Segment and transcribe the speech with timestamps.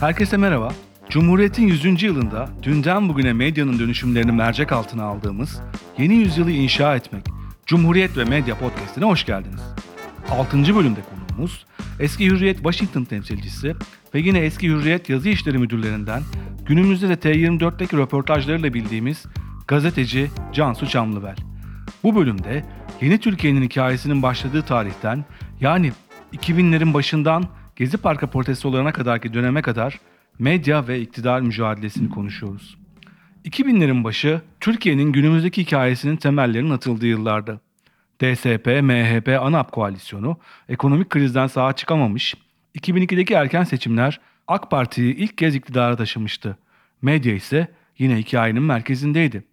[0.00, 0.72] Herkese merhaba.
[1.08, 2.02] Cumhuriyet'in 100.
[2.02, 5.60] yılında dünden bugüne medyanın dönüşümlerini mercek altına aldığımız
[5.98, 7.24] Yeni Yüzyılı İnşa Etmek,
[7.66, 9.60] Cumhuriyet ve Medya Podcast'ine hoş geldiniz.
[10.30, 10.56] 6.
[10.76, 11.66] bölümde konuğumuz
[12.00, 13.74] eski Hürriyet Washington temsilcisi
[14.14, 16.22] ve yine eski Hürriyet yazı işleri müdürlerinden
[16.66, 19.24] günümüzde de T24'teki röportajlarıyla bildiğimiz
[19.68, 21.36] gazeteci Cansu Çamlıbel.
[22.02, 22.64] Bu bölümde
[23.00, 25.24] yeni Türkiye'nin hikayesinin başladığı tarihten
[25.60, 25.92] yani
[26.32, 27.44] 2000'lerin başından
[27.78, 30.00] Gezi Parkı protestolarına kadarki döneme kadar
[30.38, 32.78] medya ve iktidar mücadelesini konuşuyoruz.
[33.44, 37.60] 2000'lerin başı Türkiye'nin günümüzdeki hikayesinin temellerinin atıldığı yıllardı.
[38.20, 42.34] DSP, MHP, ANAP koalisyonu ekonomik krizden sağa çıkamamış,
[42.78, 46.58] 2002'deki erken seçimler AK Parti'yi ilk kez iktidara taşımıştı.
[47.02, 49.44] Medya ise yine hikayenin merkezindeydi.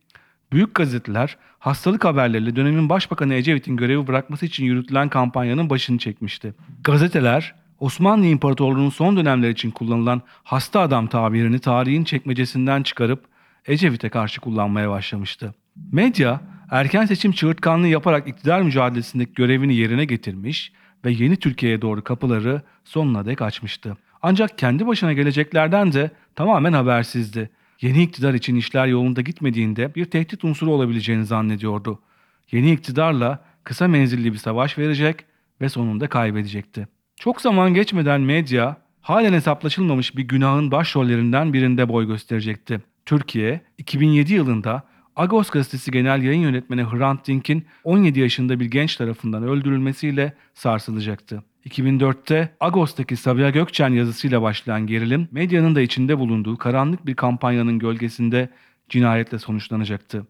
[0.51, 6.53] Büyük gazeteler hastalık haberleriyle dönemin başbakanı Ecevit'in görevi bırakması için yürütülen kampanyanın başını çekmişti.
[6.83, 13.25] Gazeteler Osmanlı İmparatorluğu'nun son dönemler için kullanılan hasta adam tabirini tarihin çekmecesinden çıkarıp
[13.65, 15.55] Ecevit'e karşı kullanmaya başlamıştı.
[15.91, 20.71] Medya erken seçim çığırtkanlığı yaparak iktidar mücadelesindeki görevini yerine getirmiş
[21.05, 23.97] ve yeni Türkiye'ye doğru kapıları sonuna dek açmıştı.
[24.21, 27.49] Ancak kendi başına geleceklerden de tamamen habersizdi.
[27.81, 31.99] Yeni iktidar için işler yolunda gitmediğinde bir tehdit unsuru olabileceğini zannediyordu.
[32.51, 35.25] Yeni iktidarla kısa menzilli bir savaş verecek
[35.61, 36.87] ve sonunda kaybedecekti.
[37.15, 42.81] Çok zaman geçmeden medya halen hesaplaşılmamış bir günahın başrollerinden birinde boy gösterecekti.
[43.05, 44.83] Türkiye 2007 yılında
[45.15, 51.43] Agos gazetesi genel yayın yönetmeni Hrant Dink'in 17 yaşında bir genç tarafından öldürülmesiyle sarsılacaktı.
[51.65, 58.49] 2004'te Agos'taki Sabiha Gökçen yazısıyla başlayan gerilim medyanın da içinde bulunduğu karanlık bir kampanyanın gölgesinde
[58.89, 60.27] cinayetle sonuçlanacaktı.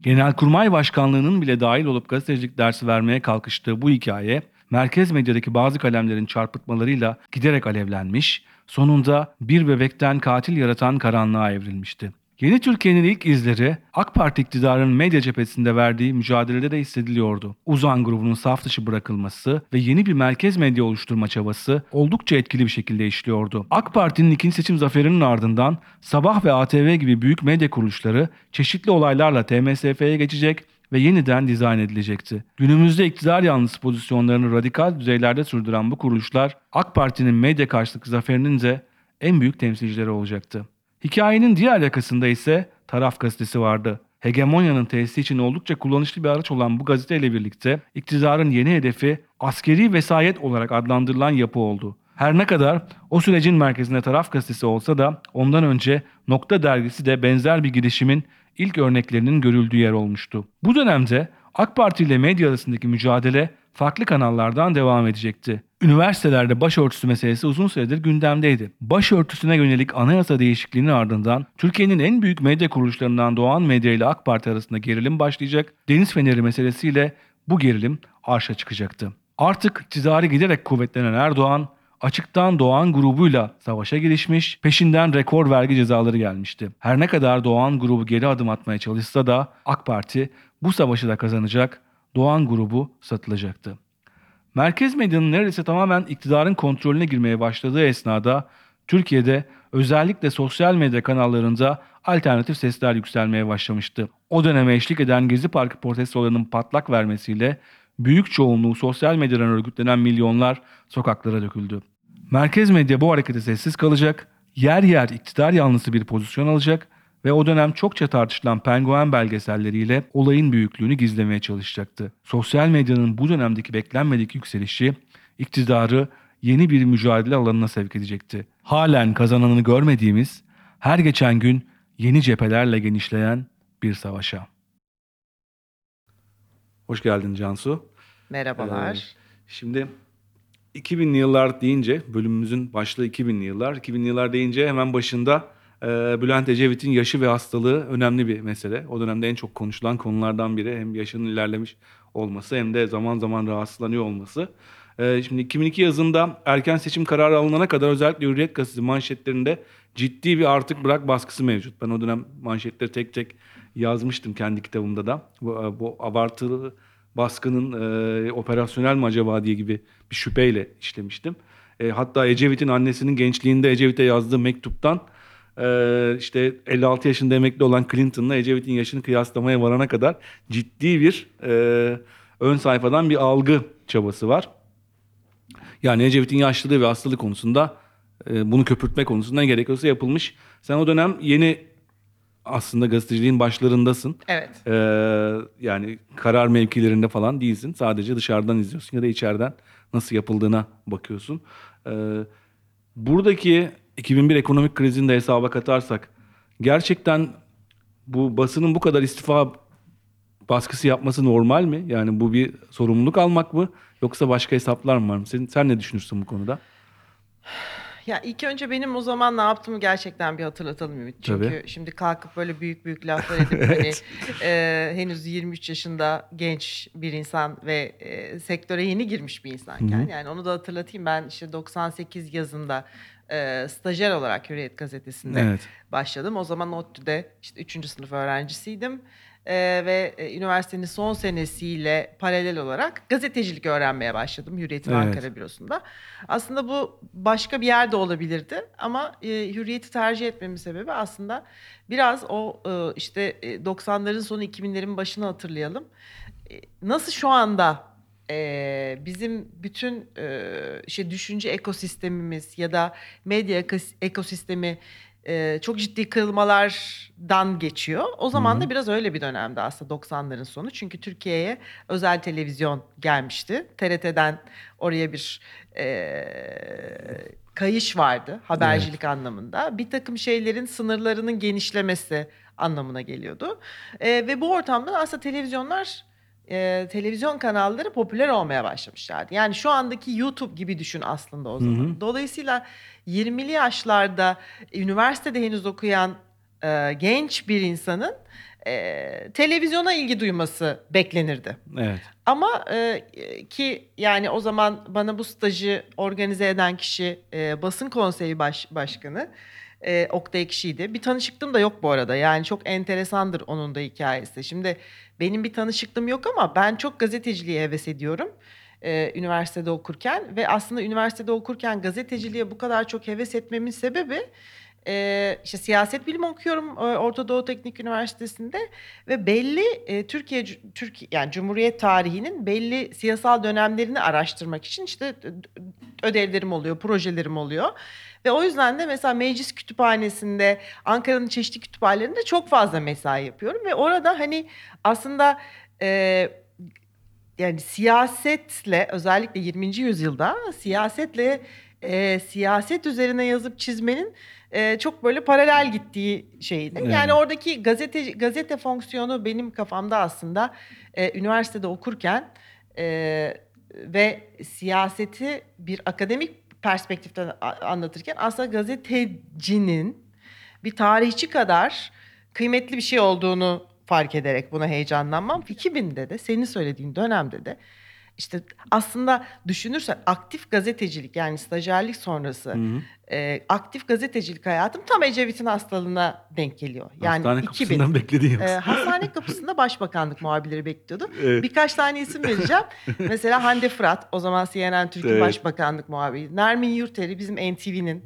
[0.00, 4.42] Genelkurmay Başkanlığı'nın bile dahil olup gazetecilik dersi vermeye kalkıştığı bu hikaye
[4.72, 12.12] merkez medyadaki bazı kalemlerin çarpıtmalarıyla giderek alevlenmiş, sonunda bir bebekten katil yaratan karanlığa evrilmişti.
[12.40, 17.56] Yeni Türkiye'nin ilk izleri AK Parti iktidarının medya cephesinde verdiği mücadelede de hissediliyordu.
[17.66, 22.68] Uzan grubunun saf dışı bırakılması ve yeni bir merkez medya oluşturma çabası oldukça etkili bir
[22.68, 23.66] şekilde işliyordu.
[23.70, 29.46] AK Parti'nin ikinci seçim zaferinin ardından Sabah ve ATV gibi büyük medya kuruluşları çeşitli olaylarla
[29.46, 32.44] TMSF'ye geçecek ve yeniden dizayn edilecekti.
[32.56, 38.82] Günümüzde iktidar yanlısı pozisyonlarını radikal düzeylerde sürdüren bu kuruluşlar AK Parti'nin medya karşılıklı zaferinin de
[39.20, 40.66] en büyük temsilcileri olacaktı.
[41.04, 44.00] Hikayenin diğer yakasında ise Taraf gazetesi vardı.
[44.20, 49.92] Hegemonyanın tesisi için oldukça kullanışlı bir araç olan bu gazeteyle birlikte iktidarın yeni hedefi askeri
[49.92, 51.96] vesayet olarak adlandırılan yapı oldu.
[52.14, 57.22] Her ne kadar o sürecin merkezinde Taraf gazetesi olsa da ondan önce Nokta dergisi de
[57.22, 58.24] benzer bir girişimin
[58.58, 60.44] ilk örneklerinin görüldüğü yer olmuştu.
[60.62, 65.62] Bu dönemde AK Parti ile medya arasındaki mücadele farklı kanallardan devam edecekti.
[65.82, 68.72] Üniversitelerde başörtüsü meselesi uzun süredir gündemdeydi.
[68.80, 74.50] Başörtüsüne yönelik anayasa değişikliğinin ardından Türkiye'nin en büyük medya kuruluşlarından Doğan Medya ile AK Parti
[74.50, 75.74] arasında gerilim başlayacak.
[75.88, 77.14] Deniz Feneri meselesiyle
[77.48, 79.12] bu gerilim arşa çıkacaktı.
[79.38, 81.68] Artık iktidarı giderek kuvvetlenen Erdoğan
[82.02, 86.70] açıktan Doğan grubuyla savaşa girişmiş, peşinden rekor vergi cezaları gelmişti.
[86.78, 90.30] Her ne kadar Doğan grubu geri adım atmaya çalışsa da AK Parti
[90.62, 91.80] bu savaşı da kazanacak,
[92.16, 93.78] Doğan grubu satılacaktı.
[94.54, 98.48] Merkez medyanın neredeyse tamamen iktidarın kontrolüne girmeye başladığı esnada
[98.86, 104.08] Türkiye'de özellikle sosyal medya kanallarında alternatif sesler yükselmeye başlamıştı.
[104.30, 107.60] O döneme eşlik eden Gezi Parkı protestolarının patlak vermesiyle
[107.98, 111.82] büyük çoğunluğu sosyal medyadan örgütlenen milyonlar sokaklara döküldü.
[112.32, 116.88] Merkez medya bu harekete sessiz kalacak, yer yer iktidar yanlısı bir pozisyon alacak
[117.24, 122.12] ve o dönem çokça tartışılan penguen belgeselleriyle olayın büyüklüğünü gizlemeye çalışacaktı.
[122.24, 124.96] Sosyal medyanın bu dönemdeki beklenmedik yükselişi
[125.38, 126.08] iktidarı
[126.42, 128.46] yeni bir mücadele alanına sevk edecekti.
[128.62, 130.42] Halen kazananını görmediğimiz,
[130.78, 131.68] her geçen gün
[131.98, 133.46] yeni cephelerle genişleyen
[133.82, 134.46] bir savaşa.
[136.86, 137.86] Hoş geldin Cansu.
[138.30, 138.96] Merhabalar.
[138.96, 139.00] Ee,
[139.48, 139.88] şimdi
[140.74, 143.74] 2000'li yıllar deyince bölümümüzün başlığı 2000'li yıllar.
[143.74, 145.48] 2000'li yıllar deyince hemen başında
[145.82, 145.86] e,
[146.22, 148.86] Bülent Ecevit'in yaşı ve hastalığı önemli bir mesele.
[148.88, 151.76] O dönemde en çok konuşulan konulardan biri hem yaşının ilerlemiş
[152.14, 154.48] olması hem de zaman zaman rahatsızlanıyor olması.
[154.98, 159.62] E, şimdi 2002 yazında erken seçim kararı alınana kadar özellikle Hürriyet Gazetesi manşetlerinde
[159.94, 161.82] ciddi bir artık bırak baskısı mevcut.
[161.82, 163.36] Ben o dönem manşetleri tek tek
[163.76, 165.22] yazmıştım kendi kitabımda da.
[165.42, 166.74] Bu, bu abartılı
[167.16, 167.72] baskının
[168.26, 169.80] e, operasyonel mi acaba diye gibi
[170.10, 171.36] bir şüpheyle işlemiştim.
[171.80, 175.00] E, hatta Ecevit'in annesinin gençliğinde Ecevit'e yazdığı mektuptan
[175.58, 180.16] e, işte 56 yaşında emekli olan Clinton'la Ecevit'in yaşını kıyaslamaya varana kadar
[180.50, 181.52] ciddi bir e,
[182.40, 184.48] ön sayfadan bir algı çabası var.
[185.82, 187.76] Yani Ecevit'in yaşlılığı ve hastalığı konusunda
[188.30, 190.34] e, bunu köpürtme konusunda gerekiyorsa yapılmış.
[190.62, 191.71] Sen o dönem yeni
[192.44, 194.16] aslında gazeteciliğin başlarındasın.
[194.28, 194.50] Evet.
[194.66, 194.72] Ee,
[195.60, 197.72] yani karar mevkilerinde falan değilsin.
[197.72, 199.54] Sadece dışarıdan izliyorsun ya da içeriden
[199.94, 201.40] nasıl yapıldığına bakıyorsun.
[201.86, 201.90] Ee,
[202.96, 206.08] buradaki 2001 ekonomik krizini de hesaba katarsak
[206.60, 207.28] gerçekten
[208.06, 209.52] bu basının bu kadar istifa
[210.48, 211.84] baskısı yapması normal mi?
[211.86, 213.68] Yani bu bir sorumluluk almak mı?
[214.02, 215.26] Yoksa başka hesaplar mı var mı?
[215.26, 216.58] Sen, sen ne düşünürsün bu konuda?
[218.06, 221.16] Ya ilk önce benim o zaman ne yaptığımı gerçekten bir hatırlatalım Ümit.
[221.22, 221.68] Çünkü Tabii.
[221.68, 223.90] şimdi kalkıp böyle büyük büyük laflar edip hani
[224.42, 230.28] e, henüz 23 yaşında genç bir insan ve e, sektöre yeni girmiş bir insanken yani
[230.28, 232.84] onu da hatırlatayım ben işte 98 yazında
[233.30, 235.60] e, stajyer olarak Hürriyet gazetesinde Evet.
[235.92, 236.36] başladım.
[236.36, 237.86] O zaman ODTÜ'de işte 3.
[237.88, 239.02] sınıf öğrencisiydim.
[239.46, 245.06] Ee, ve e, üniversitenin son senesiyle paralel olarak gazetecilik öğrenmeye başladım Hürriyet'in Evet.
[245.06, 245.82] Ankara bürosunda.
[246.28, 251.44] Aslında bu başka bir yerde olabilirdi ama e, Hürriyet'i tercih etmemin sebebi aslında
[251.90, 255.84] biraz o e, işte e, 90'ların sonu 2000'lerin başını hatırlayalım.
[256.50, 257.84] E, nasıl şu anda
[258.30, 260.50] e, bizim bütün e,
[260.86, 262.94] işte düşünce ekosistemimiz ya da
[263.24, 264.78] medya ekos- ekosistemi
[265.28, 268.04] e, çok ciddi kırılmalardan geçiyor.
[268.18, 270.70] O zaman da biraz öyle bir dönemdi aslında 90'ların sonu.
[270.70, 271.58] Çünkü Türkiye'ye
[271.88, 273.66] özel televizyon gelmişti.
[273.76, 274.38] TRT'den
[274.78, 275.40] oraya bir
[275.76, 276.24] e,
[277.54, 279.78] kayış vardı habercilik anlamında.
[279.78, 282.28] Bir takım şeylerin sınırlarının genişlemesi
[282.58, 283.60] anlamına geliyordu.
[284.00, 286.04] E, ve bu ortamda aslında televizyonlar
[286.52, 289.34] e, televizyon kanalları popüler olmaya başlamışlardı.
[289.34, 292.00] Yani şu andaki YouTube gibi düşün aslında o zaman.
[292.00, 292.66] Dolayısıyla
[293.08, 294.36] 20'li yaşlarda
[294.74, 296.14] üniversitede henüz okuyan
[296.64, 298.14] e, genç bir insanın
[298.66, 301.56] e, televizyona ilgi duyması beklenirdi.
[301.78, 302.00] Evet.
[302.26, 303.02] Ama e,
[303.50, 309.28] ki yani o zaman bana bu stajı organize eden kişi e, basın konseyi baş, başkanı
[309.86, 310.94] e, Oktay kişiydi.
[310.94, 312.16] Bir tanışıklığım da yok bu arada.
[312.16, 314.44] Yani çok enteresandır onun da hikayesi.
[314.44, 314.76] Şimdi
[315.22, 318.28] benim bir tanışıklığım yok ama ben çok gazeteciliğe heves ediyorum.
[318.82, 324.22] e, üniversitede okurken ve aslında üniversitede okurken gazeteciliğe bu kadar çok heves etmemin sebebi
[324.86, 328.58] e, işte siyaset bilimi okuyorum e, Orta Doğu Teknik Üniversitesi'nde
[329.08, 335.14] ve belli e, Türkiye Türkiye yani Cumhuriyet tarihinin belli siyasal dönemlerini araştırmak için işte
[336.02, 337.68] ödevlerim oluyor, projelerim oluyor.
[338.24, 343.74] Ve o yüzden de mesela meclis kütüphanesinde, Ankara'nın çeşitli kütüphanelerinde çok fazla mesai yapıyorum ve
[343.74, 344.46] orada hani
[344.84, 345.38] aslında
[345.82, 346.28] e,
[347.38, 349.76] yani siyasetle özellikle 20.
[349.76, 351.40] yüzyılda siyasetle
[351.82, 354.14] e, siyaset üzerine yazıp çizmenin
[354.52, 356.78] e, çok böyle paralel gittiği şeydi.
[356.82, 356.92] Evet.
[356.92, 360.54] Yani oradaki gazete gazete fonksiyonu benim kafamda aslında
[360.94, 362.28] e, üniversitede okurken
[362.78, 362.84] e,
[363.74, 370.06] ve siyaseti bir akademik perspektiften anlatırken aslında gazetecinin
[370.64, 371.92] bir tarihçi kadar
[372.32, 375.40] kıymetli bir şey olduğunu fark ederek buna heyecanlanmam.
[375.40, 377.56] 2000'de de senin söylediğin dönemde de
[378.18, 382.56] işte aslında düşünürsen aktif gazetecilik yani stajyerlik sonrası
[383.12, 386.90] e, aktif gazetecilik hayatım tam Ecevit'in hastalığına denk geliyor.
[387.02, 387.46] Yani Hastane 2000.
[387.46, 391.10] kapısından beklediğin Ee, hastane kapısında başbakanlık muhabirleri bekliyordu.
[391.22, 391.42] Evet.
[391.42, 392.62] Birkaç tane isim vereceğim.
[392.98, 395.22] Mesela Hande Fırat, o zaman CNN Türkiye Evet.
[395.22, 396.36] Başbakanlık muhabiri.
[396.36, 397.98] Nermin Yurteri, bizim NTV'nin.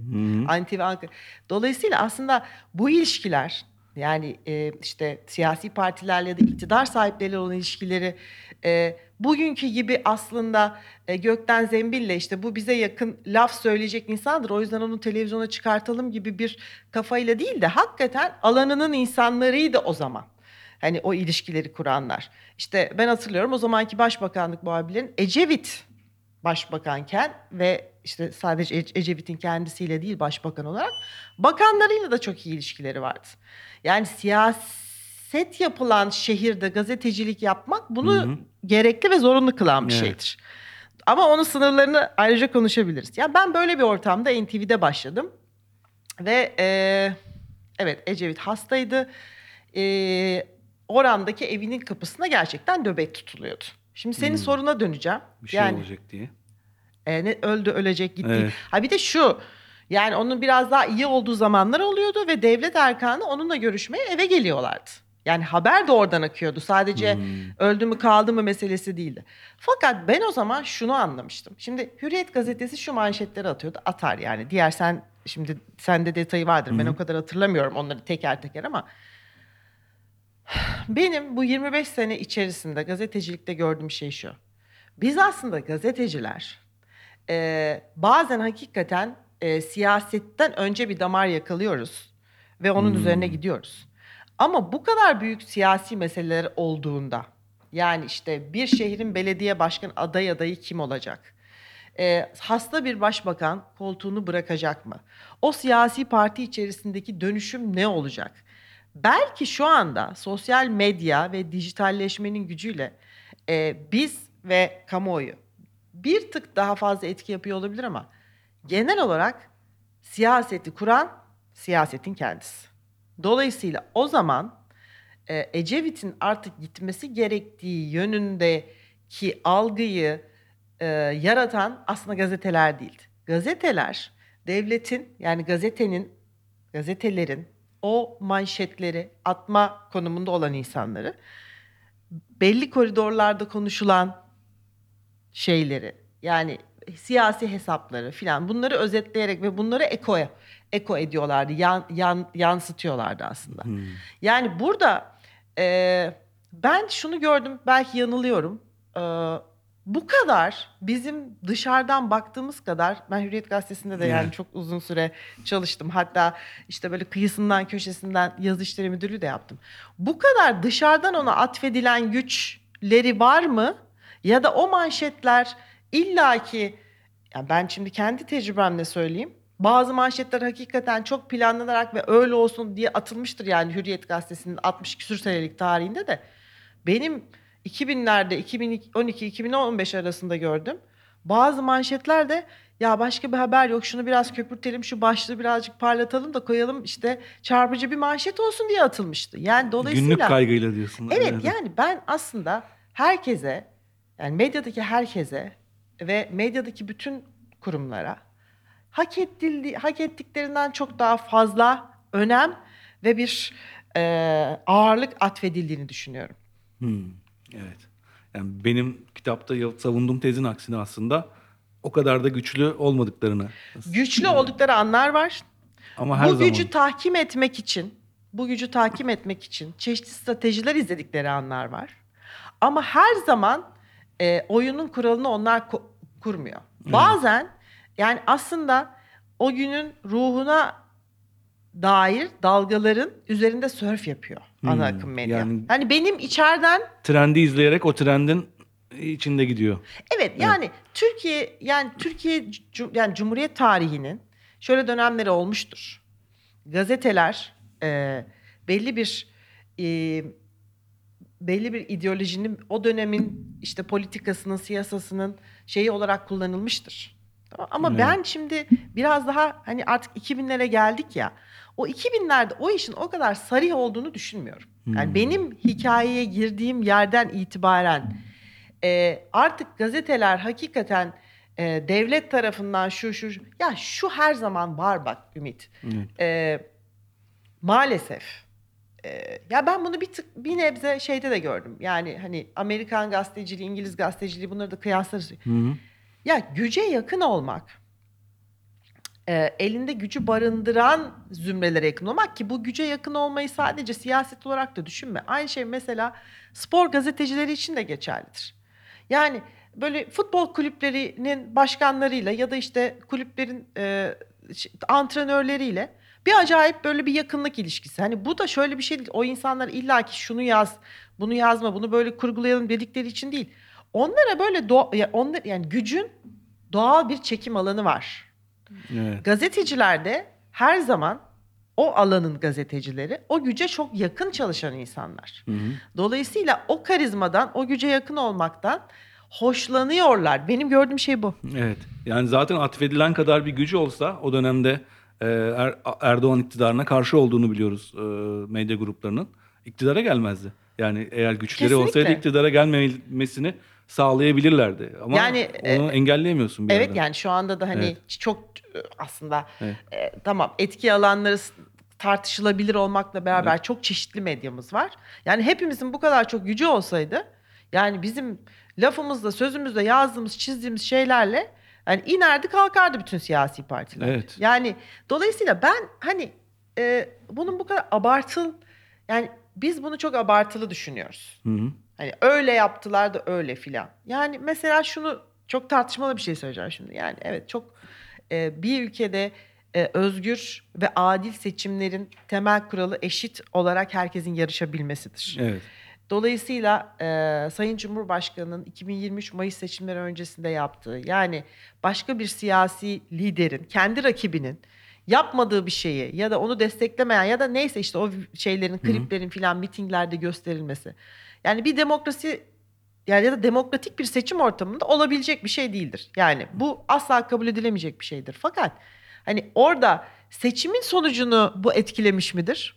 [0.62, 1.10] NTV Ankara.
[1.50, 3.64] Dolayısıyla aslında bu ilişkiler,
[3.96, 8.16] yani e, işte siyasi partilerle ya da iktidar sahipleriyle olan ilişkileri
[8.64, 14.50] e, bugünkü gibi aslında e, gökten zembille işte bu bize yakın laf söyleyecek insandır.
[14.50, 16.58] O yüzden onu televizyona çıkartalım gibi bir
[16.90, 20.24] kafayla değil de hakikaten alanının insanlarıydı o zaman.
[20.80, 22.30] Hani o ilişkileri kuranlar.
[22.58, 25.84] İşte ben hatırlıyorum o zamanki başbakanlık muhabirlerin Ecevit
[26.44, 30.90] başbakanken ve işte sadece Ece- Ecevit'in kendisiyle değil başbakan olarak
[31.38, 33.28] bakanlarıyla da çok iyi ilişkileri vardı.
[33.84, 34.06] Yani
[35.30, 38.36] siyaset yapılan şehirde gazetecilik yapmak bunu Hı hı.
[38.66, 40.02] gerekli ve zorunlu kılan bir Evet.
[40.04, 40.36] şeydir.
[41.06, 43.18] Ama onun sınırlarını ayrıca konuşabiliriz.
[43.18, 45.30] Ya ben böyle bir ortamda NTV'de başladım
[46.20, 46.66] ve e,
[47.78, 49.10] evet Ecevit hastaydı.
[49.76, 50.46] E,
[50.88, 53.64] Oran'daki evinin kapısına gerçekten nöbet tutuluyordu.
[53.94, 54.42] Şimdi senin Hmm.
[54.44, 55.20] soruna döneceğim.
[55.42, 56.30] Bir şey yani olacak diye.
[57.06, 58.28] e, ne öldü ölecek gitti.
[58.32, 58.52] Evet.
[58.70, 59.40] Ha bir de şu
[59.90, 64.90] yani onun biraz daha iyi olduğu zamanlar oluyordu ve devlet erkanı onunla görüşmeye eve geliyorlardı.
[65.26, 66.60] Yani haber de oradan akıyordu.
[66.60, 67.22] Sadece Hmm.
[67.58, 69.24] öldü mü kaldı mı meselesi değildi.
[69.56, 71.54] Fakat ben o zaman şunu anlamıştım.
[71.58, 73.78] Şimdi Hürriyet gazetesi şu manşetleri atıyordu.
[73.84, 74.50] Atar yani.
[74.50, 76.78] Diğer sen şimdi sende detayı vardır.
[76.78, 78.86] Ben o kadar hatırlamıyorum onları teker teker ama
[80.88, 84.32] benim bu 25 sene içerisinde gazetecilikte gördüğüm şey şu.
[84.98, 86.58] Biz aslında gazeteciler
[87.30, 92.14] e, bazen hakikaten e, siyasetten önce bir damar yakalıyoruz
[92.60, 92.98] ve onun Hmm.
[93.00, 93.88] üzerine gidiyoruz.
[94.38, 97.26] Ama bu kadar büyük siyasi meseleler olduğunda
[97.72, 101.34] yani işte bir şehrin belediye başkan aday adayı kim olacak?
[101.98, 105.00] Ee, hasta bir başbakan koltuğunu bırakacak mı?
[105.42, 108.32] O siyasi parti içerisindeki dönüşüm ne olacak?
[108.94, 112.96] Belki şu anda sosyal medya ve dijitalleşmenin gücüyle
[113.48, 115.34] e, biz ve kamuoyu
[115.94, 118.06] bir tık daha fazla etki yapıyor olabilir ama
[118.66, 119.50] genel olarak
[120.02, 121.12] siyaseti kuran
[121.54, 122.75] siyasetin kendisi.
[123.22, 124.58] Dolayısıyla o zaman
[125.28, 130.22] e, Ecevit'in artık gitmesi gerektiği yönündeki algıyı
[130.80, 130.86] e,
[131.22, 133.02] yaratan aslında gazeteler değildi.
[133.26, 134.12] Gazeteler
[134.46, 136.12] devletin yani gazetenin,
[136.72, 137.48] gazetelerin
[137.82, 141.14] o manşetleri atma konumunda olan insanları
[142.10, 144.26] belli koridorlarda konuşulan
[145.32, 146.58] şeyleri yani
[146.96, 150.18] siyasi hesapları filan bunları özetleyerek ve bunları eko
[150.72, 153.64] eko ediyorlardı, yan, yan, yansıtıyorlardı aslında.
[153.64, 153.80] Hmm.
[154.22, 155.12] Yani burada
[155.58, 156.14] e,
[156.52, 158.62] ben şunu gördüm, belki yanılıyorum.
[158.96, 159.00] E,
[159.86, 165.10] bu kadar bizim dışarıdan baktığımız kadar, ben Hürriyet Gazetesi'nde de yani çok uzun süre
[165.44, 165.90] çalıştım.
[165.90, 166.34] Hatta
[166.68, 169.58] işte böyle kıyısından köşesinden yazı işleri müdürlüğü de yaptım.
[169.98, 173.74] Bu kadar dışarıdan ona atfedilen güçleri var mı?
[174.24, 175.56] Ya da o manşetler
[175.92, 176.78] illaki,
[177.34, 179.34] yani ben şimdi kendi tecrübemle söyleyeyim.
[179.58, 185.18] Bazı manşetler hakikaten çok planlanarak ve öyle olsun diye atılmıştır yani Hürriyet Gazetesi'nin 60 küsür
[185.18, 186.20] senelik tarihinde de.
[186.86, 187.24] Benim
[187.66, 188.44] 2000'lerde
[188.92, 190.78] 2012-2015 arasında gördüm.
[191.24, 192.44] Bazı manşetlerde
[192.80, 197.20] ya başka bir haber yok şunu biraz köpürtelim şu başlığı birazcık parlatalım da koyalım işte
[197.42, 199.38] çarpıcı bir manşet olsun diye atılmıştı.
[199.40, 201.10] Yani dolayısıyla Günlük kaygıyla diyorsun.
[201.10, 203.66] Evet yani ben aslında herkese
[204.18, 205.52] yani medyadaki herkese
[206.00, 207.24] ve medyadaki bütün
[207.60, 208.16] kurumlara
[208.90, 212.56] hak ettildi, hak ettiklerinden çok daha fazla önem
[213.04, 213.54] ve bir
[213.96, 214.00] e,
[214.66, 216.36] ağırlık atfedildiğini düşünüyorum.
[216.78, 217.04] Hmm,
[217.54, 217.88] evet.
[218.34, 221.28] Yani benim kitapta savunduğum tezin aksine aslında
[221.82, 223.48] o kadar da güçlü olmadıklarını.
[223.86, 225.42] Güçlü oldukları anlar var.
[225.96, 226.48] Ama her bu zaman.
[226.48, 227.94] gücü tahkim etmek için,
[228.32, 231.96] bu gücü tahkim etmek için çeşitli stratejiler izledikleri anlar var.
[232.60, 233.75] Ama her zaman
[234.20, 235.82] e, oyunun kuralını onlar ko-
[236.20, 236.60] kurmuyor.
[236.84, 237.48] Bazen
[237.98, 238.94] yani aslında
[239.38, 240.74] o günün ruhuna
[241.82, 245.38] dair dalgaların üzerinde sörf yapıyor ana Hmm, akım medya.
[245.38, 248.46] yani- hani benim içeriden Trendi izleyerek o trendin
[249.00, 249.78] içinde gidiyor.
[250.16, 252.44] Evet yani Türkiye yani Türkiye
[252.94, 254.20] yani Cumhuriyet tarihinin
[254.60, 256.02] şöyle dönemleri olmuştur.
[256.66, 258.24] Gazeteler e,
[258.68, 259.28] belli bir
[259.80, 259.84] e,
[261.40, 267.16] belli bir ideolojinin o dönemin işte politikasının siyasasının şeyi olarak kullanılmıştır.
[267.50, 267.98] Tamam, Ama Evet.
[267.98, 268.66] ben şimdi
[268.96, 271.32] biraz daha hani artık 2000'lere geldik ya.
[271.76, 274.68] O 2000'lerde o işin o kadar sarih olduğunu düşünmüyorum.
[274.86, 275.14] Yani Hmm.
[275.14, 278.16] benim hikayeye girdiğim yerden itibaren
[278.84, 281.12] e, artık gazeteler hakikaten
[281.58, 285.70] e, devlet tarafından şu şu şu- ya şu her zaman var bak Ümit.
[285.84, 286.20] Evet.
[286.20, 286.60] E,
[287.62, 288.45] maalesef.
[289.06, 291.76] E, ya ben bunu bir tık bir nebze şeyde de gördüm.
[291.80, 295.30] Yani hani Amerikan gazeteciliği, İngiliz gazeteciliği bunları da kıyaslarız.
[295.30, 295.74] Hı hı.
[296.24, 297.62] Ya güce yakın olmak,
[299.28, 304.76] e, elinde gücü barındıran zümrelere yakın olmak ki bu güce yakın olmayı sadece siyaset olarak
[304.76, 305.24] da düşünme.
[305.26, 306.14] Aynı şey mesela
[306.52, 308.54] spor gazetecileri için de geçerlidir.
[309.10, 309.42] Yani
[309.76, 314.14] böyle futbol kulüplerinin başkanlarıyla ya da işte kulüplerin e,
[314.88, 315.92] antrenörleriyle
[316.26, 318.02] bir acayip böyle bir yakınlık ilişkisi.
[318.02, 319.10] Hani bu da şöyle bir şey değil.
[319.12, 320.76] O insanlar illaki şunu yaz,
[321.20, 323.50] bunu yazma, bunu böyle kurgulayalım dedikleri için değil.
[323.92, 326.08] Onlara böyle doğa, ya onlar yani gücün
[326.72, 328.24] doğal bir çekim alanı var.
[328.94, 329.24] Evet.
[329.24, 331.20] Gazeteciler de her zaman
[331.76, 335.42] o alanın gazetecileri o güce çok yakın çalışan insanlar.
[335.44, 335.72] Hı hı.
[335.96, 338.80] Dolayısıyla o karizmadan, o güce yakın olmaktan
[339.30, 340.48] hoşlanıyorlar.
[340.48, 341.34] Benim gördüğüm şey bu.
[341.56, 341.78] Evet.
[342.06, 344.80] Yani zaten atfedilen kadar bir gücü olsa o dönemde
[345.20, 348.00] Er- Erdoğan iktidarına karşı olduğunu biliyoruz e,
[348.52, 349.28] medya gruplarının.
[349.64, 350.52] İktidara gelmezdi.
[350.78, 351.76] Yani eğer güçleri Kesinlikle.
[351.76, 353.54] olsaydı iktidara gelmemesini
[353.88, 354.92] sağlayabilirlerdi.
[355.04, 357.02] Ama Yani, onu engelleyemiyorsun bir Evet yerden.
[357.02, 357.96] yani şu anda da hani Evet.
[358.20, 358.38] çok
[358.74, 359.76] e, aslında Evet.
[359.92, 361.38] e, tamam etki alanları
[361.98, 364.90] tartışılabilir olmakla beraber çok çeşitli medyamız var.
[365.24, 367.24] Yani hepimizin bu kadar çok gücü olsaydı
[367.72, 368.38] yani bizim
[368.78, 371.50] lafımızla, sözümüzle yazdığımız, çizdiğimiz şeylerle
[371.86, 374.08] yani inerdi kalkardı bütün siyasi partiler.
[374.08, 374.36] Evet.
[374.38, 374.76] Yani
[375.10, 376.32] dolayısıyla ben hani
[376.78, 378.54] e, bunun bu kadar abartıl
[379.08, 381.40] yani biz bunu çok abartılı düşünüyoruz.
[381.42, 381.72] Hı hı.
[381.96, 383.88] Hani öyle yaptılar da öyle filan.
[384.06, 386.94] Yani mesela şunu çok tartışmalı bir şey söyleyeceğim şimdi.
[386.94, 387.74] Yani evet çok
[388.32, 389.30] e, bir ülkede
[389.74, 395.38] e, özgür ve adil seçimlerin temel kuralı eşit olarak herkesin yarışabilmesidir.
[395.40, 395.62] Evet.
[396.10, 401.44] Dolayısıyla e, Sayın Cumhurbaşkanı'nın 2023 Mayıs seçimleri öncesinde yaptığı yani
[401.82, 404.60] başka bir siyasi liderin kendi rakibinin
[405.06, 409.56] yapmadığı bir şeyi ya da onu desteklemeyen ya da neyse işte o şeylerin kliplerin filan
[409.56, 410.94] mitinglerde gösterilmesi.
[411.44, 412.40] Yani bir demokrasi
[413.06, 416.10] yani ya da demokratik bir seçim ortamında olabilecek bir şey değildir.
[416.16, 418.36] Yani bu asla kabul edilemeyecek bir şeydir.
[418.40, 418.72] Fakat
[419.24, 422.75] hani orada seçimin sonucunu bu etkilemiş midir?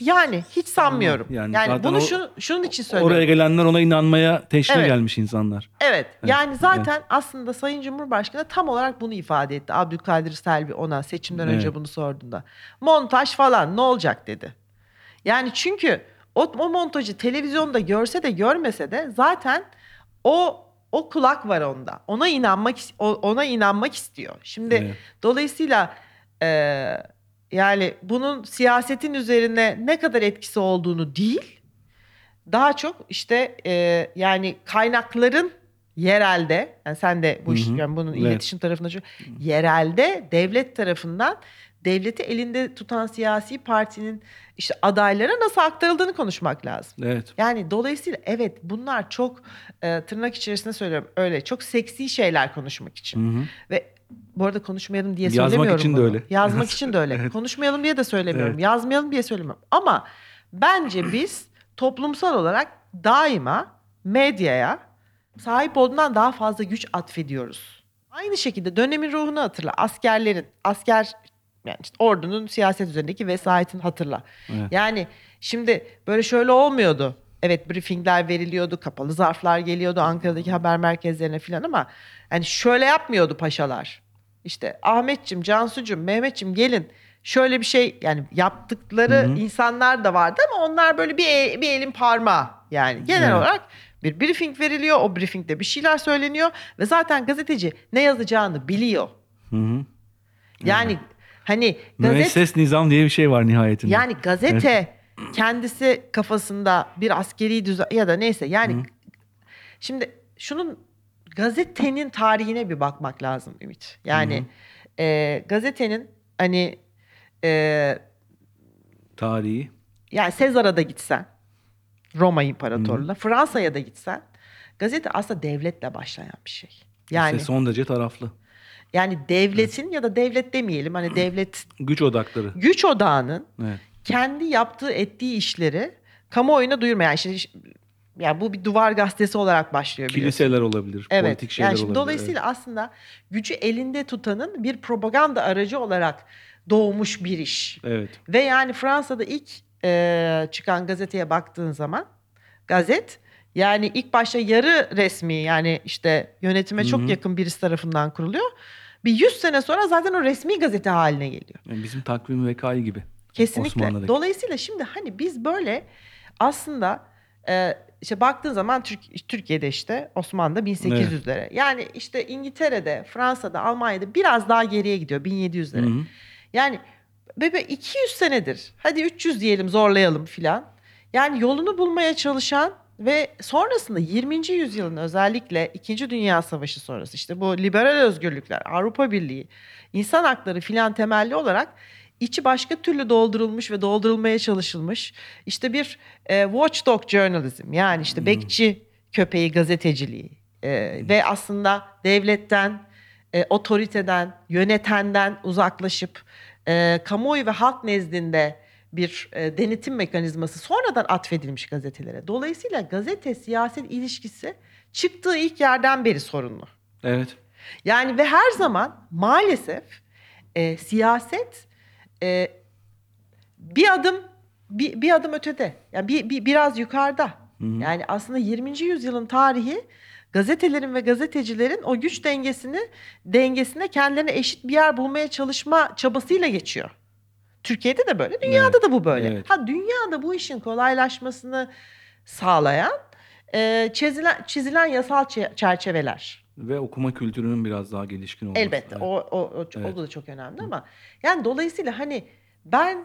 [0.00, 1.26] Yani hiç sanmıyorum.
[1.30, 3.16] Yani Yani, zaten bunu o- şu, şunun için söylüyorum.
[3.16, 4.86] Oraya gelenler ona inanmaya teşne Evet.
[4.86, 5.70] gelmiş insanlar.
[5.80, 6.06] Evet.
[6.20, 9.72] Evet, Yani zaten aslında Sayın Cumhurbaşkanı tam olarak bunu ifade etti.
[9.72, 11.74] Abdülkadir Selvi ona seçimden önce Evet.
[11.74, 12.44] bunu sorduğunda.
[12.80, 14.54] Montaj falan ne olacak dedi.
[15.24, 16.00] Yani çünkü
[16.34, 19.64] o, o montajı televizyonda görse de görmese de zaten
[20.24, 22.00] o o kulak var onda.
[22.06, 24.34] Ona inanmak is- o- ona inanmak istiyor.
[24.42, 24.94] Şimdi Evet.
[25.22, 25.94] dolayısıyla
[26.42, 26.48] e,
[27.52, 31.60] yani bunun siyasetin üzerine ne kadar etkisi olduğunu değil,
[32.52, 35.50] daha çok işte e, yani kaynakların
[35.96, 38.22] yerelde, yani sen de bu iş, yani bunun Evet.
[38.22, 39.02] iletişim tarafında çok,
[39.38, 41.36] yerelde devlet tarafından
[41.84, 44.22] devleti elinde tutan siyasi partinin
[44.56, 47.04] işte adaylara nasıl aktarıldığını konuşmak lazım.
[47.04, 47.34] Evet.
[47.38, 49.42] Yani dolayısıyla evet bunlar çok
[49.82, 53.34] e, tırnak içerisinde söylüyorum öyle çok seksi şeyler konuşmak için.
[53.34, 53.44] Hı hı.
[53.70, 53.86] Ve
[54.38, 56.04] bu arada konuşmayalım diye Yazmak söylemiyorum için de bunu.
[56.04, 56.22] öyle.
[56.30, 57.14] Yazmak için de öyle.
[57.14, 57.32] Evet.
[57.32, 58.52] Konuşmayalım diye de söylemiyorum.
[58.52, 58.62] Evet.
[58.62, 59.62] Yazmayalım diye söylemiyorum.
[59.70, 60.04] Ama
[60.52, 62.72] bence biz toplumsal olarak
[63.04, 63.66] daima
[64.04, 64.78] medyaya
[65.38, 67.84] sahip olduğundan daha fazla güç atfediyoruz.
[68.10, 69.72] Aynı şekilde dönemin ruhunu hatırla.
[69.76, 71.12] Askerlerin, asker
[71.66, 74.22] yani işte ordunun siyaset üzerindeki vesayetini hatırla.
[74.48, 74.72] Evet.
[74.72, 75.06] Yani
[75.40, 77.16] şimdi böyle şöyle olmuyordu.
[77.42, 81.86] Evet briefingler veriliyordu, kapalı zarflar geliyordu Ankara'daki haber merkezlerine falan ama
[82.32, 84.02] yani şöyle yapmıyordu paşalar.
[84.48, 86.88] İşte Ahmetçim, Cansucum, Mehmetçim gelin.
[87.22, 89.38] Şöyle bir şey yani yaptıkları Hı hı.
[89.38, 92.46] insanlar da vardı ama onlar böyle bir, el- bir elin parmağı.
[92.70, 93.34] Yani genel Evet.
[93.36, 93.60] olarak
[94.02, 94.98] bir briefing veriliyor.
[95.00, 99.08] O briefingde bir şeyler söyleniyor ve zaten gazeteci ne yazacağını biliyor.
[99.50, 99.84] Hı hı.
[100.64, 100.98] Yani
[101.44, 103.92] hani gazete Müesses nizam diye bir şey var nihayetinde.
[103.94, 104.94] yani gazete
[105.32, 108.82] kendisi kafasında bir askeri düzen ya da neyse yani Hı.
[109.80, 110.78] şimdi şunun
[111.42, 113.98] gazetenin tarihine bir bakmak lazım Ümit.
[114.04, 114.44] Yani
[114.98, 116.78] e, gazetenin hani
[117.44, 117.98] e,
[119.16, 119.70] Tarihi.
[120.12, 121.26] yani Sezar'a da gitsen
[122.16, 124.22] Roma İmparatorluğu'na Fransa'ya da gitsen
[124.78, 126.70] gazete aslında devletle başlayan bir şey.
[127.10, 128.30] Yani İşte son derece taraflı.
[128.92, 132.52] yani devletin ya da devlet demeyelim hani devlet Güç odakları.
[132.56, 133.78] güç odağının Evet.
[134.04, 135.94] kendi yaptığı ettiği işleri
[136.30, 137.36] kamuoyuna duyurmayan işte
[138.18, 140.38] yani bu bir duvar gazetesi olarak başlıyor biliyorsun.
[140.38, 141.06] Kiliseler olabilir.
[141.10, 141.24] Evet.
[141.24, 142.02] Politik şeyler yani şimdi olabilir.
[142.02, 142.90] dolayısıyla aslında
[143.30, 146.24] gücü elinde tutanın bir propaganda aracı olarak
[146.70, 147.78] doğmuş bir iş.
[147.84, 148.10] Evet.
[148.28, 149.50] Ve yani Fransa'da ilk
[149.84, 152.06] e, çıkan gazeteye baktığın zaman
[152.66, 153.20] gazet
[153.54, 156.90] yani ilk başta yarı resmi yani işte yönetime Hı hı.
[156.90, 158.50] çok yakın birisi tarafından kuruluyor.
[159.04, 161.58] Bir 100 sene sonra zaten o resmi gazete haline geliyor.
[161.68, 163.02] Yani bizim takvim vekayı gibi.
[163.32, 164.08] Kesinlikle.
[164.08, 165.84] Dolayısıyla şimdi hani biz böyle
[166.40, 167.04] aslında
[167.48, 171.54] e, işte baktığın zaman Türk, Türkiye'de işte Osmanlı'da 1800'lere.
[171.54, 175.96] Yani işte İngiltere'de, Fransa'da, Almanya'da biraz daha geriye gidiyor 1700'lere.
[175.96, 176.04] Hı hı.
[176.52, 176.80] Yani
[177.36, 178.72] bebe 200 senedir.
[178.78, 180.64] Hadi 300 diyelim zorlayalım filan.
[181.12, 184.48] Yani yolunu bulmaya çalışan ve sonrasında 20.
[184.48, 186.10] yüzyılın özellikle 2.
[186.10, 189.48] Dünya Savaşı sonrası işte bu liberal özgürlükler, Avrupa Birliği,
[189.92, 191.68] insan hakları filan temelli olarak
[192.20, 195.14] içi başka türlü doldurulmuş ve doldurulmaya çalışılmış.
[195.46, 200.30] İşte bir e, watchdog journalism yani işte bekçi köpeği gazeteciliği
[200.62, 200.70] e,
[201.08, 202.82] ve aslında devletten,
[203.34, 206.22] e, otoriteden, yönetenden uzaklaşıp
[206.68, 208.56] e, kamuoyu ve halk nezdinde
[208.92, 212.26] bir e, denetim mekanizması sonradan atfedilmiş gazetelere.
[212.26, 214.54] Dolayısıyla gazete siyaset ilişkisi
[214.92, 216.64] çıktığı ilk yerden beri sorunlu.
[217.04, 217.36] Evet.
[217.84, 219.84] Yani ve her zaman maalesef
[220.54, 221.67] e, siyaset
[222.22, 222.48] e,
[223.58, 224.16] bir adım
[224.70, 225.72] bir, bir adım ötede.
[225.92, 227.26] Yani bir, bir biraz yukarıda.
[227.58, 227.82] Hı hı.
[227.82, 228.78] Yani aslında 20.
[228.80, 229.84] yüzyılın tarihi
[230.32, 232.80] gazetelerin ve gazetecilerin o güç dengesini
[233.24, 236.90] dengesinde kendilerine eşit bir yer bulmaya çalışma çabasıyla geçiyor.
[237.62, 239.28] Türkiye'de de böyle, dünyada da bu böyle.
[239.28, 239.50] evet.
[239.50, 241.70] Ha dünyada bu işin kolaylaşmasını
[242.24, 242.92] sağlayan
[243.54, 246.47] e, çizilen çizilen yasal çe- çerçeveler.
[246.58, 248.60] Ve okuma kültürünün biraz daha gelişkin olması.
[248.60, 249.02] Elbette Evet.
[249.02, 249.94] o, o, o, Evet.
[249.94, 250.84] o da çok önemli ama
[251.22, 252.24] yani dolayısıyla hani
[252.64, 253.04] ben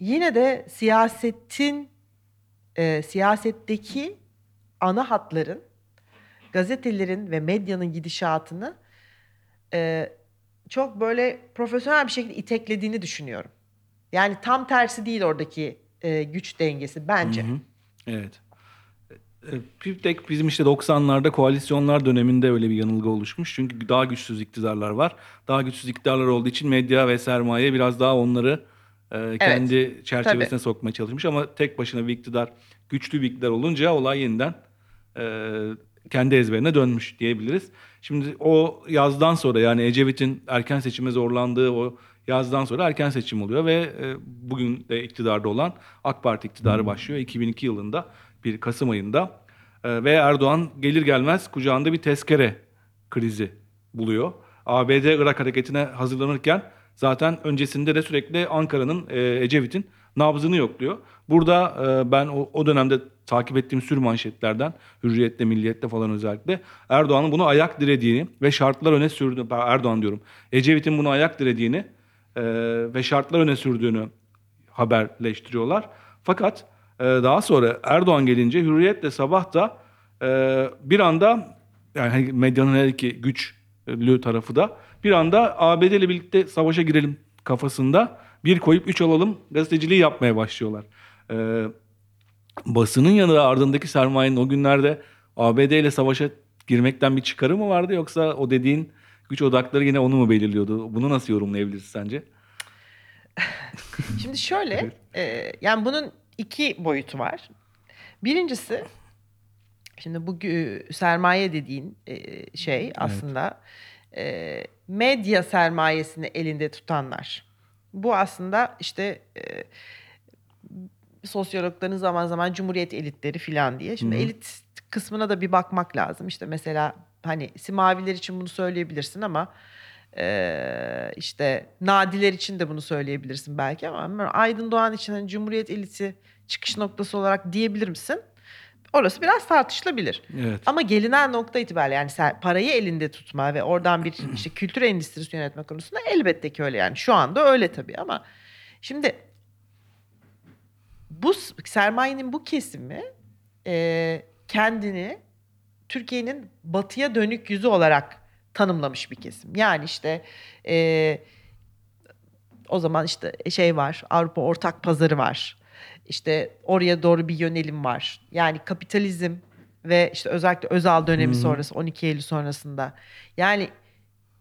[0.00, 1.88] yine de siyasetin
[2.76, 4.16] e, siyasetteki
[4.80, 5.62] ana hatların
[6.52, 8.74] gazetelerin ve medyanın gidişatını
[9.74, 10.12] e,
[10.68, 13.50] çok böyle profesyonel bir şekilde iteklediğini düşünüyorum.
[14.12, 17.42] Yani tam tersi değil oradaki e, güç dengesi bence.
[17.42, 17.60] Hı hı.
[18.06, 18.40] Evet.
[19.46, 19.52] E,
[19.84, 23.54] Bir tek bizim işte 90'larda koalisyonlar döneminde öyle bir yanılgı oluşmuş.
[23.54, 25.16] Çünkü daha güçsüz iktidarlar var.
[25.48, 28.64] Daha güçsüz iktidarlar olduğu için medya ve sermaye biraz daha onları
[29.12, 31.24] e, kendi çerçevesine sokmaya çalışmış.
[31.24, 32.52] Ama tek başına bir iktidar,
[32.88, 34.54] güçlü bir iktidar olunca olay yeniden
[35.18, 35.24] e,
[36.10, 37.70] kendi ezberine dönmüş diyebiliriz.
[38.02, 41.96] Şimdi o yazdan sonra yani Ecevit'in erken seçime zorlandığı o
[42.26, 45.74] yazdan sonra erken seçim oluyor ve e, bugün de iktidarda olan
[46.04, 48.08] AK Parti iktidarı başlıyor 2002 yılında
[48.48, 49.38] bir Kasım ayında
[49.84, 52.56] E, ve Erdoğan gelir gelmez kucağında bir tezkere
[53.10, 53.52] krizi
[53.94, 54.32] buluyor.
[54.66, 56.62] ABD Irak hareketine hazırlanırken
[56.94, 60.98] zaten öncesinde de sürekli Ankara'nın e, Ecevit'in nabzını yokluyor.
[61.28, 67.46] Burada e, ben o, dönemde takip ettiğim sür manşetlerden Hürriyet'te, Milliyet'te falan özellikle Erdoğan'ın bunu
[67.46, 70.20] ayak dirediğini ve şartlar öne sürdüğünü Erdoğan diyorum.
[70.52, 71.84] Ecevit'in bunu ayak dirediğini
[72.94, 74.08] ve şartlar öne sürdüğünü
[74.70, 75.88] haberleştiriyorlar.
[76.22, 76.64] Fakat
[77.00, 79.76] e, daha sonra Erdoğan gelince Hürriyet'le sabah da
[80.22, 80.28] e,
[80.80, 81.58] bir anda
[81.94, 87.20] yani hani medyanın her iki güçlü tarafı da bir anda ABD ile birlikte savaşa girelim
[87.44, 90.84] kafasında bir koyup üç alalım gazeteciliği yapmaya başlıyorlar.
[91.30, 91.66] E,
[92.66, 95.02] basının yanı ardındaki sermayenin o günlerde
[95.36, 96.30] ABD ile savaşa
[96.66, 98.92] girmekten bir çıkarı mı vardı yoksa o dediğin
[99.28, 100.94] güç odakları yine onu mu belirliyordu?
[100.94, 102.22] Bunu nasıl yorumlayabiliriz sence?
[104.22, 107.50] Şimdi şöyle, e, yani bunun iki boyutu var.
[108.24, 108.84] Birincisi,
[109.98, 110.38] şimdi bu
[110.92, 113.60] sermaye dediğin e, şey aslında
[114.16, 117.44] e, medya sermayesini elinde tutanlar.
[117.92, 119.64] Bu aslında işte e,
[121.24, 123.96] sosyologların zaman zaman cumhuriyet elitleri falan diye.
[123.96, 124.20] Şimdi hı.
[124.20, 126.28] elit kısmına da bir bakmak lazım.
[126.28, 129.52] İşte mesela hani simaviler için bunu söyleyebilirsin ama
[130.16, 136.16] e, işte nadiler için de bunu söyleyebilirsin belki ama Aydın Doğan için hani cumhuriyet eliti
[136.46, 138.20] çıkış noktası olarak diyebilir misin?
[138.92, 140.22] Orası biraz tartışılabilir.
[140.40, 140.60] Evet.
[140.66, 145.36] Ama gelinen nokta itibariyle yani sen parayı elinde tutma ve oradan bir işte kültür endüstrisi
[145.36, 146.96] yönetme konusunda elbette ki öyle yani.
[146.96, 148.24] Şu anda öyle tabii ama
[148.80, 149.16] şimdi
[151.10, 153.02] bu sermayenin bu kesimi
[153.66, 155.18] e, kendini
[155.88, 158.27] Türkiye'nin batıya dönük yüzü olarak
[158.58, 159.56] tanımlamış bir kesim.
[159.56, 160.22] Yani işte
[160.68, 161.18] e,
[162.68, 165.58] o zaman işte şey var Avrupa ortak pazarı var.
[166.06, 168.20] İşte oraya doğru bir yönelim var.
[168.30, 169.36] Yani kapitalizm
[169.84, 171.38] ve işte özellikle Özal dönemi hı.
[171.38, 172.94] sonrası 12 Eylül sonrasında
[173.36, 173.68] yani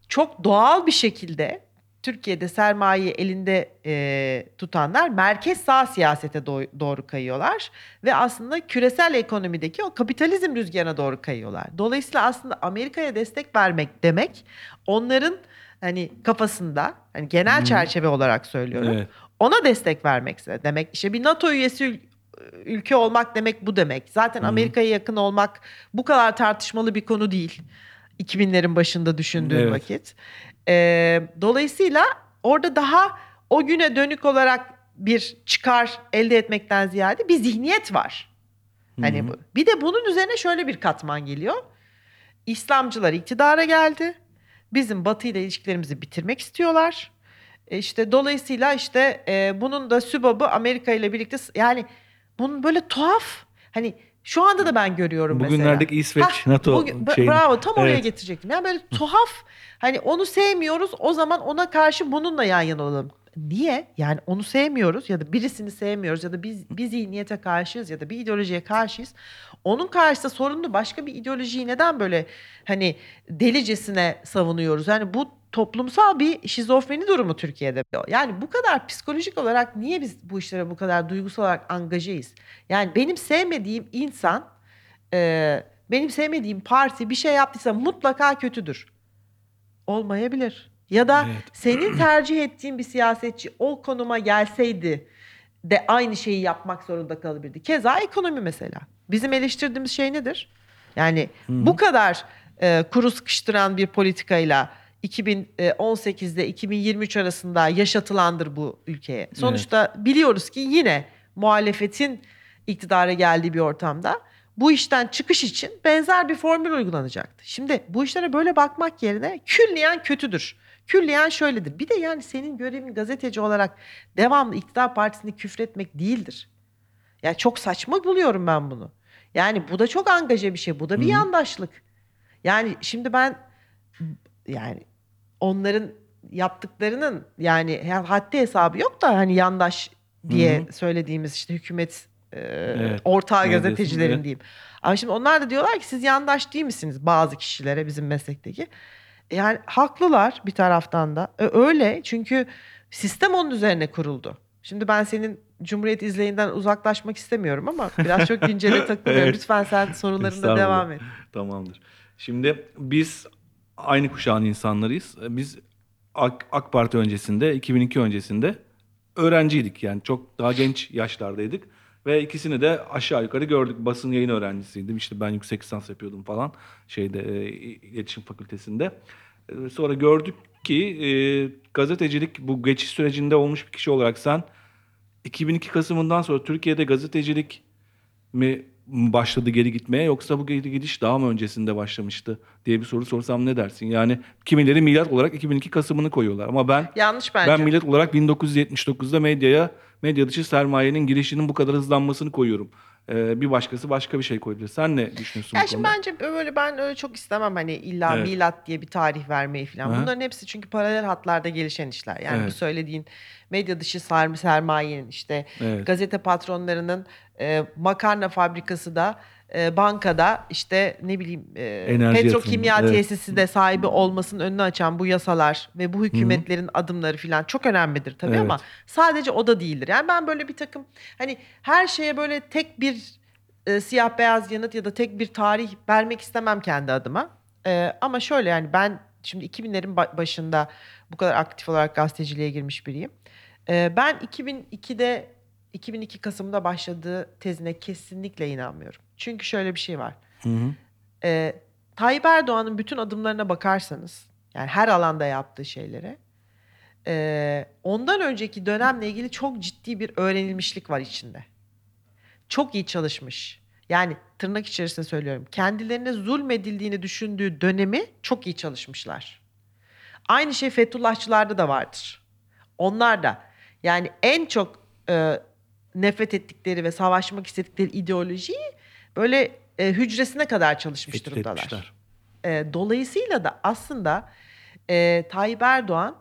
[0.08, 1.67] çok doğal bir şekilde
[2.12, 7.72] Türkiye'de sermayeyi elinde e, tutanlar merkez sağ siyasete do- doğru kayıyorlar
[8.04, 11.66] ve aslında küresel ekonomideki o kapitalizm rüzgarına doğru kayıyorlar.
[11.78, 14.46] Dolayısıyla aslında Amerika'ya destek vermek demek
[14.86, 15.38] onların
[15.82, 18.94] hani kafasında hani genel çerçeve olarak söylüyorum.
[18.94, 19.08] Evet.
[19.40, 22.00] Ona destek vermekse demek işte bir NATO üyesi ül-
[22.66, 24.04] ülke olmak demek bu demek.
[24.10, 24.48] Zaten Hı.
[24.48, 25.62] Amerika'ya yakın olmak
[25.94, 27.62] bu kadar tartışmalı bir konu değil.
[28.24, 29.72] 2000'lerin başında düşündüğün Evet.
[29.72, 30.16] vakit.
[30.68, 32.04] Ee, dolayısıyla
[32.44, 38.30] orada daha o güne dönük olarak bir çıkar elde etmekten ziyade bir zihniyet var.
[39.02, 39.36] Hani bu.
[39.56, 41.56] Bir de bunun üzerine şöyle bir katman geliyor.
[42.46, 44.14] İslamcılar iktidara geldi.
[44.74, 47.12] Bizim Batı ile ilişkilerimizi bitirmek istiyorlar.
[47.68, 51.86] E İşte dolayısıyla işte e, bunun da sübabı Amerika ile birlikte yani
[52.40, 53.96] bunun böyle tuhaf hani
[54.28, 55.58] şu anda da ben görüyorum mesela.
[55.58, 57.32] Bugünlerdeki İsveç Hah, NATO bugün- şeyini.
[57.32, 58.04] Bravo tam oraya Evet.
[58.04, 58.52] getirecektim.
[58.52, 59.30] Yani böyle tuhaf
[59.80, 63.12] hani onu sevmiyoruz o zaman ona karşı bununla yan yana olalım.
[63.38, 63.88] Niye?
[63.98, 68.10] Yani onu sevmiyoruz ya da birisini sevmiyoruz ya da biz bir zihniyete karşıyız ya da
[68.10, 69.14] bir ideolojiye karşıyız.
[69.64, 72.26] Onun karşısında sorunlu başka bir ideolojiyi neden böyle
[72.66, 72.96] hani
[73.30, 74.88] delicesine savunuyoruz?
[74.88, 77.84] Yani bu toplumsal bir şizofreni durumu Türkiye'de.
[78.08, 82.34] Yani bu kadar psikolojik olarak niye biz bu işlere bu kadar duygusal olarak angajeyiz?
[82.70, 84.50] Yani benim sevmediğim insan,
[85.14, 88.88] e, benim sevmediğim parti bir şey yaptıysa mutlaka kötüdür.
[89.88, 90.72] Olmayabilir.
[90.90, 91.44] Ya da Evet.
[91.54, 95.08] senin tercih ettiğin bir siyasetçi o konuma gelseydi
[95.64, 97.64] de aynı şeyi yapmak zorunda kalabilirdi.
[97.64, 98.80] Keza ekonomi mesela.
[99.10, 100.50] Bizim eleştirdiğimiz şey nedir?
[100.96, 102.26] Yani bu kadar
[102.62, 104.70] e, kuru sıkıştıran bir politikayla
[105.04, 109.30] 2018'de 2023 arasında yaşatılandır bu ülkeye.
[109.34, 112.22] Sonuçta biliyoruz ki yine muhalefetin
[112.68, 114.22] iktidara geldiği bir ortamda
[114.58, 117.50] bu işten çıkış için benzer bir formül uygulanacaktı.
[117.50, 120.56] Şimdi bu işlere böyle bakmak yerine külliyen kötüdür.
[120.88, 121.80] Külliyen şöyledir.
[121.80, 123.78] Bir de yani senin görevin gazeteci olarak
[124.18, 126.50] devamlı iktidar partisini küfretmek değildir.
[127.24, 128.92] Yani çok saçma buluyorum ben bunu.
[129.36, 130.80] Yani bu da çok angaje bir şey.
[130.80, 131.12] Bu da bir Hı hı.
[131.12, 131.70] yandaşlık.
[132.44, 133.38] Yani şimdi ben
[134.48, 134.84] yani
[135.40, 135.92] onların
[136.32, 139.92] yaptıklarının yani haddi hesabı yok da hani yandaş
[140.30, 144.24] diye Hı söylediğimiz işte hükümet e, Evet, ortağı gazetecilerin evet.
[144.24, 144.40] diyeyim.
[144.82, 148.68] Ama şimdi onlar da diyorlar ki siz yandaş değil misiniz bazı kişilere bizim meslekteki.
[149.32, 151.34] Yani haklılar bir taraftan da.
[151.40, 152.46] E, öyle çünkü
[152.92, 154.38] sistem onun üzerine kuruldu.
[154.64, 159.24] Şimdi ben senin Cumhuriyet izleyinden uzaklaşmak istemiyorum ama biraz çok güncele takılıyorum.
[159.24, 159.36] Evet.
[159.36, 161.02] Lütfen sen sorularında devam et.
[161.34, 161.80] Tamamdır.
[162.18, 163.28] Şimdi biz
[163.78, 165.16] aynı kuşağın insanlarıyız.
[165.30, 165.58] Biz
[166.16, 168.56] AK, AK Parti öncesinde, 2002 öncesinde
[169.16, 169.84] öğrenciydik.
[169.84, 171.64] Yani çok daha genç yaşlardaydık.
[172.06, 173.76] Ve ikisini de aşağı yukarı gördük.
[173.80, 174.98] Basın yayın öğrencisiydim.
[174.98, 176.54] İşte ben yüksek lisans yapıyordum falan
[176.88, 178.92] şeyde e, iletişim fakültesinde.
[179.50, 181.10] E, Sonra gördük ki e,
[181.74, 184.44] gazetecilik bu geçiş sürecinde olmuş bir kişi olarak sen
[185.28, 187.64] 2002 Kasım'ından sonra Türkiye'de gazetecilik
[188.34, 193.06] mi başladı geri gitmeye yoksa bu geri gidiş daha mı öncesinde başlamıştı diye bir soru
[193.06, 193.86] sorsam ne dersin?
[193.86, 197.52] Yani kimileri milat olarak 2002 Kasım'ını koyuyorlar ama ben Yanlış bence.
[197.52, 202.70] ben millet olarak 1979'da medyaya medya dışı sermayenin girişinin bu kadar hızlanmasını koyuyorum.
[203.10, 204.68] Ee, bir başkası başka bir şey koyabilir.
[204.68, 205.98] Sen ne düşünüyorsun Ya bu şimdi konuda?
[205.98, 208.28] bence böyle ben öyle çok istemem hani illa Evet.
[208.28, 209.92] milat diye bir tarih vermeyi falan.
[209.92, 210.02] Aha.
[210.02, 212.18] Bunların hepsi çünkü paralel hatlarda gelişen işler.
[212.20, 212.54] Yani bu Evet.
[212.54, 213.06] söylediğin
[213.50, 215.88] medya dışı ser- sermayenin işte Evet.
[215.88, 217.06] gazete patronlarının
[217.40, 219.20] e, makarna fabrikası da
[219.56, 223.10] e, bankada işte ne bileyim e, Enerji petrokimya yatırımı, evet.
[223.10, 228.16] tesisi de sahibi olmasının önünü açan bu yasalar ve bu hükümetlerin adımları falan çok önemlidir
[228.18, 228.42] tabii Evet.
[228.42, 229.88] ama sadece o da değildir.
[229.88, 230.86] Yani ben böyle bir takım
[231.18, 233.18] hani her şeye böyle tek bir
[233.68, 237.30] e, siyah beyaz yanıt ya da tek bir tarih vermek istemem kendi adıma.
[237.68, 240.70] E, ama şöyle yani ben şimdi 2000'lerin ba- başında
[241.12, 243.12] bu kadar aktif olarak gazeteciliğe girmiş biriyim.
[243.70, 245.37] E, ben 2002'de
[245.78, 249.02] 2002 Kasım'da başladığı tezine kesinlikle inanmıyorum.
[249.18, 250.14] Çünkü şöyle bir şey var.
[250.42, 250.74] Hı hı.
[251.24, 251.56] E,
[251.96, 256.18] Tayyip Erdoğan'ın bütün adımlarına bakarsanız yani her alanda yaptığı şeylere
[257.08, 261.44] e, ondan önceki dönemle ilgili çok ciddi bir öğrenilmişlik var içinde.
[262.50, 263.62] Çok iyi çalışmış.
[263.90, 265.46] Yani tırnak içerisinde söylüyorum.
[265.52, 269.42] Kendilerine zulmedildiğini düşündüğü dönemi çok iyi çalışmışlar.
[270.28, 272.22] Aynı şey Fethullahçılarda da vardır.
[272.78, 273.42] Onlar da
[273.84, 275.40] yani en çok e,
[276.02, 278.72] nefret ettikleri ve savaşmak istedikleri ideolojiyi
[279.16, 281.58] böyle e, hücresine kadar çalışmış Etki durumdalar.
[281.58, 281.94] etmişler.
[282.46, 284.30] E, dolayısıyla da aslında
[284.90, 286.16] e, Tayyip Erdoğan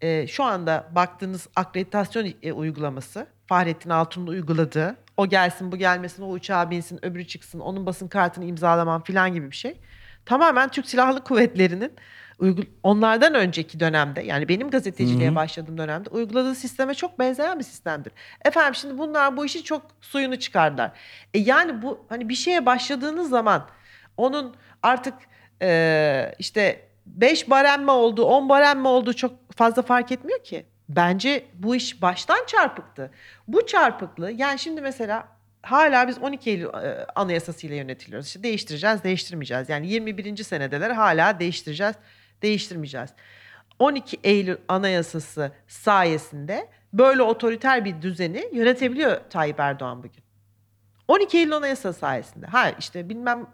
[0.00, 6.30] e, şu anda baktığınız akreditasyon e, uygulaması Fahrettin Altun'un uyguladığı o gelsin bu gelmesin o
[6.30, 9.80] uçağa binsin öbürü çıksın onun basın kartını imzalamam falan gibi bir şey.
[10.26, 11.92] Tamamen Türk Silahlı Kuvvetleri'nin
[12.40, 15.36] uygul- onlardan önceki dönemde yani benim gazeteciliğe Hı hı.
[15.36, 18.12] başladığım dönemde uyguladığı sisteme çok benzeyen bir sistemdir.
[18.44, 20.90] Efendim şimdi bunlar bu işi çok suyunu çıkardılar.
[21.34, 23.68] E yani bu hani bir şeye başladığınız zaman
[24.16, 25.14] onun artık
[25.62, 30.66] e, işte 5 barem mi oldu 10 barem mi oldu çok fazla fark etmiyor ki.
[30.88, 33.10] Bence bu iş baştan çarpıktı.
[33.48, 35.28] Bu çarpıklığı yani şimdi mesela
[35.62, 38.26] hala biz 12 Eylül e, anayasasıyla yönetiliyoruz.
[38.26, 39.68] İşte değiştireceğiz, değiştirmeyeceğiz.
[39.68, 40.36] Yani 21.
[40.36, 41.94] senedeler hala değiştireceğiz,
[42.44, 43.10] değiştirmeyeceğiz.
[43.78, 50.24] 12 Eylül anayasası sayesinde böyle otoriter bir düzeni yönetebiliyor Tayyip Erdoğan bugün.
[51.08, 52.46] 12 Eylül anayasası sayesinde.
[52.46, 53.46] Ha işte bilmem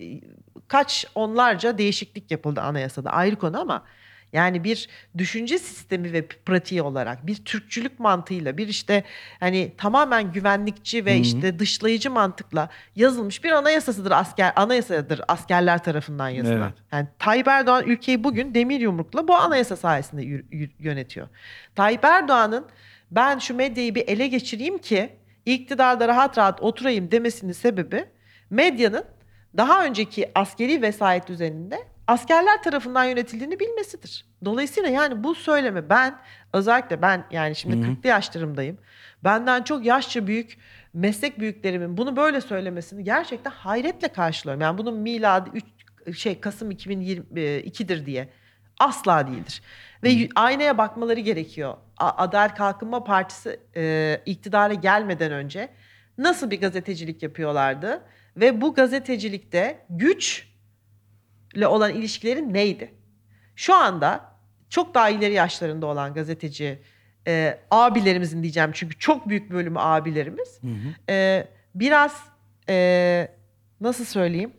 [0.00, 0.20] e,
[0.68, 3.84] kaç onlarca değişiklik yapıldı anayasada ayrı konu ama
[4.32, 9.04] yani bir düşünce sistemi ve pratiği olarak bir Türkçülük mantığıyla bir işte
[9.40, 11.20] hani tamamen güvenlikçi ve Hı hı.
[11.20, 16.60] işte dışlayıcı mantıkla yazılmış bir anayasasıdır asker anayasadır askerler tarafından yazılan.
[16.60, 16.92] Evet.
[16.92, 20.44] Yani Tayyip Erdoğan ülkeyi bugün demir yumrukla bu anayasa sayesinde
[20.78, 21.28] yönetiyor.
[21.74, 22.66] Tayyip Erdoğan'ın
[23.10, 25.10] ben şu medyayı bir ele geçireyim ki
[25.46, 28.04] iktidarda rahat rahat oturayım demesinin sebebi
[28.50, 29.04] medyanın
[29.56, 34.26] daha önceki askeri vesayet düzeninde askerler tarafından yönetildiğini bilmesidir.
[34.44, 36.18] Dolayısıyla yani bu söyleme ben
[36.52, 37.92] özellikle ben yani şimdi Hı hı.
[37.92, 38.78] 40'lı yaşlarımdayım.
[39.24, 40.58] Benden çok yaşça büyük
[40.94, 44.60] meslek büyüklerimin bunu böyle söylemesini gerçekten hayretle karşılıyorum.
[44.60, 45.50] Yani bunun miladı
[46.06, 48.28] 3 şey Kasım 2022'dir diye
[48.78, 49.62] asla değildir.
[50.02, 51.76] Ve y- aynaya bakmaları gerekiyor.
[51.98, 55.68] Adalet Kalkınma Partisi e, iktidara gelmeden önce
[56.18, 58.02] nasıl bir gazetecilik yapıyorlardı
[58.36, 59.86] ve bu gazetecilikte
[61.56, 62.94] güçle olan ilişkileri neydi?
[63.56, 64.32] Şu anda
[64.68, 66.82] çok daha ileri yaşlarında olan gazeteci
[67.26, 71.12] e, abilerimizin diyeceğim çünkü çok büyük bölümü abilerimiz Hı hı.
[71.12, 72.24] e, biraz
[72.68, 73.28] e,
[73.80, 74.52] nasıl söyleyeyim?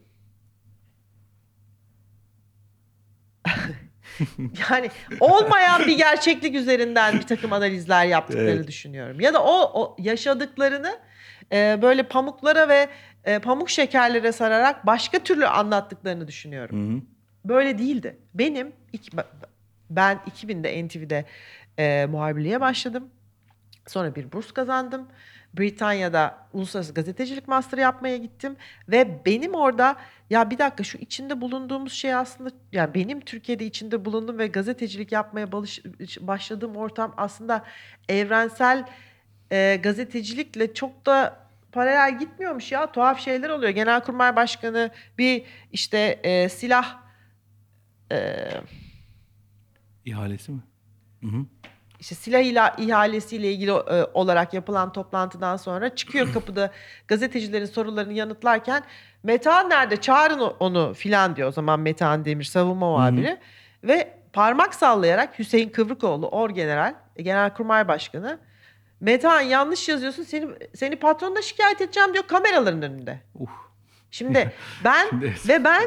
[4.71, 8.67] yani olmayan bir gerçeklik üzerinden bir takım analizler yaptıklarını Evet.
[8.67, 9.19] düşünüyorum.
[9.19, 10.99] Ya da o, o yaşadıklarını
[11.51, 12.89] e, böyle pamuklara ve
[13.28, 16.94] e, pamuk şekerlere sararak başka türlü anlattıklarını düşünüyorum.
[16.94, 17.02] Hı hı.
[17.46, 18.18] Böyle değildi.
[18.34, 19.18] Benim iki,
[19.90, 21.26] Ben 2000'de NTV'de
[21.78, 23.10] e, muhabirliğe başladım.
[23.88, 25.08] Sonra bir burs kazandım.
[25.54, 28.56] Britanya'da uluslararası gazetecilik master yapmaya gittim
[28.90, 29.96] ve benim orada
[30.30, 35.12] ya bir dakika şu içinde bulunduğumuz şey aslında ya benim Türkiye'de içinde bulundum ve gazetecilik
[35.12, 35.52] yapmaya
[36.22, 37.63] başladığım ortam aslında
[38.10, 38.86] evrensel
[39.52, 43.71] e, gazetecilikle çok da paralel gitmiyormuş ya tuhaf şeyler oluyor.
[43.71, 46.97] Genelkurmay Başkanı bir işte e, silah
[48.12, 48.47] e,
[50.06, 50.62] İhalesi mi?
[51.21, 51.45] Hı hı.
[51.99, 56.71] işte silah ila, ihalesiyle ilgili e, olarak yapılan toplantıdan sonra çıkıyor kapıda
[57.08, 58.84] gazetecilerin sorularını yanıtlarken
[59.23, 63.38] Metehan nerede çağırın onu filan diyor o zaman Metehan Demir savunma muhabiri
[63.84, 68.39] ve parmak sallayarak Hüseyin Kıvrıkoğlu Orgeneral Genelkurmay Başkanı
[68.99, 73.19] Metehan yanlış yazıyorsun seni seni patronuna şikayet edeceğim diyor kameraların önünde.
[73.36, 73.49] Uf.
[74.12, 74.51] Şimdi
[74.83, 75.83] ben Şimdi- ve ben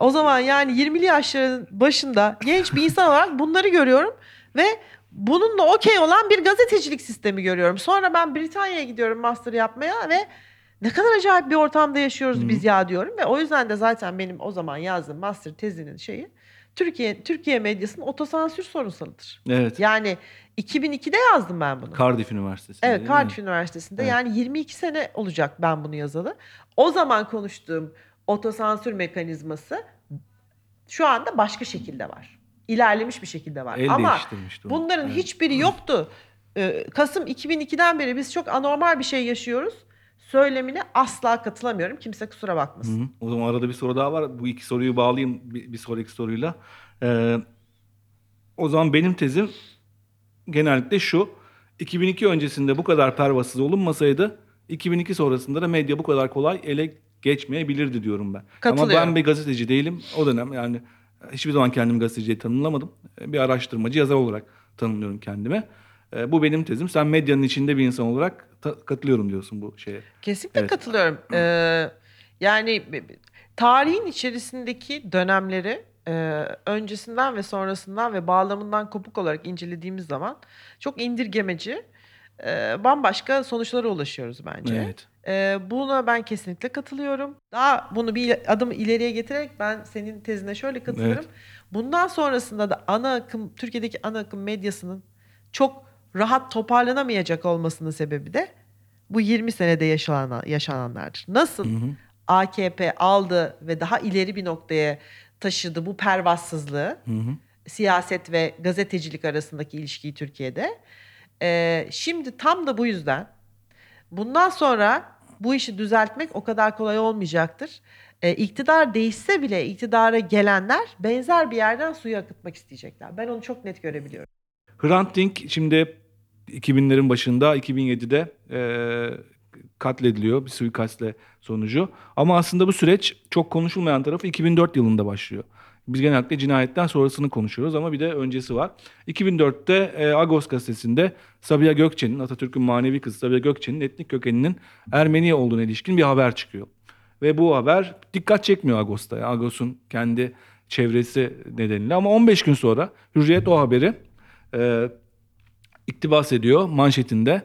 [0.00, 4.14] o zaman yani 20'li yaşların başında genç bir insan olarak bunları görüyorum
[4.56, 4.64] ve
[5.12, 7.78] bununla okey olan bir gazetecilik sistemi görüyorum.
[7.78, 10.26] Sonra ben Britanya'ya gidiyorum master yapmaya ve
[10.82, 12.48] ne kadar acayip bir ortamda yaşıyoruz Hı.
[12.48, 16.30] biz ya diyorum ve o yüzden de zaten benim o zaman yazdığım master tezinin şeyi
[16.76, 19.42] Türkiye Türkiye medyasının otosansür sorunsalıdır.
[19.48, 19.80] Evet.
[19.80, 20.16] Yani
[20.58, 21.96] 2002'de yazdım ben bunu.
[21.98, 22.78] Cardiff Üniversitesi.
[22.82, 24.12] Evet Cardiff Üniversitesi'nde Evet.
[24.12, 26.36] yani 22 sene olacak ben bunu yazalı.
[26.76, 27.94] O zaman konuştuğum
[28.26, 29.82] otosansür mekanizması
[30.88, 32.38] şu anda başka şekilde var.
[32.68, 33.78] İlerlemiş bir şekilde var.
[33.78, 34.18] El Ama
[34.64, 35.16] bunların Evet.
[35.16, 36.10] hiçbiri yoktu.
[36.56, 39.74] Ee, Kasım 2002'den beri biz çok anormal bir şey yaşıyoruz.
[40.30, 41.96] Söylemine asla katılamıyorum.
[41.96, 43.00] Kimse kusura Hı bakmasın.
[43.00, 43.08] hı.
[43.20, 44.38] O zaman arada bir soru daha var.
[44.38, 46.54] Bu iki soruyu bağlayayım bir, bir sonraki soruyla.
[47.02, 47.36] Ee,
[48.56, 49.50] o zaman benim tezim
[50.50, 51.28] genellikle şu.
[51.78, 54.38] 2002 öncesinde bu kadar pervasız olunmasaydı
[54.68, 58.42] 2002 sonrasında da medya bu kadar kolay ele geçmeyebilirdi diyorum ben.
[58.70, 60.02] Ama ben bir gazeteci değilim.
[60.18, 60.80] O dönem yani
[61.32, 62.92] hiçbir zaman kendimi gazeteci diye tanımlamadım.
[63.20, 64.44] Bir araştırmacı, yazar olarak
[64.76, 65.64] tanımlıyorum kendimi.
[66.16, 66.88] Ee, bu benim tezim.
[66.88, 68.46] Sen medyanın içinde bir insan olarak
[68.86, 70.00] katılıyorum diyorsun bu şeye.
[70.22, 70.70] Kesinlikle Evet.
[70.70, 71.18] katılıyorum.
[71.32, 71.90] Ee,
[72.40, 72.82] yani
[73.56, 80.36] tarihin içerisindeki dönemleri e, öncesinden ve sonrasından ve bağlamından kopuk olarak incelediğimiz zaman
[80.78, 81.82] çok indirgemeci,
[82.46, 84.74] e, bambaşka sonuçlara ulaşıyoruz bence.
[84.74, 85.06] Evet.
[85.26, 87.36] Ee, buna ben kesinlikle katılıyorum.
[87.52, 91.24] Daha bunu bir adım ileriye getirerek ben senin tezine şöyle katılıyorum.
[91.72, 95.02] Bundan sonrasında da ana akım Türkiye'deki ana akım medyasının
[95.52, 98.48] çok rahat toparlanamayacak olmasının sebebi de
[99.10, 101.24] bu 20 senede yaşanan, yaşananlardır.
[101.28, 101.90] Nasıl Hı hı.
[102.26, 104.98] AKP aldı ve daha ileri bir noktaya
[105.40, 107.36] taşıdı bu pervasızlığı Hı hı.
[107.68, 110.78] siyaset ve gazetecilik arasındaki ilişkiyi Türkiye'de.
[111.42, 113.26] Ee, şimdi tam da bu yüzden
[114.10, 117.80] bundan sonra bu işi düzeltmek o kadar kolay olmayacaktır.
[118.22, 123.16] Ee, iktidar değişse bile iktidara gelenler benzer bir yerden suyu akıtmak isteyecekler.
[123.16, 124.32] Ben onu çok net görebiliyorum.
[124.78, 125.99] Hrant Dink şimdi
[126.58, 128.60] 2000'lerin başında 2007'de e,
[129.78, 131.88] katlediliyor bir suikastle sonucu.
[132.16, 135.44] Ama aslında bu süreç çok konuşulmayan tarafı 2004 yılında başlıyor.
[135.88, 138.70] Biz genellikle cinayetten sonrasını konuşuyoruz ama bir de öncesi var.
[139.08, 144.56] 2004'te e, Agos gazetesinde Sabiha Gökçen'in, Atatürk'ün manevi kızı Sabiha Gökçen'in etnik kökeninin
[144.92, 146.66] Ermeni olduğuna ilişkin bir haber çıkıyor.
[147.22, 149.16] Ve bu haber dikkat çekmiyor Agos'ta.
[149.16, 150.32] Yani Agos'un kendi
[150.68, 151.94] çevresi nedeniyle.
[151.94, 153.94] Ama 15 gün sonra Hürriyet o haberi
[154.54, 154.88] e,
[156.00, 157.42] iktibas ediyor manşetinde.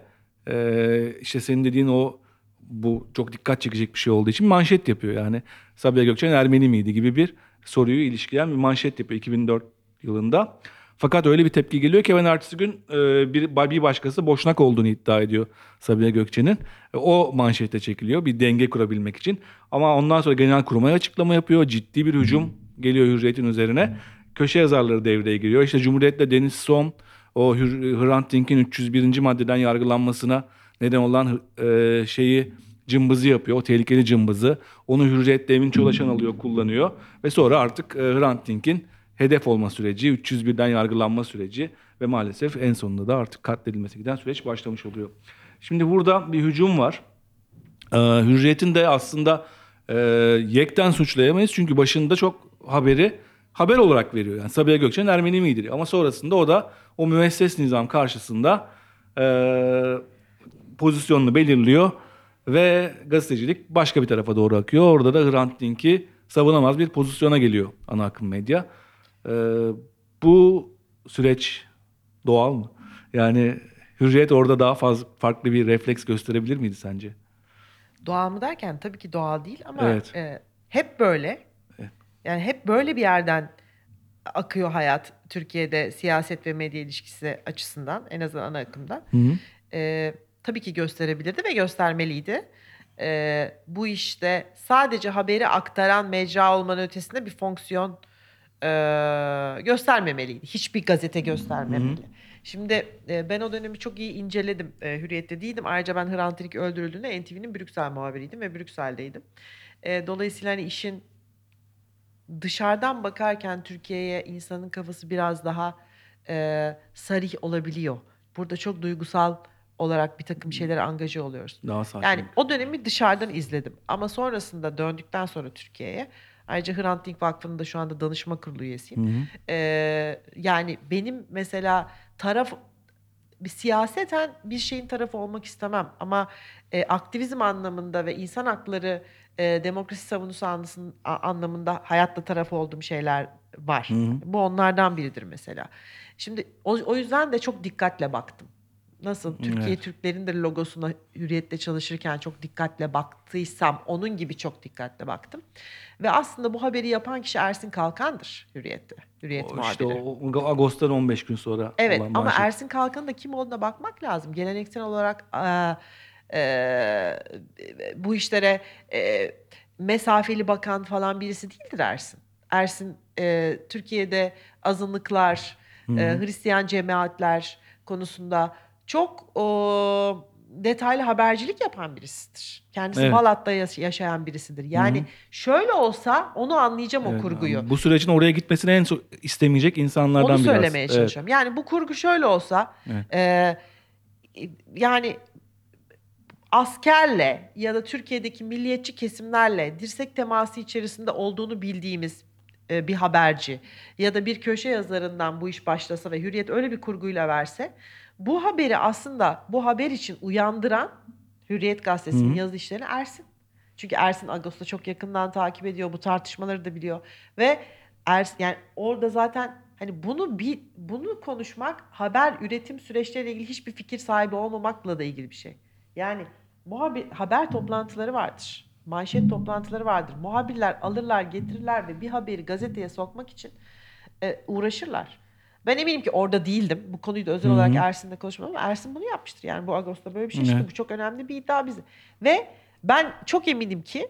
[0.47, 2.17] E, işte senin dediğin o
[2.59, 5.13] bu çok dikkat çekecek bir şey olduğu için manşet yapıyor.
[5.13, 5.41] Yani
[5.75, 7.33] Sabiha Gökçen Ermeni miydi gibi bir
[7.65, 9.63] soruyu ilişkilen bir manşet yapıyor 2004
[10.03, 10.59] yılında.
[10.97, 14.87] Fakat öyle bir tepki geliyor ki hemen ertesi gün e, bir, bir başkası boşnak olduğunu
[14.87, 15.47] iddia ediyor
[15.79, 16.57] Sabiha Gökçen'in.
[16.93, 19.39] E, o manşete çekiliyor bir denge kurabilmek için.
[19.71, 21.67] Ama ondan sonra genel kurmaya açıklama yapıyor.
[21.67, 23.97] Ciddi bir hücum geliyor Hürriyet'in üzerine.
[24.35, 25.63] Köşe yazarları devreye giriyor.
[25.63, 26.93] İşte Cumhuriyet'le Deniz Son
[27.35, 29.19] o Hrant Dink'in 301.
[29.19, 30.45] maddeden yargılanmasına
[30.81, 32.53] neden olan e, şeyi
[32.87, 33.57] cımbızı yapıyor.
[33.57, 34.57] O tehlikeli cımbızı.
[34.87, 36.91] Onu Hürriyet'te Emin Çolaşan alıyor, kullanıyor.
[37.23, 38.85] Ve sonra artık e, Hrant Dink'in
[39.15, 41.69] hedef olma süreci, 301'den yargılanma süreci
[42.01, 45.09] ve maalesef en sonunda da artık katledilmesi giden süreç başlamış oluyor.
[45.61, 47.01] Şimdi burada bir hücum var.
[47.93, 49.45] Ee, Hürriyet'in de aslında
[49.89, 49.95] e,
[50.49, 53.19] yekten suçlayamayız çünkü başında çok haberi
[53.53, 54.37] haber olarak veriyor.
[54.37, 55.69] Yani Sabiha Gökçen Ermeni miydi?
[55.71, 58.69] Ama sonrasında o da o müesses nizam karşısında
[59.17, 59.25] e,
[60.77, 61.91] pozisyonunu belirliyor
[62.47, 64.83] ve gazetecilik başka bir tarafa doğru akıyor.
[64.83, 68.65] Orada da Hrant Dink'i savunamaz bir pozisyona geliyor ana akım medya.
[69.25, 69.31] Ee,
[70.23, 70.69] bu
[71.07, 71.65] süreç
[72.25, 72.71] doğal mı?
[73.13, 73.59] Yani
[73.99, 77.13] Hürriyet orada daha fazla farklı bir refleks gösterebilir miydi sence?
[78.05, 80.15] Doğal mı derken tabii ki doğal değil ama Evet.
[80.15, 81.43] e, hep böyle.
[81.79, 81.91] Evet.
[82.25, 83.51] Yani hep böyle bir yerden
[84.33, 89.03] akıyor hayat Türkiye'de siyaset ve medya ilişkisi açısından en azından ana akımdan.
[89.11, 89.31] Hı hı.
[89.73, 90.13] Ee,
[90.43, 92.45] tabii ki gösterebilirdi ve göstermeliydi.
[92.99, 97.99] Ee, bu işte sadece haberi aktaran mecra olmanın ötesinde bir fonksiyon
[98.63, 98.67] e,
[99.61, 100.45] göstermemeliydi.
[100.45, 102.01] Hiçbir gazete göstermemeli.
[102.43, 104.71] Şimdi e, ben o dönemi çok iyi inceledim.
[104.81, 105.65] E, Hürriyet'te değildim.
[105.67, 109.21] Ayrıca ben Hrant Dink öldürüldüğünde NTV'nin Brüksel muhabiriydim ve Brüksel'deydim.
[109.83, 111.03] E, dolayısıyla hani işin
[112.41, 115.75] dışarıdan bakarken Türkiye'ye insanın kafası biraz daha
[116.29, 117.97] e, sarih olabiliyor.
[118.37, 119.35] Burada çok duygusal
[119.77, 121.59] olarak bir takım şeylere angaje oluyoruz.
[121.67, 122.07] Daha sakin.
[122.07, 123.77] Yani o dönemi dışarıdan izledim.
[123.87, 126.07] Ama sonrasında döndükten sonra Türkiye'ye
[126.47, 129.07] ayrıca Hrant Dink Vakfı'nın da şu anda danışma kurulu üyesiyim.
[129.07, 129.23] Hı hı.
[129.49, 132.53] Ee, yani benim mesela taraf
[133.41, 136.27] bir siyaseten bir şeyin tarafı olmak istemem ama
[136.71, 139.03] e, aktivizm anlamında ve insan hakları
[139.37, 143.27] e, demokrasi savunusu anlasın- a- anlamında hayatta tarafı olduğum şeyler
[143.57, 143.89] var.
[143.89, 144.11] Hı hı.
[144.25, 145.65] Bu onlardan biridir mesela.
[146.17, 148.47] Şimdi o, o yüzden de çok dikkatle baktım.
[149.03, 149.81] Nasıl Türkiye Evet.
[149.81, 155.41] Türklerin de logosuna hürriyetle çalışırken çok dikkatle baktıysam onun gibi çok dikkatle baktım.
[156.01, 158.95] Ve aslında bu haberi yapan kişi Ersin Kalkan'dır Hürriyet'te.
[159.23, 159.71] Hürriyet O muhabiri.
[159.71, 162.31] işte o, o Ağustos'tan 15 gün sonra Evet ama.
[162.31, 164.33] Ersin Kalkan'ın da kim olduğuna bakmak lazım.
[164.33, 165.77] Geleneksel olarak eee,
[166.33, 167.19] eee,
[167.95, 168.61] bu işlere
[168.91, 169.37] eee,
[169.79, 172.19] mesafeli bakan falan birisi değildir Ersin.
[172.51, 175.57] Ersin eee, Türkiye'de azınlıklar,
[175.89, 178.55] eee, Hristiyan cemaatler konusunda
[178.87, 182.63] çok o, detaylı habercilik yapan birisidir.
[182.73, 183.13] Kendisi Evet.
[183.13, 184.63] Balat'ta yaş- yaşayan birisidir.
[184.63, 187.69] Yani şöyle olsa onu anlayacağım o Evet, kurguyu.
[187.69, 190.45] Bu sürecin oraya gitmesini en çok istemeyecek insanlardan Onu biraz.
[190.55, 190.95] söylemeye Evet.
[190.95, 191.27] çalışıyorum.
[191.27, 193.05] Yani bu kurgu şöyle olsa Evet.
[193.13, 193.57] e,
[194.75, 195.17] yani
[196.55, 202.23] askerle ya da Türkiye'deki milliyetçi kesimlerle dirsek teması içerisinde olduğunu bildiğimiz
[202.69, 203.59] e, bir haberci
[203.97, 207.73] ya da bir köşe yazarından bu iş başlasa ve Hürriyet öyle bir kurguyla verse
[208.19, 210.91] bu haberi aslında bu haber için uyandıran
[211.49, 212.37] Hürriyet Gazetesi'nin Hı hı.
[212.37, 213.25] yazı işlerini Ersin.
[213.77, 215.93] Çünkü Ersin Ağustos'ta çok yakından takip ediyor.
[215.93, 216.99] Bu tartışmaları da biliyor.
[217.37, 217.59] Ve
[218.05, 223.97] Ersin yani orada zaten hani bunu bir bunu konuşmak haber üretim süreçleriyle ilgili hiçbir fikir
[223.97, 225.57] sahibi olmamakla da ilgili bir şey.
[225.95, 226.25] Yani
[226.65, 228.65] muhabir, haber toplantıları vardır.
[228.85, 230.13] Manşet toplantıları vardır.
[230.21, 233.51] Muhabirler alırlar, getirirler ve bir haberi gazeteye sokmak için
[234.23, 235.19] e, uğraşırlar.
[235.65, 236.83] Ben eminim ki orada değildim.
[236.87, 239.47] Bu konuyu da özel olarak Ersin'le konuşmadım ama Ersin bunu yapmıştır.
[239.47, 240.57] Yani bu Ağustos'ta böyle bir şey çıktı.
[240.59, 240.69] Evet.
[240.69, 241.81] Bu çok önemli bir iddia bize.
[242.23, 242.47] Ve
[242.83, 244.07] ben çok eminim ki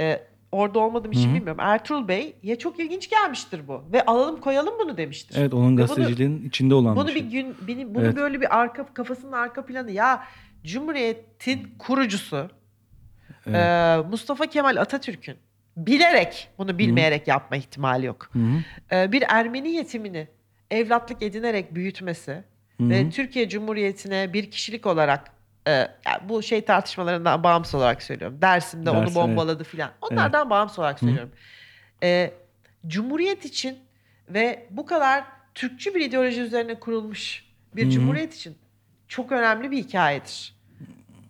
[0.00, 0.20] e,
[0.52, 1.34] orada olmadığım için Hı hı.
[1.36, 1.60] bilmiyorum.
[1.60, 3.82] Ertuğrul Bey ya çok ilginç gelmiştir bu.
[3.92, 5.36] Ve alalım koyalım bunu demiştir.
[5.38, 7.28] Evet onun Ve bunu- gazeteciliğin içinde olan Bunu bir bir şey.
[7.30, 8.16] gün benim bunu Evet.
[8.16, 10.24] böyle bir arka kafasının arka planı ya
[10.64, 12.50] Cumhuriyet'in kurucusu
[13.46, 13.56] Evet.
[13.56, 15.36] e, Mustafa Kemal Atatürk'ün
[15.76, 18.30] bilerek bunu bilmeyerek yapma ihtimali yok.
[18.32, 18.96] Hı hı.
[18.96, 20.28] E, bir Ermeni yetimini
[20.70, 22.90] evlatlık edinerek büyütmesi Hı hı.
[22.90, 25.30] ve Türkiye Cumhuriyeti'ne bir kişilik olarak
[25.66, 25.70] e,
[26.06, 28.38] yani bu şey tartışmalarından bağımsız olarak söylüyorum.
[28.42, 29.90] Dersim'de onu Dersim, bombaladı filan.
[30.00, 31.06] Onlardan bağımsız olarak Hı.
[31.06, 31.32] söylüyorum.
[32.02, 32.30] E,
[32.86, 33.78] Cumhuriyet için
[34.28, 37.44] ve bu kadar Türkçü bir ideoloji üzerine kurulmuş
[37.76, 37.90] bir Hı hı.
[37.90, 38.56] cumhuriyet için
[39.14, 40.54] çok önemli bir hikayedir.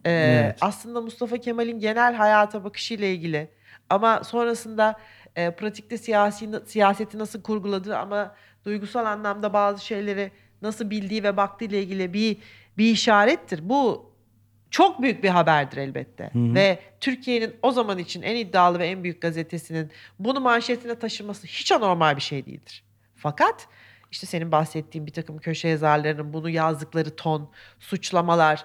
[0.05, 0.59] E, Evet.
[0.61, 3.49] Aslında Mustafa Kemal'in genel hayata bakışıyla ilgili
[3.91, 5.01] ama sonrasında
[5.37, 10.30] e, pratikte siyasi siyaseti nasıl kurguladığı ama duygusal anlamda bazı şeyleri
[10.62, 12.37] nasıl bildiği ve baktığı ile ilgili bir
[12.78, 13.68] bir işarettir.
[13.68, 14.12] Bu
[14.70, 16.30] çok büyük bir haberdir elbette.
[16.32, 16.55] Hı hı.
[16.55, 21.72] Ve Türkiye'nin o zaman için en iddialı ve en büyük gazetesinin bunu manşetine taşıması hiç
[21.72, 22.85] anormal bir şey değildir.
[23.16, 23.68] Fakat
[24.15, 28.65] işte senin bahsettiğin bir takım köşe yazarlarının bunu yazdıkları ton, suçlamalar,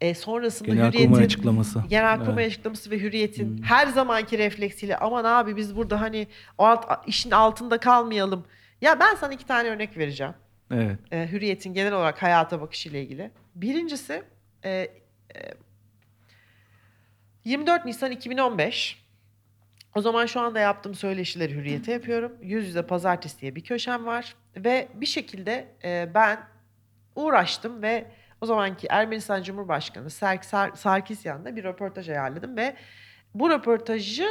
[0.00, 1.82] e, sonrasında Genelkurmay Hürriyet'in açıklaması.
[1.88, 2.52] Genelkurmay Evet.
[2.52, 6.26] açıklaması ve Hürriyet'in her zamanki refleksiyle aman abi biz burada hani
[6.58, 8.44] o alt, işin altında kalmayalım.
[8.80, 10.34] Ya ben sana iki tane örnek vereceğim.
[10.70, 10.98] Evet.
[11.10, 13.30] E, Hürriyet'in genel olarak hayata bakışıyla ilgili.
[13.54, 14.22] Birincisi
[14.64, 14.88] e, e,
[17.44, 19.04] 24 Nisan 2015.
[19.94, 22.32] O zaman şu anda yaptığım söyleşileri Hürriyet'e yapıyorum.
[22.42, 24.34] Yüz yüze pazartesi diye bir köşem var.
[24.64, 26.38] Ve bir şekilde e, ben
[27.14, 28.06] uğraştım ve
[28.40, 32.74] o zamanki Ermenistan Cumhurbaşkanı Sark, Sar, Sarkisyan'da bir röportaj ayarladım ve
[33.34, 34.28] bu röportajı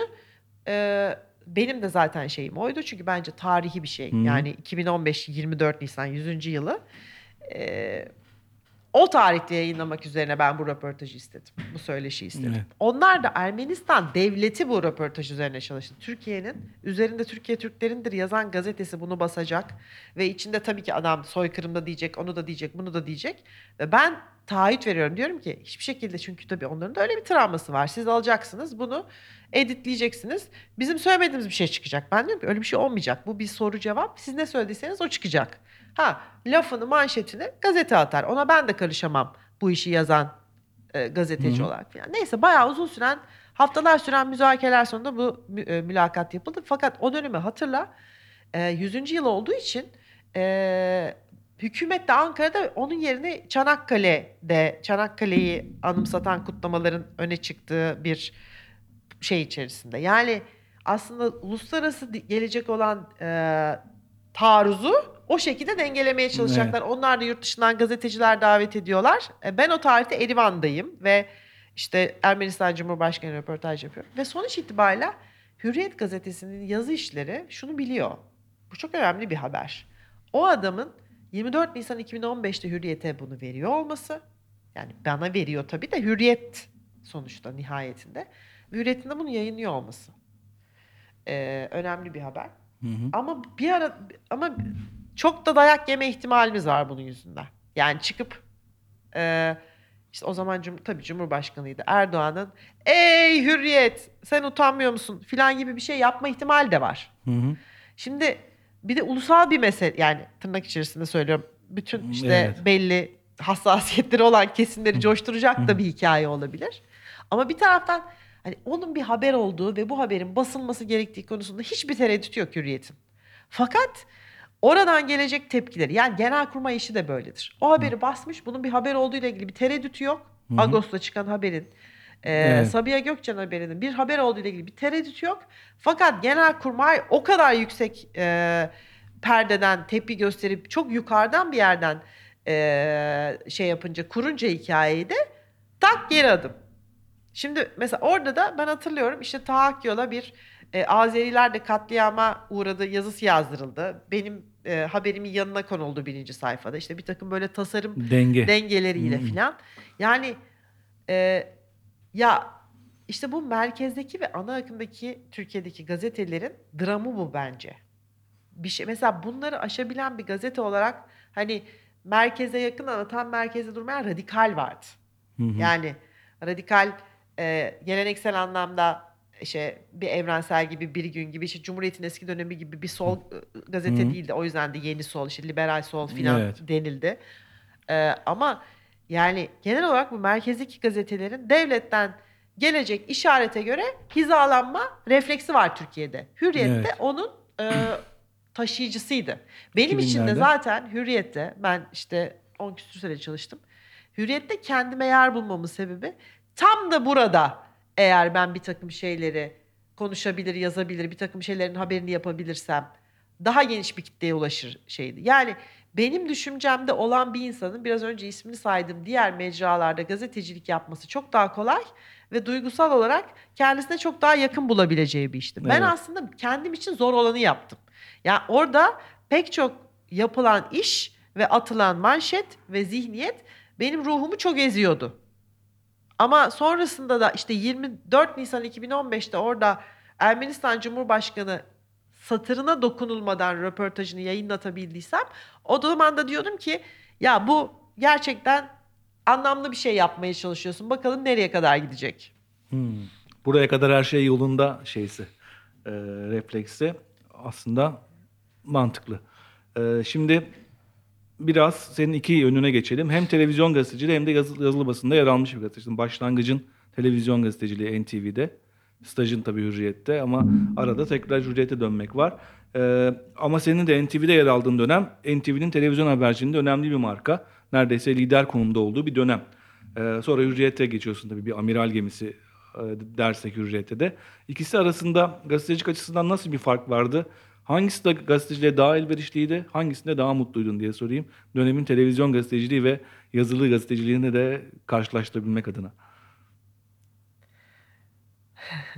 [0.67, 1.15] e,
[1.47, 4.11] benim de zaten şeyim oydu çünkü bence tarihi bir şey.
[4.11, 4.17] Hı.
[4.17, 6.45] Yani 2015 24 Nisan 100.
[6.45, 6.80] yılı.
[7.55, 8.05] E,
[8.93, 11.53] o tarihte yayınlamak üzerine ben bu röportajı istedim.
[11.73, 12.53] Bu söyleşiyi istedim.
[12.55, 12.65] Evet.
[12.79, 15.95] Onlar da Ermenistan devleti bu röportaj üzerine çalıştı.
[15.99, 19.73] Türkiye'nin üzerinde Türkiye Türklerindir yazan gazetesi bunu basacak
[20.17, 23.43] ve içinde tabii ki adam soykırımda diyecek, onu da diyecek, bunu da diyecek
[23.79, 25.17] ve ben taahhüt veriyorum.
[25.17, 27.88] Diyorum ki hiçbir şekilde çünkü tabii onların da öyle bir travması var.
[27.88, 29.05] Siz alacaksınız bunu
[29.53, 30.47] editleyeceksiniz.
[30.79, 32.11] Bizim söylemediğimiz bir şey çıkacak.
[32.11, 33.27] Ben diyorum ki öyle bir şey olmayacak.
[33.27, 34.19] Bu bir soru cevap.
[34.19, 35.59] Siz ne söylediyseniz o çıkacak.
[35.98, 38.24] Ha lafını manşetini gazete atar.
[38.24, 40.36] Ona ben de karışamam bu işi yazan
[40.93, 41.68] e, gazeteci Hı hı.
[41.68, 42.14] olarak falan.
[42.14, 43.20] Neyse bayağı uzun süren
[43.54, 46.62] haftalar süren müzakereler sonunda bu e, mülakat yapıldı.
[46.66, 47.93] Fakat o dönemi hatırla
[48.54, 49.12] e, 100.
[49.12, 49.86] yıl olduğu için
[50.36, 51.16] e,
[51.60, 58.34] hükümet de Ankara'da onun yerine Çanakkale'de Çanakkale'yi anımsatan kutlamaların öne çıktığı bir
[59.22, 59.98] şey içerisinde.
[59.98, 60.41] Yani
[60.86, 63.80] aslında uluslararası gelecek olan e,
[64.34, 66.82] taarruzu o şekilde dengelemeye çalışacaklar.
[66.82, 69.30] Onlar da yurt dışından gazeteciler davet ediyorlar.
[69.45, 71.25] E, ben o tarihte Erivan'dayım ve
[71.75, 74.11] işte Ermenistan Cumhurbaşkanı röportaj yapıyorum.
[74.17, 75.09] Ve sonuç itibariyle
[75.63, 78.17] Hürriyet gazetesinin yazı işleri şunu biliyor.
[78.71, 79.88] Bu çok önemli bir haber.
[80.34, 80.91] O adamın
[81.32, 84.21] 24 Nisan 2015'te Hürriyet'e bunu veriyor olması.
[84.75, 86.69] Yani bana veriyor tabii de Hürriyet
[87.03, 88.28] sonuçta nihayetinde.
[88.73, 90.11] Ve Hürriyet'in de bunu yayınlıyor olması.
[91.28, 92.49] Ee, önemli bir haber.
[92.82, 93.09] Hı hı.
[93.13, 93.97] Ama bir ara
[94.30, 94.55] ama
[95.18, 97.45] çok da dayak yeme ihtimalimiz var bunun yüzünden.
[97.76, 98.41] Yani çıkıp
[99.15, 99.55] e,
[100.13, 102.49] işte o zaman cum tabii Cumhurbaşkanıydı Erdoğan'ın
[102.86, 107.11] ey hürriyet sen utanmıyor musun filan gibi bir şey yapma ihtimali de var.
[107.26, 107.55] Hı hı.
[107.95, 108.38] Şimdi
[108.84, 111.45] bir de ulusal bir mesele yani tırnak içerisinde söylüyorum.
[111.70, 112.65] Bütün işte Evet.
[112.65, 116.82] belli hassasiyetleri olan kesimleri coşturacak da bir hikaye olabilir.
[117.32, 118.05] Ama bir taraftan
[118.43, 122.95] hani onun bir haber olduğu ve bu haberin basılması gerektiği konusunda hiçbir tereddüt yok hürriyetin.
[123.49, 124.05] Fakat
[124.62, 127.58] oradan gelecek tepkileri yani genelkurmay işi de böyledir.
[127.62, 130.32] O haberi basmış bunun bir haber olduğu ile ilgili bir tereddütü yok.
[130.47, 130.62] Hı hı.
[130.62, 131.70] Ağustos'ta çıkan haberin
[132.24, 132.68] e, Evet.
[132.68, 135.43] Sabiha Gökçen haberinin bir haber olduğu ile ilgili bir tereddüt yok.
[135.80, 138.70] Fakat genelkurmay o kadar yüksek e,
[139.22, 142.01] perdeden tepki gösterip çok yukarıdan bir yerden
[142.47, 145.16] e, şey yapınca kurunca hikayeyi de
[145.80, 146.53] tak geri adım.
[147.34, 150.34] Şimdi mesela orada da ben hatırlıyorum işte Tahakkyo'la bir
[150.74, 154.03] e, Azeriler de katliama uğradı yazısı yazdırıldı.
[154.11, 156.78] Benim e, haberimin yanına konuldu birinci sayfada.
[156.78, 158.47] İşte bir takım böyle tasarım Denge.
[158.47, 159.26] dengeleriyle Hmm.
[159.28, 159.57] filan.
[159.99, 160.36] Yani
[161.09, 161.47] e,
[162.13, 162.47] ya
[163.07, 167.76] işte bu merkezdeki ve ana akımdaki Türkiye'deki gazetelerin dramı bu bence.
[168.51, 171.03] Bir şey mesela bunları aşabilen bir gazete olarak
[171.36, 171.63] hani
[172.03, 174.86] merkeze yakın ama tam merkezde durmayan radikal vardı.
[175.38, 175.57] Hı hı.
[175.59, 175.95] Yani
[176.45, 176.91] radikal
[177.39, 179.07] e, geleneksel anlamda
[179.41, 183.21] işte bir evrensel gibi bir gün gibi işte Cumhuriyet'in eski dönemi gibi bir sol e,
[183.67, 184.33] gazete Hı değildi.
[184.33, 186.57] O yüzden de yeni sol işte liberal sol filan Evet.
[186.67, 187.17] denildi.
[187.89, 188.63] E, ama
[189.09, 192.13] yani genel olarak bu merkezdeki gazetelerin devletten
[192.57, 193.83] gelecek işarete göre
[194.15, 196.27] hizalanma refleksi var Türkiye'de.
[196.41, 196.95] Hürriyet de Evet.
[196.99, 197.31] onun
[197.61, 197.83] e,
[198.53, 199.39] taşıyıcısıydı.
[199.75, 200.35] Benim için de 2000'lerde.
[200.35, 203.59] zaten Hürriyet'te ben işte 10 küsur sene çalıştım.
[204.17, 206.13] Hürriyet'te kendime yer bulmamın sebebi
[206.55, 207.66] tam da burada
[207.98, 209.54] eğer ben bir takım şeyleri
[209.95, 212.91] konuşabilir, yazabilir, bir takım şeylerin haberini yapabilirsem
[213.45, 215.22] daha geniş bir kitleye ulaşır şeydi.
[215.24, 215.56] Yani
[215.93, 221.54] benim düşüncemde olan bir insanın biraz önce ismini saydığım diğer mecralarda gazetecilik yapması çok daha
[221.54, 221.82] kolay
[222.32, 225.66] ve duygusal olarak kendisine çok daha yakın bulabileceği bir işti.
[225.66, 225.84] Ben Evet.
[225.84, 227.80] aslında kendim için zor olanı yaptım.
[228.24, 229.76] Yani orada pek çok
[230.12, 233.36] yapılan iş ve atılan manşet ve zihniyet
[233.80, 235.20] benim ruhumu çok eziyordu.
[236.20, 239.82] Ama sonrasında da işte 24 Nisan 2015'te orada
[240.20, 241.61] Ermenistan Cumhurbaşkanı
[242.13, 245.24] satırına dokunulmadan röportajını yayınlatabildiysem
[245.63, 246.82] o zaman da diyordum ki
[247.20, 248.70] ya bu gerçekten
[249.26, 250.89] anlamlı bir şey yapmaya çalışıyorsun.
[250.89, 252.36] Bakalım nereye kadar gidecek.
[252.70, 252.95] Hmm.
[253.45, 255.24] Buraya kadar her şey yolunda şeysi.
[255.86, 255.91] E,
[256.32, 256.93] refleksi
[257.43, 258.01] aslında
[258.63, 259.20] mantıklı.
[259.78, 260.49] E, şimdi
[261.39, 263.09] biraz senin iki yönüne geçelim.
[263.09, 265.97] Hem televizyon gazeteciliği hem de yazılı, yazılı basında yer almış bir gazetecisin.
[265.97, 266.61] Başlangıcın
[266.95, 268.57] televizyon gazeteciliği NTV'de.
[269.03, 272.33] Stajın tabii Hürriyet'te ama arada tekrar Hürriyet'e dönmek var.
[272.75, 277.45] E, ama senin de NTV'de yer aldığın dönem NTV'nin televizyon haberciliğinde önemli bir marka.
[277.73, 279.41] Neredeyse lider konumda olduğu bir dönem.
[279.97, 282.27] E, sonra Hürriyet'e geçiyorsun tabii bir amiral gemisi
[282.75, 282.81] e,
[283.17, 284.15] dersek Hürriyet'te de.
[284.47, 287.25] İkisi arasında gazetecilik açısından nasıl bir fark vardı?
[287.68, 291.26] Hangisi de gazeteciliğe daha elverişliydi, hangisinde daha mutluydun diye sorayım.
[291.55, 292.99] Dönemin televizyon gazeteciliği ve
[293.34, 295.93] yazılı gazeteciliğini de karşılaştırabilmek adına.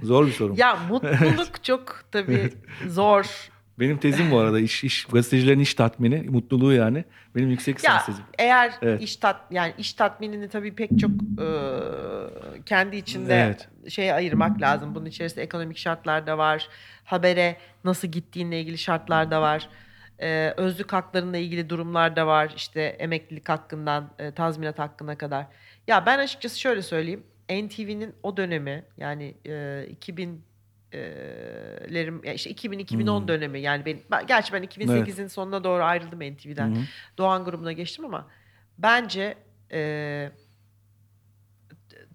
[0.02, 0.54] Zor bir soru.
[0.58, 2.50] Ya mutluluk çok tabii
[2.88, 3.50] zor.
[3.80, 7.04] Benim tezim bu arada iş, iş gazetecilerin iş tatmini, mutluluğu yani.
[7.36, 8.24] Benim yüksek lisans tezim.
[8.38, 9.02] eğer Evet.
[9.02, 11.48] iş tat yani iş tatminini tabii pek çok e,
[12.66, 13.68] kendi içinde Evet.
[13.90, 14.96] şeye ayırmak lazım.
[14.96, 16.70] Bunun içerisinde ekonomik şartlar da var.
[17.04, 19.70] Habere nasıl gittiğinle ilgili şartlar da var.
[20.22, 22.54] Ee, özlük haklarıyla ilgili durumlar da var.
[22.56, 25.46] İşte emeklilik hakkından e, tazminat hakkına kadar.
[25.88, 27.24] Ya ben açıkçası şöyle söyleyeyim.
[27.50, 30.38] NTV'nin o dönemi yani e, 2000 e,
[31.94, 33.28] lerim ya işte 2000-2010 Hmm.
[33.28, 36.76] dönemi yani ben, gerçi ben 2008'in sonuna doğru ayrıldım NTV'den.
[36.76, 36.80] Hı.
[37.18, 38.28] Doğan grubuna geçtim ama
[38.78, 39.36] bence
[39.72, 40.32] e,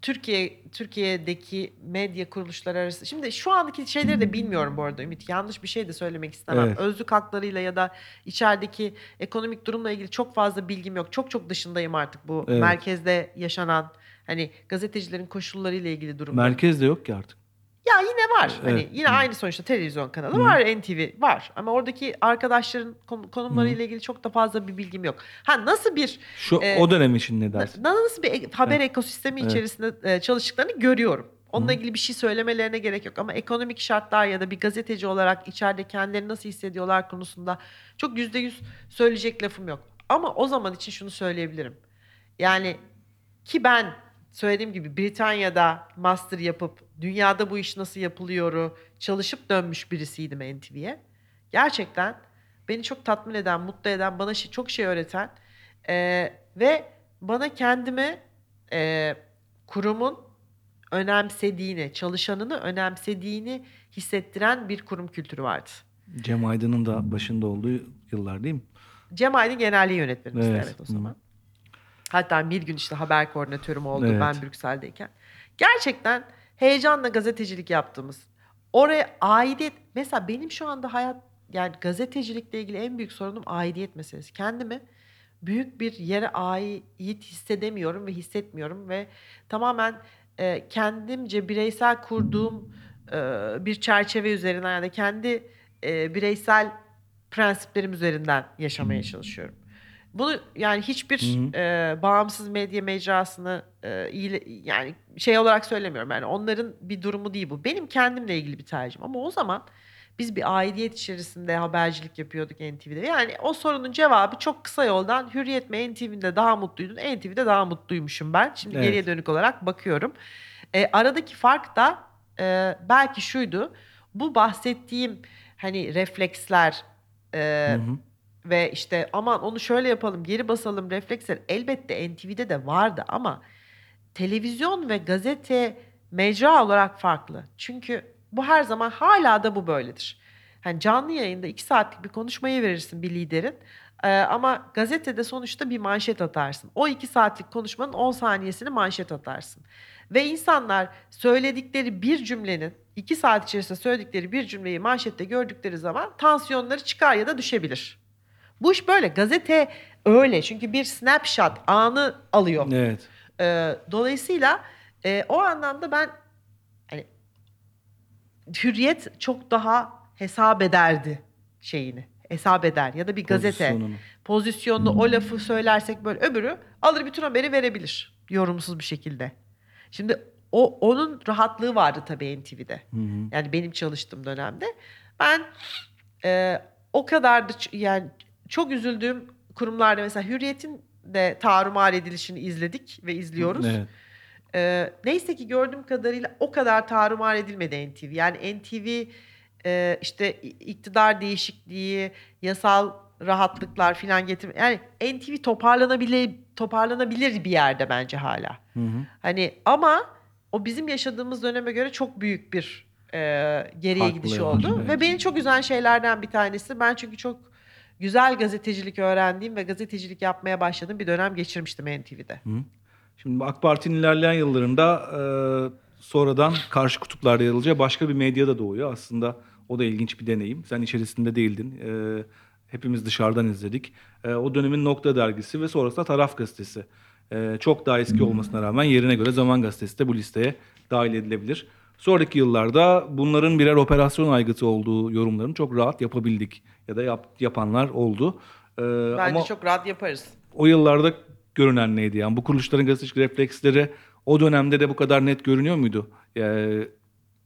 [0.03, 5.63] Türkiye Türkiye'deki medya kuruluşları arası şimdi şu andaki şeyleri de bilmiyorum bu arada Ümit yanlış
[5.63, 6.65] bir şey de söylemek istemem.
[6.67, 6.79] Evet.
[6.79, 7.91] Özlük haklarıyla ya da
[8.27, 11.13] içerideki ekonomik durumla ilgili çok fazla bilgim yok.
[11.13, 12.61] Çok çok dışındayım artık bu Evet.
[12.61, 13.93] merkezde yaşanan
[14.27, 16.49] hani gazetecilerin koşullarıyla ilgili durumlar.
[16.49, 17.39] Merkezde yok ki artık.
[17.89, 18.53] Ya yine var.
[18.63, 18.89] Hani Evet.
[18.93, 19.13] yine Hı.
[19.13, 20.41] aynı sonuçta televizyon kanalı Hı.
[20.41, 21.53] var, NTV var.
[21.57, 25.17] Ama oradaki arkadaşların kon- konumlarıyla ilgili çok da fazla bir bilgim yok.
[25.43, 27.83] Ha nasıl bir Şu Ee, o dönem için ne dersin?
[27.83, 29.51] nasıl bir e- haber ekosistemi Evet.
[29.51, 31.27] içerisinde e, çalıştıklarını görüyorum.
[31.53, 31.75] Onunla Hı.
[31.77, 35.85] ilgili bir şey söylemelerine gerek yok ama ekonomik şartlar ya da bir gazeteci olarak içeride
[35.89, 37.59] kendilerini nasıl hissediyorlar konusunda
[37.97, 38.61] çok yüzde yüz
[38.91, 39.81] söyleyecek lafım yok.
[40.09, 41.77] Ama o zaman için şunu söyleyebilirim.
[42.39, 42.77] Yani
[43.45, 43.87] ki ben
[44.35, 51.01] söylediğim gibi Britanya'da master yapıp dünyada bu iş nasıl yapılıyoru çalışıp dönmüş birisiydim NTV'ye.
[51.53, 52.17] Gerçekten
[52.69, 55.31] beni çok tatmin eden, mutlu eden, bana şey, çok şey öğreten
[55.89, 55.95] e,
[56.57, 56.85] ve
[57.21, 58.19] bana kendimi
[58.73, 59.17] e,
[59.67, 60.19] kurumun
[60.91, 63.65] önemsediğini, çalışanını önemsediğini
[63.97, 65.71] hissettiren bir kurum kültürü vardı.
[66.21, 67.71] Cem Aydın'ın da başında olduğu
[68.13, 68.63] yıllar değil mi?
[69.15, 71.15] Cem Aydın genelliği yönetmenimizdi Evet, evet, o hı.
[72.15, 74.21] Hatta bir gün işte haber koordinatörüm oldu Evet.
[74.21, 75.09] ben Brüksel'deyken.
[75.59, 76.25] Gerçekten
[76.57, 78.27] heyecanla gazetecilik yaptığımız,
[78.73, 81.17] oraya aidiyet, mesela benim şu anda hayat,
[81.53, 84.33] yani gazetecilikle ilgili en büyük sorunum aidiyet meselesi.
[84.33, 84.81] Kendimi
[85.43, 89.07] büyük bir yere ait hissedemiyorum ve hissetmiyorum ve
[89.49, 89.95] tamamen
[90.39, 92.75] e, kendimce bireysel kurduğum
[93.13, 93.17] e,
[93.61, 95.51] bir çerçeve üzerinden yani kendi
[95.85, 96.73] e, bireysel
[97.31, 99.55] prensiplerim üzerinden yaşamaya çalışıyorum.
[100.15, 101.61] Bunu yani hiçbir Hı hı.
[101.63, 106.11] e, bağımsız medya mecrasını e, iyile- yani şey olarak söylemiyorum.
[106.11, 107.65] Yani onların bir durumu değil bu.
[107.65, 109.05] Benim kendimle ilgili bir tercihim.
[109.05, 109.63] Ama o zaman
[110.19, 113.07] biz bir aidiyet içerisinde habercilik yapıyorduk NTV'de.
[113.07, 118.33] Yani o sorunun cevabı çok kısa yoldan Hürriyet mi NTV'de daha mutluydun, NTV'de daha mutluymuşum
[118.33, 118.53] ben.
[118.55, 118.85] Şimdi Evet.
[118.85, 120.13] geriye dönük olarak bakıyorum.
[120.75, 121.99] E, aradaki fark da
[122.41, 123.73] e, belki şuydu.
[124.15, 125.23] Bu bahsettiğim
[125.57, 126.85] hani refleksler
[127.35, 127.39] e,
[127.71, 127.99] Hı hı.
[128.47, 133.43] Ve işte aman onu şöyle yapalım geri basalım refleksler elbette NTV'de de vardı ama
[134.15, 135.77] televizyon ve gazete
[136.11, 137.45] mecra olarak farklı.
[137.59, 140.21] Çünkü bu her zaman hala da bu böyledir.
[140.61, 143.55] Hani canlı yayında iki saatlik bir konuşmayı verirsin bir liderin
[144.05, 146.71] Ee, ama gazetede sonuçta bir manşet atarsın.
[146.75, 149.63] O iki saatlik konuşmanın 10 saniyesini manşet atarsın.
[150.11, 156.85] Ve insanlar söyledikleri bir cümlenin iki saat içerisinde söyledikleri bir cümleyi manşette gördükleri zaman tansiyonları
[156.85, 158.04] çıkar ya da düşebilir.
[158.61, 159.09] Bu iş böyle.
[159.09, 159.69] Gazete
[160.07, 160.43] öyle.
[160.43, 162.67] Çünkü bir snapshot anı alıyor.
[162.73, 163.09] Evet.
[163.41, 164.61] Ee, dolayısıyla
[165.05, 166.11] e, o anlamda ben
[166.91, 167.07] hani
[168.65, 171.23] hürriyet çok daha hesap ederdi
[171.61, 172.09] şeyini.
[172.29, 173.95] Hesap eder ya da bir gazete Pozisyonunu.
[174.25, 179.33] pozisyonlu o lafı söylersek böyle öbürü alır bütün haberi verebilir yorumsuz bir şekilde.
[179.91, 182.83] Şimdi o onun rahatlığı vardı tabii NTV'de.
[182.91, 183.29] Hı hı.
[183.33, 184.67] Yani benim çalıştığım dönemde.
[185.21, 185.43] Ben
[186.25, 188.11] e, o kadar da yani
[188.55, 189.25] çok üzüldüğüm
[189.55, 193.67] kurumlarda mesela Hürriyet'in de tarumar edilişini izledik ve izliyoruz.
[193.67, 193.89] Evet.
[194.55, 198.13] E, neyse ki gördüğüm kadarıyla o kadar tarumar edilmedi NTV.
[198.13, 199.05] Yani NTV
[199.67, 202.93] e, işte iktidar değişikliği, yasal
[203.27, 204.53] rahatlıklar filan getir.
[204.59, 208.59] Yani NTV toparlanabilir toparlanabilir bir yerde bence hala.
[208.75, 209.07] Hı hı.
[209.23, 210.03] Hani ama
[210.53, 213.19] o bizim yaşadığımız döneme göre çok büyük bir e,
[213.79, 214.77] geriye Farklı gidiş oldu.
[214.79, 214.89] evet.
[214.89, 216.81] Ve beni çok üzen şeylerden bir tanesi.
[216.81, 217.54] Ben çünkü çok
[218.01, 222.41] güzel gazetecilik öğrendiğim ve gazetecilik yapmaya başladığım bir dönem geçirmiştim NTV'de.
[223.17, 225.21] Şimdi AK Parti'nin ilerleyen yıllarında e,
[226.01, 228.93] sonradan karşı kutuplarda yer alacağı başka bir medya da doğuyor.
[228.93, 229.37] Aslında
[229.69, 230.65] o da ilginç bir deneyim.
[230.65, 231.81] Sen içerisinde değildin.
[231.87, 232.23] E,
[232.67, 233.93] hepimiz dışarıdan izledik.
[234.25, 236.85] E, o dönemin Nokta Dergisi ve sonrasında Taraf Gazetesi.
[237.33, 240.55] E, çok daha eski olmasına rağmen yerine göre Zaman Gazetesi de bu listeye
[240.91, 241.67] dahil edilebilir.
[242.05, 246.63] Sonraki yıllarda bunların birer operasyon aygıtı olduğu yorumlarını çok rahat yapabildik.
[246.89, 248.41] Ya da yap- yapanlar oldu.
[248.79, 250.29] E, Bence ama çok rahat yaparız.
[250.55, 251.15] o yıllarda
[251.55, 252.19] görünen neydi?
[252.19, 253.91] Yani bu kuruluşların gazetecilik refleksleri
[254.27, 256.11] o dönemde de bu kadar net görünüyor muydu?
[256.37, 256.89] Yani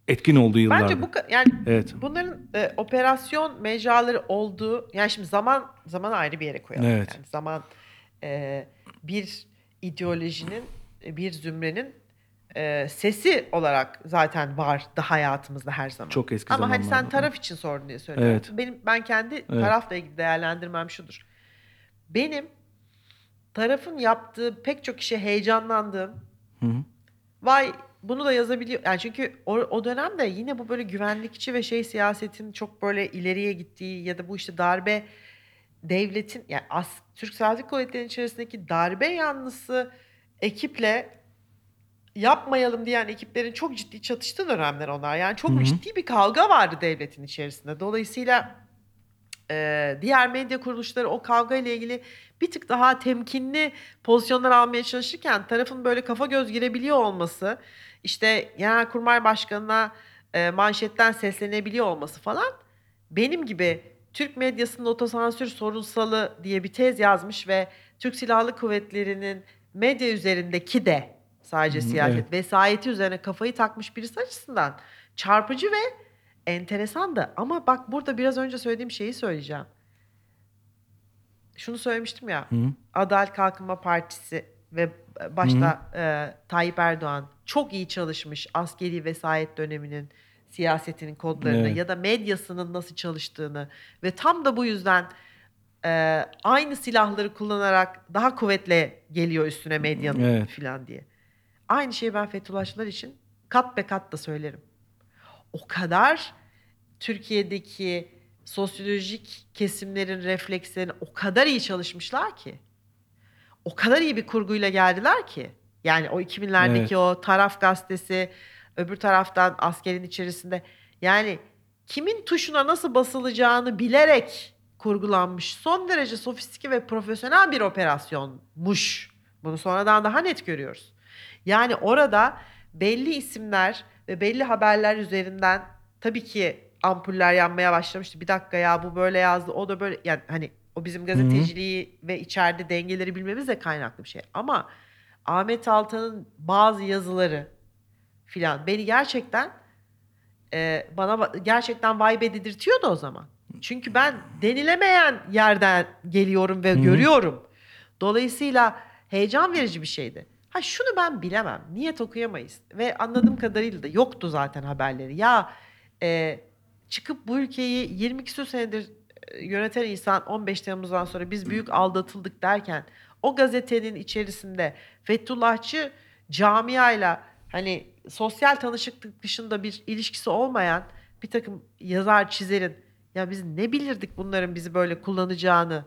[0.09, 0.85] etkin olduğu yıllarda.
[0.85, 1.95] Bence bu yani Evet.
[2.03, 6.89] bunların e, operasyon mecraları olduğu yani şimdi zaman zaman ayrı bir yere koyalım.
[6.89, 7.11] Evet.
[7.15, 7.63] Yani zaman
[8.23, 8.67] e,
[9.03, 9.47] bir
[9.83, 10.63] ideolojinin
[11.05, 11.98] e, bir zümrenin
[12.59, 16.11] e, sesi olarak zaten vardı hayatımızda her zaman.
[16.11, 18.33] Çok eski Ama hani sen taraf için sordun diye söylüyorum.
[18.33, 18.59] Evet.
[18.59, 21.27] Benim ben kendi tarafla ilgili değerlendirmem şudur.
[22.09, 22.47] Benim
[23.55, 26.11] tarafın yaptığı pek çok işe heyecanlandığım
[26.61, 26.85] Hı hı.
[27.43, 28.81] Vay bunu da yazabiliyor.
[28.85, 33.53] Yani çünkü o, o dönemde yine bu böyle güvenlikçi ve şey siyasetin çok böyle ileriye
[33.53, 35.03] gittiği ya da bu işte darbe
[35.83, 39.91] devletin yani as, Türk Silahlı Kuvvetleri'nin içerisindeki darbe yanlısı
[40.41, 41.19] ekiple
[42.19, 45.17] yapmayalım diyen ekiplerin çok ciddi çatıştığı dönemler onlar.
[45.17, 45.65] Yani çok Hı hı.
[45.65, 47.81] ciddi bir kavga vardı devletin içerisinde.
[47.81, 48.55] Dolayısıyla
[49.51, 52.03] e, diğer medya kuruluşları o kavga ile ilgili
[52.41, 53.73] bir tık daha temkinli
[54.05, 57.59] pozisyonlar almaya çalışırken tarafın böyle kafa göz girebiliyor olması,
[58.05, 59.93] işte Genelkurmay Başkanı'na
[60.35, 62.53] e, manşetten seslenebiliyor olması falan
[63.11, 69.45] benim gibi Türk medyasının otosansür sorunsalı diye bir tez yazmış ve Türk Silahlı Kuvvetleri'nin
[69.75, 71.18] medya üzerindeki de
[71.49, 72.33] sadece Hı hı, siyaset evet.
[72.33, 74.79] vesayeti üzerine kafayı takmış birisi açısından
[75.17, 76.07] çarpıcı ve
[76.47, 79.65] enteresan da ama bak burada biraz önce söylediğim şeyi söyleyeceğim.
[81.57, 82.47] Şunu söylemiştim ya.
[82.51, 82.73] Hı hı.
[82.95, 84.93] Adalet Kalkınma Partisi ve
[85.37, 90.09] başta e, Tayyip Erdoğan çok iyi çalışmış askeri vesayet döneminin
[90.51, 91.77] siyasetinin kodlarını Evet.
[91.77, 93.69] ya da medyasının nasıl çalıştığını
[94.03, 95.07] ve tam da bu yüzden
[95.85, 100.49] e, aynı silahları kullanarak daha kuvvetle geliyor üstüne medyanın Evet.
[100.49, 101.05] filan diye.
[101.69, 103.17] Aynı şeyi ben Fethullahçılar için
[103.49, 104.61] kat be kat da söylerim.
[105.53, 106.35] O kadar
[107.01, 108.09] Türkiye'deki
[108.45, 112.59] sosyolojik kesimlerin reflekslerini o kadar iyi çalışmışlar ki.
[113.65, 115.51] O kadar iyi bir kurguyla geldiler ki.
[115.85, 116.97] Yani o 2000'lerdeki Evet.
[116.97, 118.31] o taraf gazetesi,
[118.77, 120.63] öbür taraftan askerin içerisinde.
[121.03, 121.39] Yani
[121.87, 129.11] kimin tuşuna nasıl basılacağını bilerek kurgulanmış son derece sofistike ve profesyonel bir operasyonmuş.
[129.45, 130.93] Bunu sonradan daha net görüyoruz.
[131.49, 132.37] Yani orada
[132.75, 135.63] belli isimler ve belli haberler üzerinden
[136.01, 138.21] tabii ki ampuller yanmaya başlamıştı.
[138.21, 142.21] Bir dakika ya bu böyle yazdı, o da böyle yani hani o bizim gazeteciliği ve
[142.21, 144.23] içeride dengeleri bilmemizle kaynaklı bir şey.
[144.35, 144.69] Ama
[145.25, 147.49] Ahmet Altan'ın bazı yazıları
[148.27, 149.51] filan beni gerçekten
[150.55, 153.27] e, bana ba- gerçekten vibe dedirtiyordu o zaman.
[153.61, 156.83] Çünkü ben denilemeyen yerden geliyorum ve Hı hı.
[156.83, 157.47] görüyorum.
[158.01, 158.77] Dolayısıyla
[159.09, 160.27] heyecan verici bir şeydi.
[160.59, 161.63] Ha şunu ben bilemem.
[161.73, 162.61] Niyet okuyamayız.
[162.75, 165.17] Ve anladığım kadarıyla da yoktu zaten haberleri.
[165.17, 165.53] Ya
[166.03, 166.41] e,
[166.89, 168.91] çıkıp bu ülkeyi 20 küsur senedir
[169.29, 172.85] e, yöneten insan 15 Temmuz'dan sonra biz büyük aldatıldık derken
[173.23, 175.93] o gazetenin içerisinde Fethullahçı
[176.31, 180.85] camiayla hani sosyal tanışıklık dışında bir ilişkisi olmayan
[181.23, 182.77] bir takım yazar çizerin
[183.15, 185.85] ya biz ne bilirdik bunların bizi böyle kullanacağını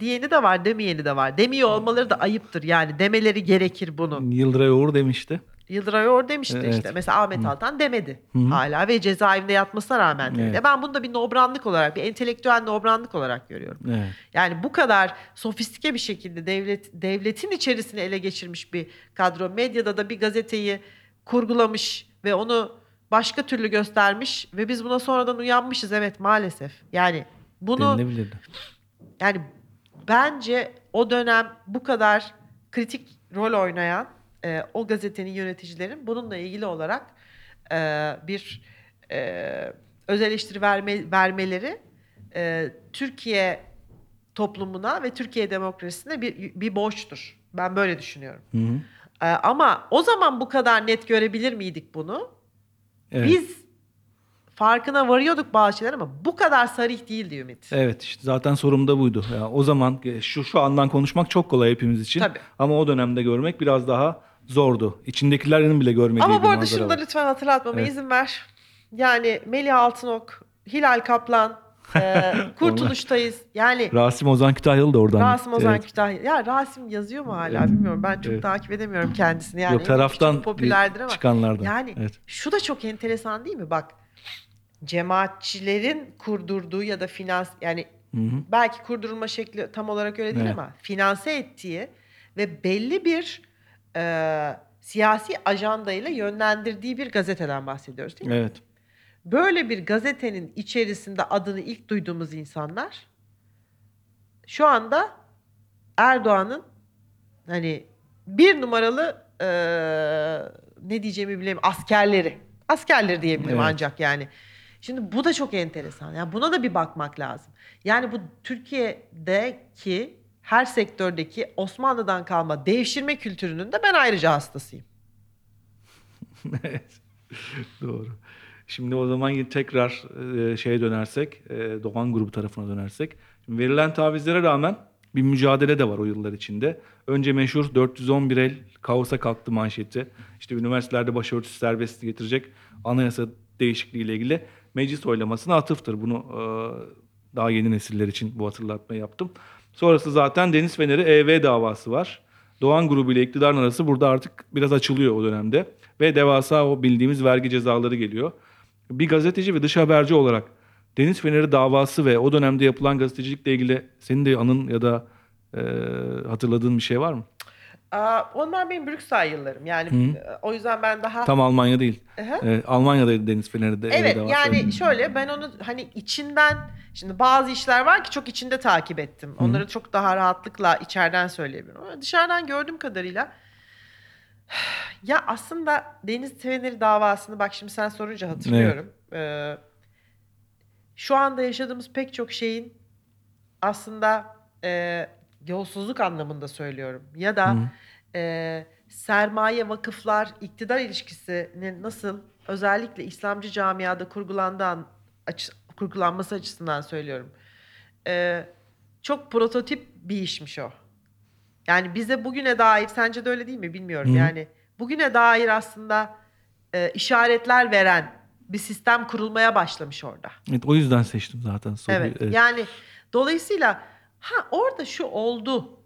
[0.00, 1.38] diyeni de var demeyeni de var.
[1.38, 4.34] Demiyor olmaları da ayıptır yani demeleri gerekir bunu.
[4.34, 5.40] Yıldıray Uğur demişti.
[5.68, 6.74] Yıldıray Or demişti Evet.
[6.74, 6.90] işte.
[6.94, 7.48] Mesela Ahmet Hı.
[7.48, 10.50] Altan demedi Hı hala ve cezaevinde yatmasına rağmen demedi.
[10.52, 10.64] Evet.
[10.64, 13.80] Ben bunu da bir nobranlık olarak, bir entelektüel nobranlık olarak görüyorum.
[13.88, 14.08] Evet.
[14.34, 20.08] Yani bu kadar sofistike bir şekilde devlet devletin içerisine ele geçirmiş bir kadro medyada da
[20.08, 20.80] bir gazeteyi
[21.24, 22.72] kurgulamış ve onu
[23.10, 26.72] başka türlü göstermiş ve biz buna sonradan uyanmışız evet maalesef.
[26.92, 27.24] Yani
[27.60, 28.00] bunu
[29.20, 29.40] yani
[30.08, 32.34] bence o dönem bu kadar
[32.72, 34.08] kritik rol oynayan
[34.44, 37.06] e, o gazetenin yöneticilerin bununla ilgili olarak
[37.72, 37.76] e,
[38.26, 38.62] bir
[39.10, 39.72] e,
[40.08, 41.80] öz eleştiri verme, vermeleri
[42.34, 43.60] e, Türkiye
[44.34, 47.38] toplumuna ve Türkiye demokrasisine bir, bir borçtur.
[47.54, 48.42] Ben böyle düşünüyorum.
[48.52, 48.80] Hı hı.
[49.22, 52.30] E, ama o zaman bu kadar net görebilir miydik bunu?
[53.12, 53.28] Evet.
[53.28, 53.65] Biz
[54.60, 57.68] farkına varıyorduk bazı şeyler ama bu kadar sarih değildi Ümit.
[57.72, 59.24] Evet işte zaten sorum da buydu.
[59.34, 62.20] Ya o zaman e, şu şu andan konuşmak çok kolay hepimiz için.
[62.20, 62.38] Tabii.
[62.58, 64.98] Ama o dönemde görmek biraz daha zordu.
[65.06, 67.90] İçindekilerin bile görmediği Ama bu arada şunu da lütfen hatırlatmama Evet.
[67.90, 68.42] izin ver.
[68.92, 70.42] Yani Melih Altınok,
[70.72, 71.58] Hilal Kaplan,
[71.96, 73.42] e, Kurtuluş'tayız.
[73.54, 75.20] Yani Rasim Ozan Kütahyalı da oradan.
[75.20, 75.86] Rasim Ozan Evet.
[75.86, 76.22] Kütahya.
[76.22, 77.68] Ya Rasim yazıyor mu hala Evet.
[77.68, 78.02] bilmiyorum.
[78.02, 78.42] Ben çok Evet.
[78.42, 79.60] takip edemiyorum kendisini.
[79.60, 81.08] Yani Yok taraftan çok popülerdir ama.
[81.10, 81.64] çıkanlardan.
[81.64, 82.12] Yani Evet.
[82.26, 83.70] şu da çok enteresan değil mi?
[83.70, 83.84] Bak
[84.84, 88.42] cemaatçilerin kurdurduğu ya da finans yani Hı hı.
[88.52, 90.58] belki kurdurulma şekli tam olarak öyle değil Evet.
[90.58, 91.88] ama finanse ettiği
[92.36, 93.42] ve belli bir
[93.96, 98.36] e, siyasi ajandayla yönlendirdiği bir gazeteden bahsediyoruz değil mi?
[98.36, 98.56] Evet.
[99.24, 103.06] Böyle bir gazetenin içerisinde adını ilk duyduğumuz insanlar
[104.46, 105.10] şu anda
[105.96, 106.62] Erdoğan'ın
[107.46, 107.86] hani
[108.26, 109.46] bir numaralı e,
[110.82, 112.38] ne diyeceğimi bilemiyorum askerleri.
[112.68, 113.68] Askerleri diyebilirim Evet.
[113.72, 114.28] ancak yani.
[114.86, 116.14] Şimdi bu da çok enteresan.
[116.14, 117.52] Yani buna da bir bakmak lazım.
[117.84, 124.84] Yani bu Türkiye'deki her sektördeki Osmanlı'dan kalma devşirme kültürünün de ben ayrıca hastasıyım.
[126.64, 127.00] evet.
[127.80, 128.08] Doğru.
[128.66, 130.04] Şimdi o zaman yine tekrar
[130.52, 133.12] e, şeye dönersek, e, Doğan grubu tarafına dönersek.
[133.44, 134.76] Şimdi verilen tavizlere rağmen
[135.14, 136.80] bir mücadele de var o yıllar içinde.
[137.06, 140.08] Önce meşhur 411 el kaosa kalktı manşeti.
[140.40, 142.46] İşte üniversitelerde başörtüsü serbestliği getirecek
[142.84, 143.26] anayasa
[143.60, 144.46] değişikliği ile ilgili
[144.76, 146.02] meclis oylamasına atıftır.
[146.02, 146.40] Bunu e,
[147.36, 149.30] daha yeni nesiller için bu hatırlatmayı yaptım.
[149.72, 152.22] Sonrası zaten Deniz Feneri EV davası var.
[152.60, 155.68] Doğan grubu ile iktidarın arası burada artık biraz açılıyor o dönemde.
[156.00, 158.32] Ve devasa o bildiğimiz vergi cezaları geliyor.
[158.90, 160.44] Bir gazeteci ve dış haberci olarak
[160.98, 165.06] Deniz Feneri davası ve o dönemde yapılan gazetecilikle ilgili senin de anın ya da
[165.54, 165.60] e,
[166.28, 167.24] hatırladığın bir şey var mı?
[167.92, 169.66] Aa, onlar benim Brüksel yıllarım.
[169.66, 171.24] Yani e, o yüzden ben daha...
[171.24, 172.00] Tam Almanya değil.
[172.20, 172.36] Aha.
[172.36, 174.32] E, Almanya'daydı Deniz Feneri de, Evet davası.
[174.32, 176.56] yani şöyle ben onu hani içinden
[176.94, 179.36] şimdi bazı işler var ki çok içinde takip ettim.
[179.38, 181.80] Onları çok daha rahatlıkla içeriden söyleyebilirim.
[181.80, 183.32] Ama dışarıdan gördüğüm kadarıyla
[185.02, 188.92] ya aslında Deniz Feneri davasını bak şimdi sen sorunca hatırlıyorum.
[189.12, 189.56] Ee,
[190.96, 192.74] şu anda yaşadığımız pek çok şeyin
[193.62, 195.08] aslında e,
[195.46, 197.02] yolsuzluk anlamında söylüyorum.
[197.16, 197.68] Ya da Hı.
[198.14, 204.86] e, sermaye vakıflar iktidar ilişkisinin nasıl özellikle İslamcı camiada kurgulandığı
[205.26, 207.32] açı, kurgulanması açısından söylüyorum.
[208.06, 208.44] E,
[209.02, 210.70] çok prototip bir işmiş o.
[211.66, 214.12] Yani bize bugüne dair sence de öyle değil mi bilmiyorum.
[214.12, 214.16] Hı.
[214.16, 216.14] Yani bugüne dair aslında
[216.74, 218.12] e, işaretler veren
[218.48, 220.30] bir sistem kurulmaya başlamış orada.
[220.50, 222.00] Evet, o yüzden seçtim zaten soruyu.
[222.00, 222.16] Evet.
[222.20, 222.34] Evet.
[222.34, 222.64] Yani
[223.12, 223.82] dolayısıyla
[224.20, 225.80] ha orada şu oldu.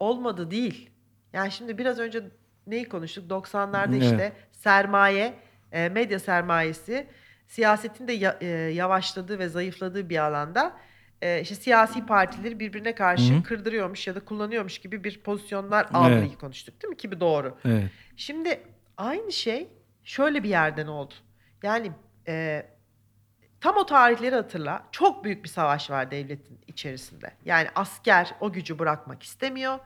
[0.00, 0.90] Olmadı değil.
[1.32, 2.22] Yani şimdi biraz önce
[2.66, 3.30] neyi konuştuk?
[3.30, 4.02] 90'larda Evet.
[4.02, 5.34] işte sermaye,
[5.72, 7.06] e, medya sermayesi
[7.46, 10.76] siyasetin de e, yavaşladığı ve zayıfladığı bir alanda
[11.22, 13.42] e, işte siyasi partileri birbirine karşı Hı hı.
[13.42, 16.38] kırdırıyormuş ya da kullanıyormuş gibi bir pozisyonlar algıyı Evet.
[16.38, 16.96] konuştuk değil mi?
[16.96, 17.58] Ki bu doğru.
[17.64, 17.90] evet.
[18.16, 18.60] Şimdi
[18.96, 19.68] aynı şey
[20.04, 21.14] şöyle bir yerden oldu.
[21.62, 21.92] Yani
[22.28, 22.66] e,
[23.64, 24.82] tam o tarihleri hatırla.
[24.92, 27.30] Çok büyük bir savaş var devletin içerisinde.
[27.44, 29.78] Yani asker o gücü bırakmak istemiyor.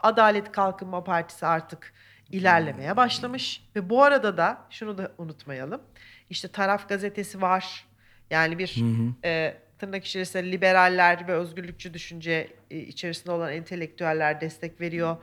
[0.00, 1.92] Adalet Kalkınma Partisi artık
[2.32, 3.64] ilerlemeye başlamış.
[3.76, 5.80] Ve bu arada da şunu da unutmayalım.
[6.30, 7.86] İşte Taraf Gazetesi var.
[8.30, 9.28] Yani bir Hı hı.
[9.28, 15.16] e, tırnak içerisinde liberaller ve özgürlükçü düşünce e, içerisinde olan entelektüeller destek veriyor.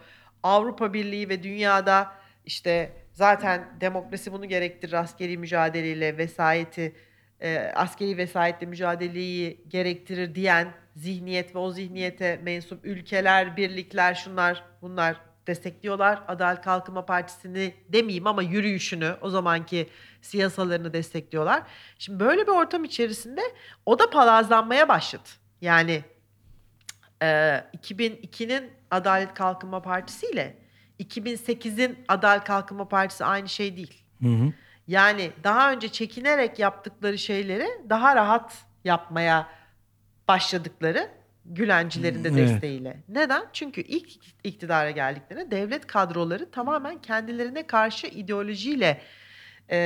[0.44, 2.12] Avrupa Birliği ve dünyada
[2.46, 6.96] işte zaten demokrasi bunu gerektirir askeri mücadeleyle vesayeti
[7.44, 15.16] e, askeri vesayetle mücadeleyi gerektirir diyen zihniyet ve o zihniyete mensup ülkeler, birlikler şunlar bunlar
[15.48, 16.24] destekliyorlar.
[16.28, 19.90] Adalet Kalkınma Partisi'ni demeyeyim ama yürüyüşünü o zamanki
[20.22, 21.64] siyasalarını destekliyorlar.
[22.00, 23.42] Şimdi böyle bir ortam içerisinde
[23.86, 25.30] o da palazlanmaya başladı.
[25.62, 26.04] Yani
[27.22, 27.26] e,
[27.78, 30.58] 2002'nin Adalet Kalkınma Partisi ile
[31.00, 34.04] 2008'in Adalet Kalkınma Partisi aynı şey değil.
[34.22, 34.54] Hı hı.
[34.88, 38.54] Yani daha önce çekinerek yaptıkları şeyleri daha rahat
[38.84, 39.48] yapmaya
[40.28, 41.10] başladıkları
[41.46, 42.38] Gülencilerin de Evet.
[42.38, 43.04] desteğiyle.
[43.10, 43.44] Neden?
[43.54, 44.10] Çünkü ilk
[44.44, 49.02] iktidara geldiklerinde devlet kadroları tamamen kendilerine karşı ideolojiyle
[49.70, 49.78] e,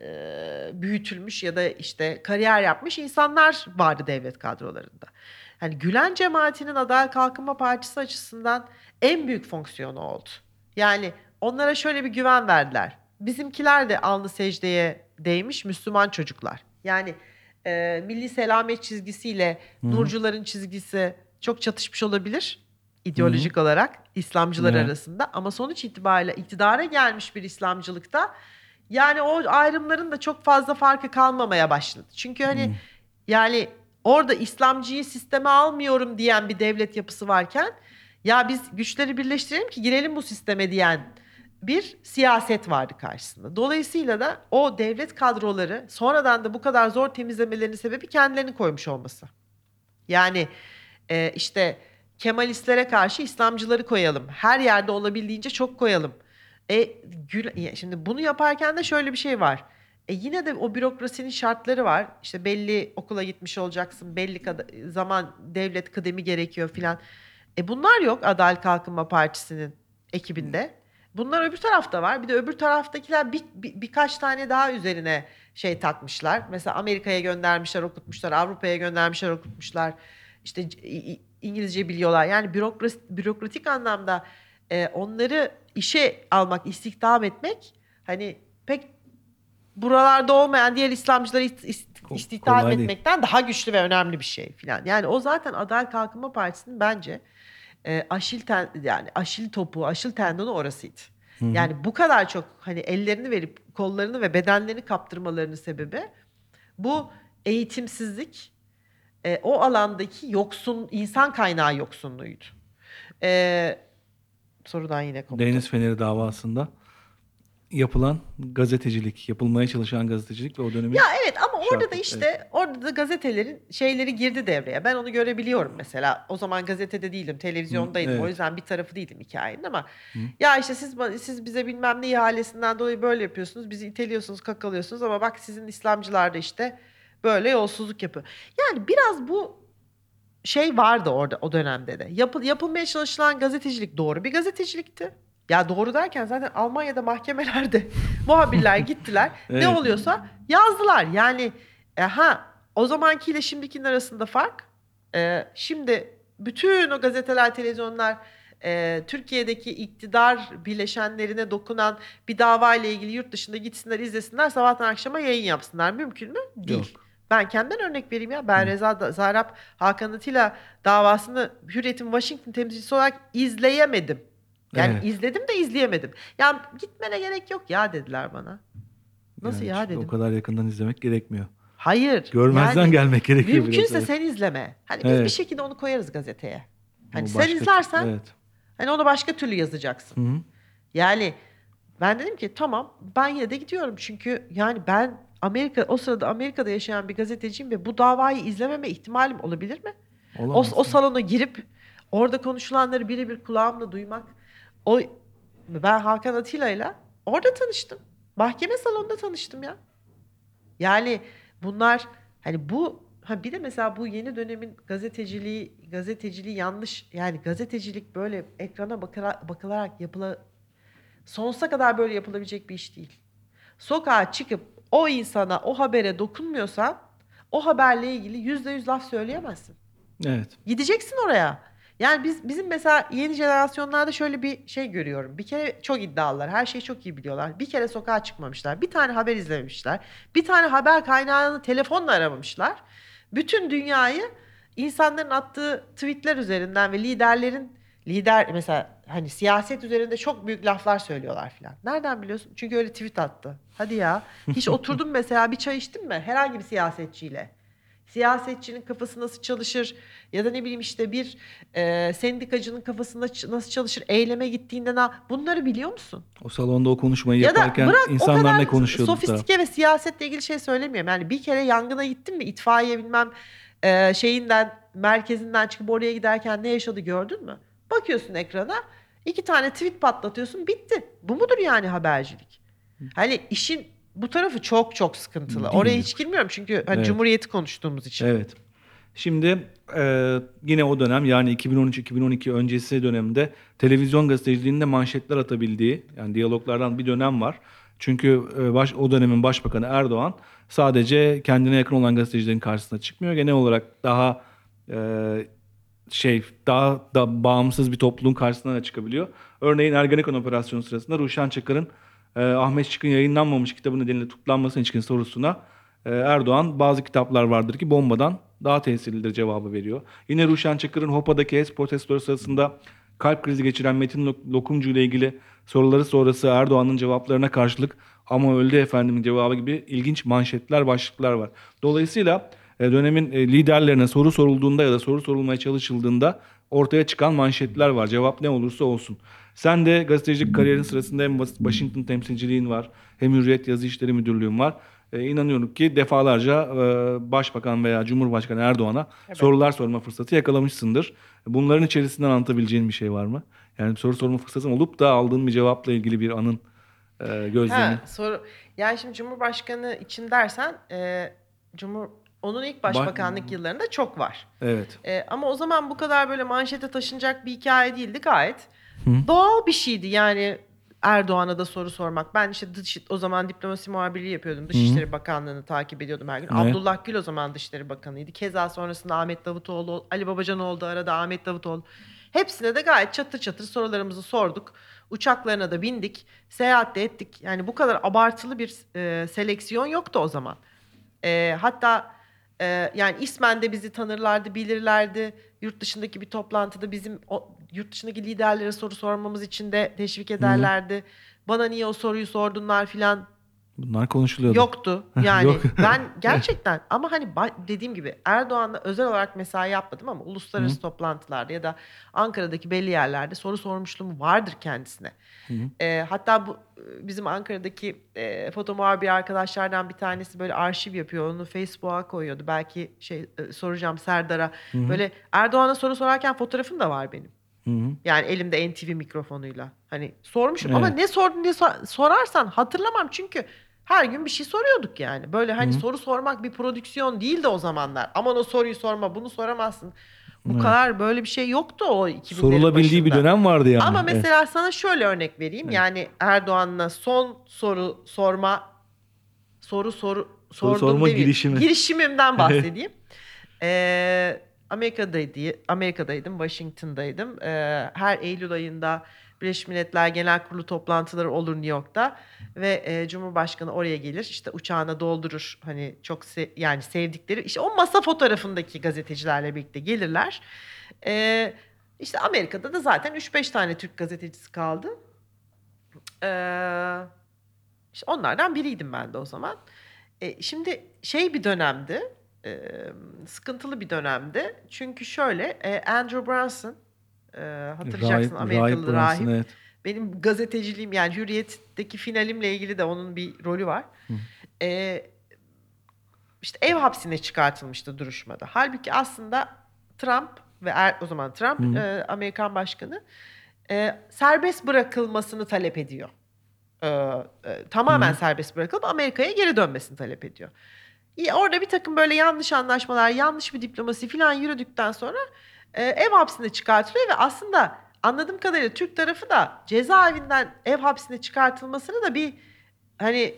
[0.00, 5.06] e, büyütülmüş ya da işte kariyer yapmış insanlar vardı devlet kadrolarında.
[5.60, 8.68] Yani Gülen cemaatinin Adalet Kalkınma Partisi açısından
[9.02, 10.28] en büyük fonksiyonu oldu.
[10.76, 12.96] Yani onlara şöyle bir güven verdiler.
[13.26, 16.60] Bizimkiler de alnı secdeye değmiş Müslüman çocuklar.
[16.84, 17.14] Yani
[17.66, 19.90] e, milli selamet çizgisiyle Hı hı.
[19.90, 22.64] Nurcuların çizgisi çok çatışmış olabilir
[23.04, 24.86] ideolojik olarak İslamcılar Evet.
[24.86, 28.34] arasında ama sonuç itibariyle iktidara gelmiş bir İslamcılıkta
[28.90, 32.06] yani o ayrımların da çok fazla farkı kalmamaya başladı.
[32.16, 32.70] Çünkü hani Hı.
[33.28, 33.68] yani
[34.04, 37.72] orada İslamcıyı sisteme almıyorum diyen bir devlet yapısı varken
[38.24, 41.00] ya biz güçleri birleştirelim ki girelim bu sisteme diyen
[41.66, 43.56] bir siyaset vardı karşısında.
[43.56, 49.26] Dolayısıyla da o devlet kadroları sonradan da bu kadar zor temizlemelerinin sebebi kendilerini koymuş olması.
[50.08, 50.48] Yani
[51.10, 51.78] e, işte
[52.18, 54.28] Kemalistlere karşı İslamcıları koyalım.
[54.28, 56.14] Her yerde olabildiğince çok koyalım.
[56.70, 56.82] E,
[57.28, 59.64] gül- şimdi bunu yaparken de şöyle bir şey var.
[60.08, 62.06] E yine de o bürokrasinin şartları var.
[62.22, 66.98] İşte belli okula gitmiş olacaksın, belli kada- zaman devlet kıdemi gerekiyor filan.
[67.58, 69.76] E bunlar yok Adalet Kalkınma Partisi'nin
[70.12, 70.74] ekibinde.
[71.14, 72.22] Bunlar öbür tarafta var.
[72.22, 76.42] Bir de öbür taraftakiler bir, bir- birkaç tane daha üzerine şey takmışlar.
[76.50, 78.32] Mesela Amerika'ya göndermişler, okutmuşlar.
[78.32, 79.94] Avrupa'ya göndermişler, okutmuşlar.
[80.44, 80.68] İşte
[81.42, 82.26] İngilizce biliyorlar.
[82.26, 84.24] Yani bürokrasi, bürokratik anlamda
[84.70, 87.74] e, onları işe almak, istihdam etmek
[88.06, 88.84] hani pek
[89.76, 91.42] buralarda olmayan diğer İslamcıları
[92.10, 92.80] istihdam kolay değil.
[92.90, 94.84] etmekten daha güçlü ve önemli bir şey filan.
[94.84, 97.20] Yani o zaten Adalet Kalkınma Partisi'nin bence
[97.86, 101.00] e, aşil ten, yani aşil topu, aşil tendonu orasıydı.
[101.40, 106.00] Yani bu kadar çok hani ellerini verip kollarını ve bedenlerini kaptırmalarının sebebi
[106.78, 107.10] bu
[107.46, 108.52] eğitimsizlik,
[109.26, 112.44] e, o alandaki yoksun insan kaynağı yoksunluğuydu.
[113.22, 113.78] E,
[114.64, 115.44] sorudan yine koptu.
[115.44, 116.68] Deniz Feneri davasında
[117.74, 122.82] yapılan gazetecilik, yapılmaya çalışan gazetecilik ve o dönemin Ya evet ama orada da işte orada
[122.82, 124.84] da gazetelerin şeyleri girdi devreye.
[124.84, 126.26] Ben onu görebiliyorum mesela.
[126.28, 128.10] O zaman gazetede değilim, televizyondaydım.
[128.10, 128.24] Hı, evet.
[128.24, 129.86] O yüzden bir tarafı değildim hikayenin ama
[130.40, 133.70] ya işte siz siz bize bilmem ne ihalesinden dolayı böyle yapıyorsunuz.
[133.70, 136.78] Bizi iteliyorsunuz, kakalıyorsunuz ama bak sizin İslamcılar da işte
[137.24, 138.26] böyle yolsuzluk yapıyor.
[138.58, 139.64] Yani biraz bu
[140.44, 142.08] şey vardı orada o dönemde de.
[142.10, 145.14] Yapı, yapılmaya çalışılan gazetecilik doğru bir gazetecilikti.
[145.48, 147.86] Ya doğru derken zaten Almanya'da mahkemelerde
[148.26, 149.30] muhabirler gittiler.
[149.50, 149.62] Evet.
[149.62, 151.04] Ne oluyorsa yazdılar.
[151.12, 151.52] Yani
[151.96, 154.64] e, ha o zamankiyle şimdikinin arasında fark.
[155.14, 158.16] e, şimdi bütün o gazeteler, televizyonlar
[158.64, 165.20] e, Türkiye'deki iktidar bileşenlerine dokunan bir dava ile ilgili yurt dışında gitsinler izlesinler sabahtan akşama
[165.20, 165.90] yayın yapsınlar.
[165.92, 166.38] Mümkün mü?
[166.56, 166.78] Değil.
[166.78, 167.04] Yok.
[167.30, 168.48] Ben kendimden örnek vereyim ya.
[168.48, 174.24] Ben Reza Da- Zarrab Hakan Atilla davasını Hürriyet'in Washington temsilcisi olarak izleyemedim.
[174.76, 175.04] Yani Evet.
[175.04, 176.10] izledim de izleyemedim.
[176.38, 178.60] Ya gitmene gerek yok ya dediler bana.
[179.42, 180.00] Nasıl Yani ya dedim.
[180.00, 181.46] O kadar yakından izlemek gerekmiyor.
[181.76, 182.30] Hayır.
[182.32, 184.04] Görmezden yani gelmek gerekiyor Mümkünse biraz.
[184.04, 184.76] sen izleme.
[184.84, 185.24] Hani biz Evet.
[185.24, 186.64] bir şekilde onu koyarız gazeteye.
[187.12, 188.34] Hani O sen başka- izlersen Evet.
[188.78, 190.26] hani onu başka türlü yazacaksın.
[190.26, 190.40] Hı hı.
[190.94, 191.34] Yani
[192.00, 196.70] ben dedim ki tamam ben yine de gidiyorum çünkü yani ben Amerika o sırada Amerika'da
[196.70, 199.92] yaşayan bir gazeteciyim ve bu davayı izlememe ihtimalim olabilir mi?
[200.38, 200.72] O, Olamaz.
[200.76, 201.66] o salona girip
[202.12, 204.24] orada konuşulanları birebir kulağımla duymak.
[204.86, 205.00] O
[205.68, 206.94] ben Hakan Atilla'yla
[207.26, 207.98] orada tanıştım.
[208.36, 209.76] Mahkeme salonunda tanıştım ya.
[210.78, 211.20] Yani
[211.62, 212.08] bunlar
[212.40, 218.44] hani bu ha bir de mesela bu yeni dönemin gazeteciliği gazeteciliği yanlış yani gazetecilik böyle
[218.58, 220.38] ekrana bakara, bakılarak yapıla
[221.26, 223.20] sonsuza kadar böyle yapılabilecek bir iş değil.
[223.78, 224.60] Sokağa çıkıp
[224.90, 226.98] o insana o habere dokunmuyorsan
[227.52, 229.76] o haberle ilgili yüzde yüz laf söyleyemezsin.
[230.26, 230.58] Evet.
[230.66, 231.73] Gideceksin oraya.
[231.98, 235.38] Yani biz bizim mesela yeni jenerasyonlarda şöyle bir şey görüyorum.
[235.38, 236.50] Bir kere çok iddialılar.
[236.50, 237.58] Her şeyi çok iyi biliyorlar.
[237.58, 238.80] Bir kere sokağa çıkmamışlar.
[238.80, 240.00] Bir tane haber izlememişler.
[240.34, 242.76] Bir tane haber kaynağını telefonla aramamışlar.
[243.32, 244.30] Bütün dünyayı
[244.76, 247.76] insanların attığı tweetler üzerinden ve liderlerin
[248.06, 251.74] lider mesela hani siyaset üzerinde çok büyük laflar söylüyorlar filan.
[251.84, 252.52] Nereden biliyorsun?
[252.56, 253.58] Çünkü öyle tweet attı.
[253.78, 254.22] Hadi ya.
[254.48, 256.22] Hiç oturdun mesela bir çay içtin mi?
[256.26, 257.50] Herhangi bir siyasetçiyle
[258.14, 259.94] siyasetçinin kafası nasıl çalışır
[260.32, 261.36] ya da ne bileyim işte bir
[261.74, 266.24] e, sendikacının kafasında ç- nasıl çalışır eyleme gittiğinde ne bunları biliyor musun?
[266.44, 269.16] O salonda o konuşmayı ya da yaparken bırak insanlar ne konuşuyordu da.
[269.16, 271.08] sofistike ve siyasetle ilgili şey söylemiyorum.
[271.08, 273.30] Yani bir kere yangına gittin mi itfaiye bilmem
[273.82, 277.58] e, şeyinden merkezinden çıkıp oraya giderken ne yaşadı gördün mü?
[277.90, 278.74] Bakıyorsun ekrana
[279.26, 281.04] iki tane tweet patlatıyorsun bitti.
[281.22, 282.60] Bu mudur yani habercilik?
[283.14, 285.62] Hani işin bu tarafı çok çok sıkıntılı.
[285.64, 286.00] Değil Oraya mi?
[286.00, 287.06] hiç girmiyorum çünkü hani Evet.
[287.06, 288.26] Cumhuriyeti konuştuğumuz için.
[288.26, 288.54] Evet.
[289.14, 289.58] Şimdi
[289.96, 290.36] e,
[290.66, 297.40] yine o dönem yani 2013-2012 öncesi dönemde televizyon gazeteciliğinde manşetler atabildiği yani diyaloglardan bir dönem
[297.40, 297.58] var.
[297.98, 300.34] Çünkü e, baş, o dönemin başbakanı Erdoğan
[300.68, 303.34] sadece kendine yakın olan gazetecilerin karşısına çıkmıyor.
[303.34, 304.42] Genel olarak daha
[304.90, 304.98] e,
[306.10, 309.28] şey daha da bağımsız bir topluluğun karşısına da çıkabiliyor.
[309.60, 311.88] Örneğin Ergenekon operasyonu sırasında Ruşen Çakır'ın
[312.36, 315.56] e, Ahmet Şık'ın yayınlanmamış kitabı nedeniyle tutuklanmasına ilişkin sorusuna
[316.06, 320.00] e, Erdoğan bazı kitaplar vardır ki bombadan daha tesirlidir cevabı veriyor.
[320.28, 322.76] Yine Ruşen Çakır'ın Hopa'daki HES protestoları sırasında
[323.18, 328.76] kalp krizi geçiren Metin Lok- Lokumcu ile ilgili soruları sonrası Erdoğan'ın cevaplarına karşılık ama öldü
[328.76, 331.50] efendimin cevabı gibi ilginç manşetler, başlıklar var.
[331.82, 337.88] Dolayısıyla e, dönemin e, liderlerine soru sorulduğunda ya da soru sorulmaya çalışıldığında ortaya çıkan manşetler
[337.88, 338.06] var.
[338.06, 339.18] Cevap ne olursa olsun.
[339.54, 344.76] Sen de gazetecilik kariyerin sırasında hem Washington temsilciliğin var hem Hürriyet Yazı İşleri Müdürlüğün var.
[345.12, 346.76] E, inanıyorum ki defalarca e,
[347.32, 349.38] Başbakan veya Cumhurbaşkanı Erdoğan'a Evet.
[349.38, 351.14] sorular sorma fırsatı yakalamışsındır.
[351.46, 353.42] Bunların içerisinden anlatabileceğin bir şey var mı?
[353.78, 356.60] Yani soru sorma fırsatın olup da aldığın bir cevapla ilgili bir anın
[357.20, 357.96] e, gözlemin.
[357.96, 358.44] Ha, soru.
[358.76, 361.32] Yani şimdi Cumhurbaşkanı için dersen e,
[361.76, 362.06] Cumhur
[362.42, 364.46] onun ilk başbakanlık yıllarında çok var.
[364.62, 364.98] Evet.
[365.04, 368.56] E, ama o zaman bu kadar böyle manşete taşınacak bir hikaye değildi gayet.
[369.04, 369.10] Hı.
[369.28, 370.58] Doğal bir şeydi yani
[371.02, 372.34] Erdoğan'a da soru sormak.
[372.34, 374.68] Ben işte dış, o zaman diplomasi muhabirliği yapıyordum.
[374.68, 376.48] Dışişleri Bakanlığı'nı takip ediyordum her gün.
[376.56, 376.66] Evet.
[376.66, 378.32] Abdullah Gül o zaman Dışişleri Bakanı'ydı.
[378.32, 381.84] Keza sonrasında Ahmet Davutoğlu, Ali Babacan oldu arada Ahmet Davutoğlu.
[382.32, 384.74] Hepsine de gayet çatır çatır sorularımızı sorduk.
[385.10, 386.26] Uçaklarına da bindik.
[386.48, 387.42] Seyahat de ettik.
[387.42, 390.56] Yani bu kadar abartılı bir e, seleksiyon yoktu o zaman.
[391.24, 392.14] E, hatta
[392.60, 395.34] Ee, yani ismen de bizi tanırlardı, bilirlerdi.
[395.60, 401.04] Yurt dışındaki bir toplantıda bizim o, yurt dışındaki liderlere soru sormamız için de teşvik ederlerdi.
[401.48, 403.26] Bana niye o soruyu sordunlar filan
[403.78, 404.58] Bunlar konuşuluyordu.
[404.58, 405.04] yoktu.
[405.22, 405.62] Yani Yok.
[405.78, 407.28] ben gerçekten ama hani
[407.68, 411.74] dediğim gibi Erdoğan'la özel olarak mesai yapmadım ama uluslararası toplantılarda ya da
[412.12, 415.12] Ankara'daki belli yerlerde soru sormuşluğum vardır kendisine.
[415.48, 415.58] Hı hı.
[415.80, 421.30] Ee, hatta bu e, bizim Ankara'daki e, foto muhabiri arkadaşlardan bir tanesi böyle arşiv yapıyor.
[421.34, 422.44] Onu Facebook'a koyuyordu.
[422.46, 424.50] Belki şey e, soracağım Serdar'a.
[424.72, 424.88] Hı hı.
[424.88, 427.32] Böyle Erdoğan'a soru sorarken fotoğrafım da var benim.
[427.64, 427.90] Hı hı.
[428.04, 429.72] Yani elimde NTV mikrofonuyla.
[429.90, 430.76] Hani sormuşum Evet.
[430.76, 433.44] ama ne sordun diye so- sorarsan hatırlamam çünkü
[433.84, 435.32] her gün bir şey soruyorduk yani.
[435.32, 435.80] Böyle hani Hı hı.
[435.80, 438.10] soru sormak bir prodüksiyon değildi o zamanlar.
[438.14, 439.92] Aman o soruyu sorma, bunu soramazsın.
[440.44, 440.62] Bu Evet.
[440.62, 443.82] kadar böyle bir şey yoktu o 2000'lerin Sorulabildiği bir dönem vardı yani.
[443.82, 444.14] Ama Evet.
[444.14, 445.66] mesela sana şöyle örnek vereyim.
[445.66, 445.74] Evet.
[445.74, 448.70] Yani Erdoğan'la son soru sorma
[449.60, 451.58] soru soru Soru sordum sorma girişimi.
[451.60, 452.92] Girişimimden bahsedeyim.
[453.62, 454.40] Ee,
[454.74, 457.42] Amerika'daydı, Amerika'daydım, Washington'daydım.
[457.42, 459.02] Ee, her Eylül ayında
[459.40, 462.16] Birleşmiş Milletler Genel Kurulu toplantıları olur New York'ta
[462.56, 464.24] ve e, Cumhurbaşkanı oraya gelir.
[464.24, 465.58] İşte uçağına doldurur.
[465.64, 470.42] Hani çok se- yani sevdikleri işte o masa fotoğrafındaki gazetecilerle birlikte gelirler.
[471.06, 471.54] Ee,
[472.00, 474.88] işte Amerika'da da zaten 3-5 tane Türk gazetecisi kaldı.
[476.22, 476.98] Ee,
[477.92, 479.56] işte onlardan biriydim ben de o zaman.
[480.20, 482.02] E, şimdi şey bir dönemdi,
[482.44, 482.60] e,
[483.26, 484.54] sıkıntılı bir dönemdi.
[484.70, 486.74] Çünkü şöyle, e, Andrew Brunson,
[487.34, 487.40] e,
[487.76, 489.20] hatırlayacaksın Rahip- Amerikalı Rahip.
[489.20, 489.46] Brunson, evet.
[489.84, 493.84] Benim gazeteciliğim yani Hürriyet'teki finalimle ilgili de onun bir rolü var.
[494.06, 494.12] Hı.
[494.62, 495.06] E,
[496.42, 498.46] işte ev hapsine çıkartılmıştı duruşmada.
[498.48, 499.48] Halbuki aslında
[499.98, 500.30] Trump
[500.62, 501.78] ve er, o zaman Trump Hı.
[501.78, 503.02] e, Amerikan başkanı
[503.70, 506.08] e, serbest bırakılmasını talep ediyor.
[506.82, 508.16] E, e, tamamen Hı.
[508.16, 510.50] serbest bırakılıp Amerika'ya geri dönmesini talep ediyor.
[511.34, 515.18] Orada bir takım böyle yanlış anlaşmalar, yanlış bir diplomasi falan yürüdükten sonra
[515.74, 522.02] e, ev hapsine çıkartılıyor ve aslında anladığım kadarıyla Türk tarafı da cezaevinden ev hapsine çıkartılmasını
[522.02, 522.34] da bir
[522.98, 523.34] hani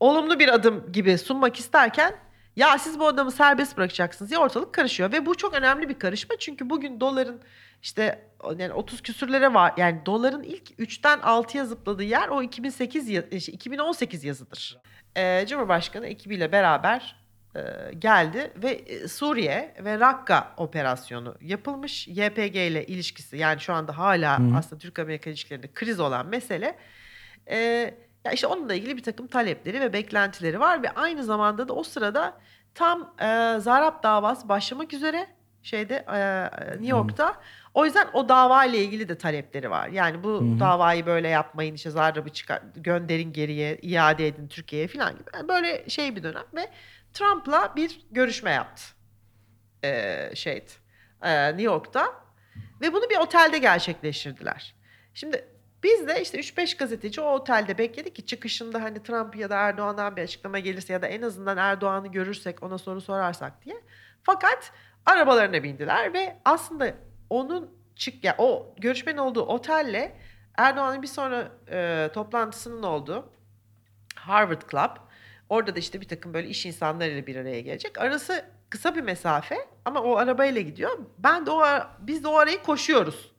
[0.00, 2.14] olumlu bir adım gibi sunmak isterken
[2.56, 6.36] ya siz bu adamı serbest bırakacaksınız diye ortalık karışıyor ve bu çok önemli bir karışma.
[6.38, 7.40] Çünkü bugün doların
[7.84, 8.28] işte
[8.58, 13.54] yani 30 küsürlere var yani doların ilk 3'ten 6'ya zıpladığı yer o 2008 ya- şey,
[13.54, 14.78] 2018 yazıdır.
[15.16, 17.16] Ee, Cumhurbaşkanı ekibiyle beraber
[17.56, 17.60] e,
[17.98, 22.08] geldi ve e, Suriye ve Rakka operasyonu yapılmış.
[22.08, 24.56] YPG ile ilişkisi yani şu anda hala Hı.
[24.56, 26.76] aslında Türk-Amerika ilişkilerinde kriz olan mesele.
[27.50, 27.56] Ee,
[28.24, 31.82] ya işte onunla ilgili bir takım talepleri ve beklentileri var ve aynı zamanda da o
[31.82, 32.38] sırada
[32.74, 35.26] tam e, Zarap davası başlamak üzere
[35.62, 37.40] şeyde e, New York'ta.
[37.74, 39.88] O yüzden o dava ile ilgili de talepleri var.
[39.88, 40.60] Yani bu Hı hı.
[40.60, 45.30] davayı böyle yapmayın işte Zarrab'ı çıkar gönderin geriye iade edin Türkiye'ye falan gibi.
[45.34, 46.70] Yani böyle şey bir dönem ve
[47.12, 48.82] Trump'la bir görüşme yaptı.
[49.84, 50.70] Ee, şeydi
[51.24, 52.14] e, New York'ta
[52.80, 54.74] ve bunu bir otelde gerçekleştirdiler.
[55.14, 55.48] Şimdi
[55.82, 60.16] biz de işte 3-5 gazeteci o otelde bekledik ki çıkışında hani Trump ya da Erdoğan'dan
[60.16, 63.76] bir açıklama gelirse ya da en azından Erdoğan'ı görürsek ona soru sorarsak diye.
[64.22, 64.72] Fakat
[65.06, 66.94] arabalarına bindiler ve aslında
[67.30, 70.16] onun çık ya o görüşmenin olduğu otelle
[70.56, 73.30] Erdoğan'ın bir sonra e, toplantısının olduğu
[74.16, 74.96] Harvard Club.
[75.48, 77.98] Orada da işte bir takım böyle iş insanlarıyla bir araya gelecek.
[77.98, 80.98] Arası kısa bir mesafe ama o arabayla gidiyor.
[81.18, 81.64] Ben de o
[81.98, 83.32] biz de o arayı koşuyoruz.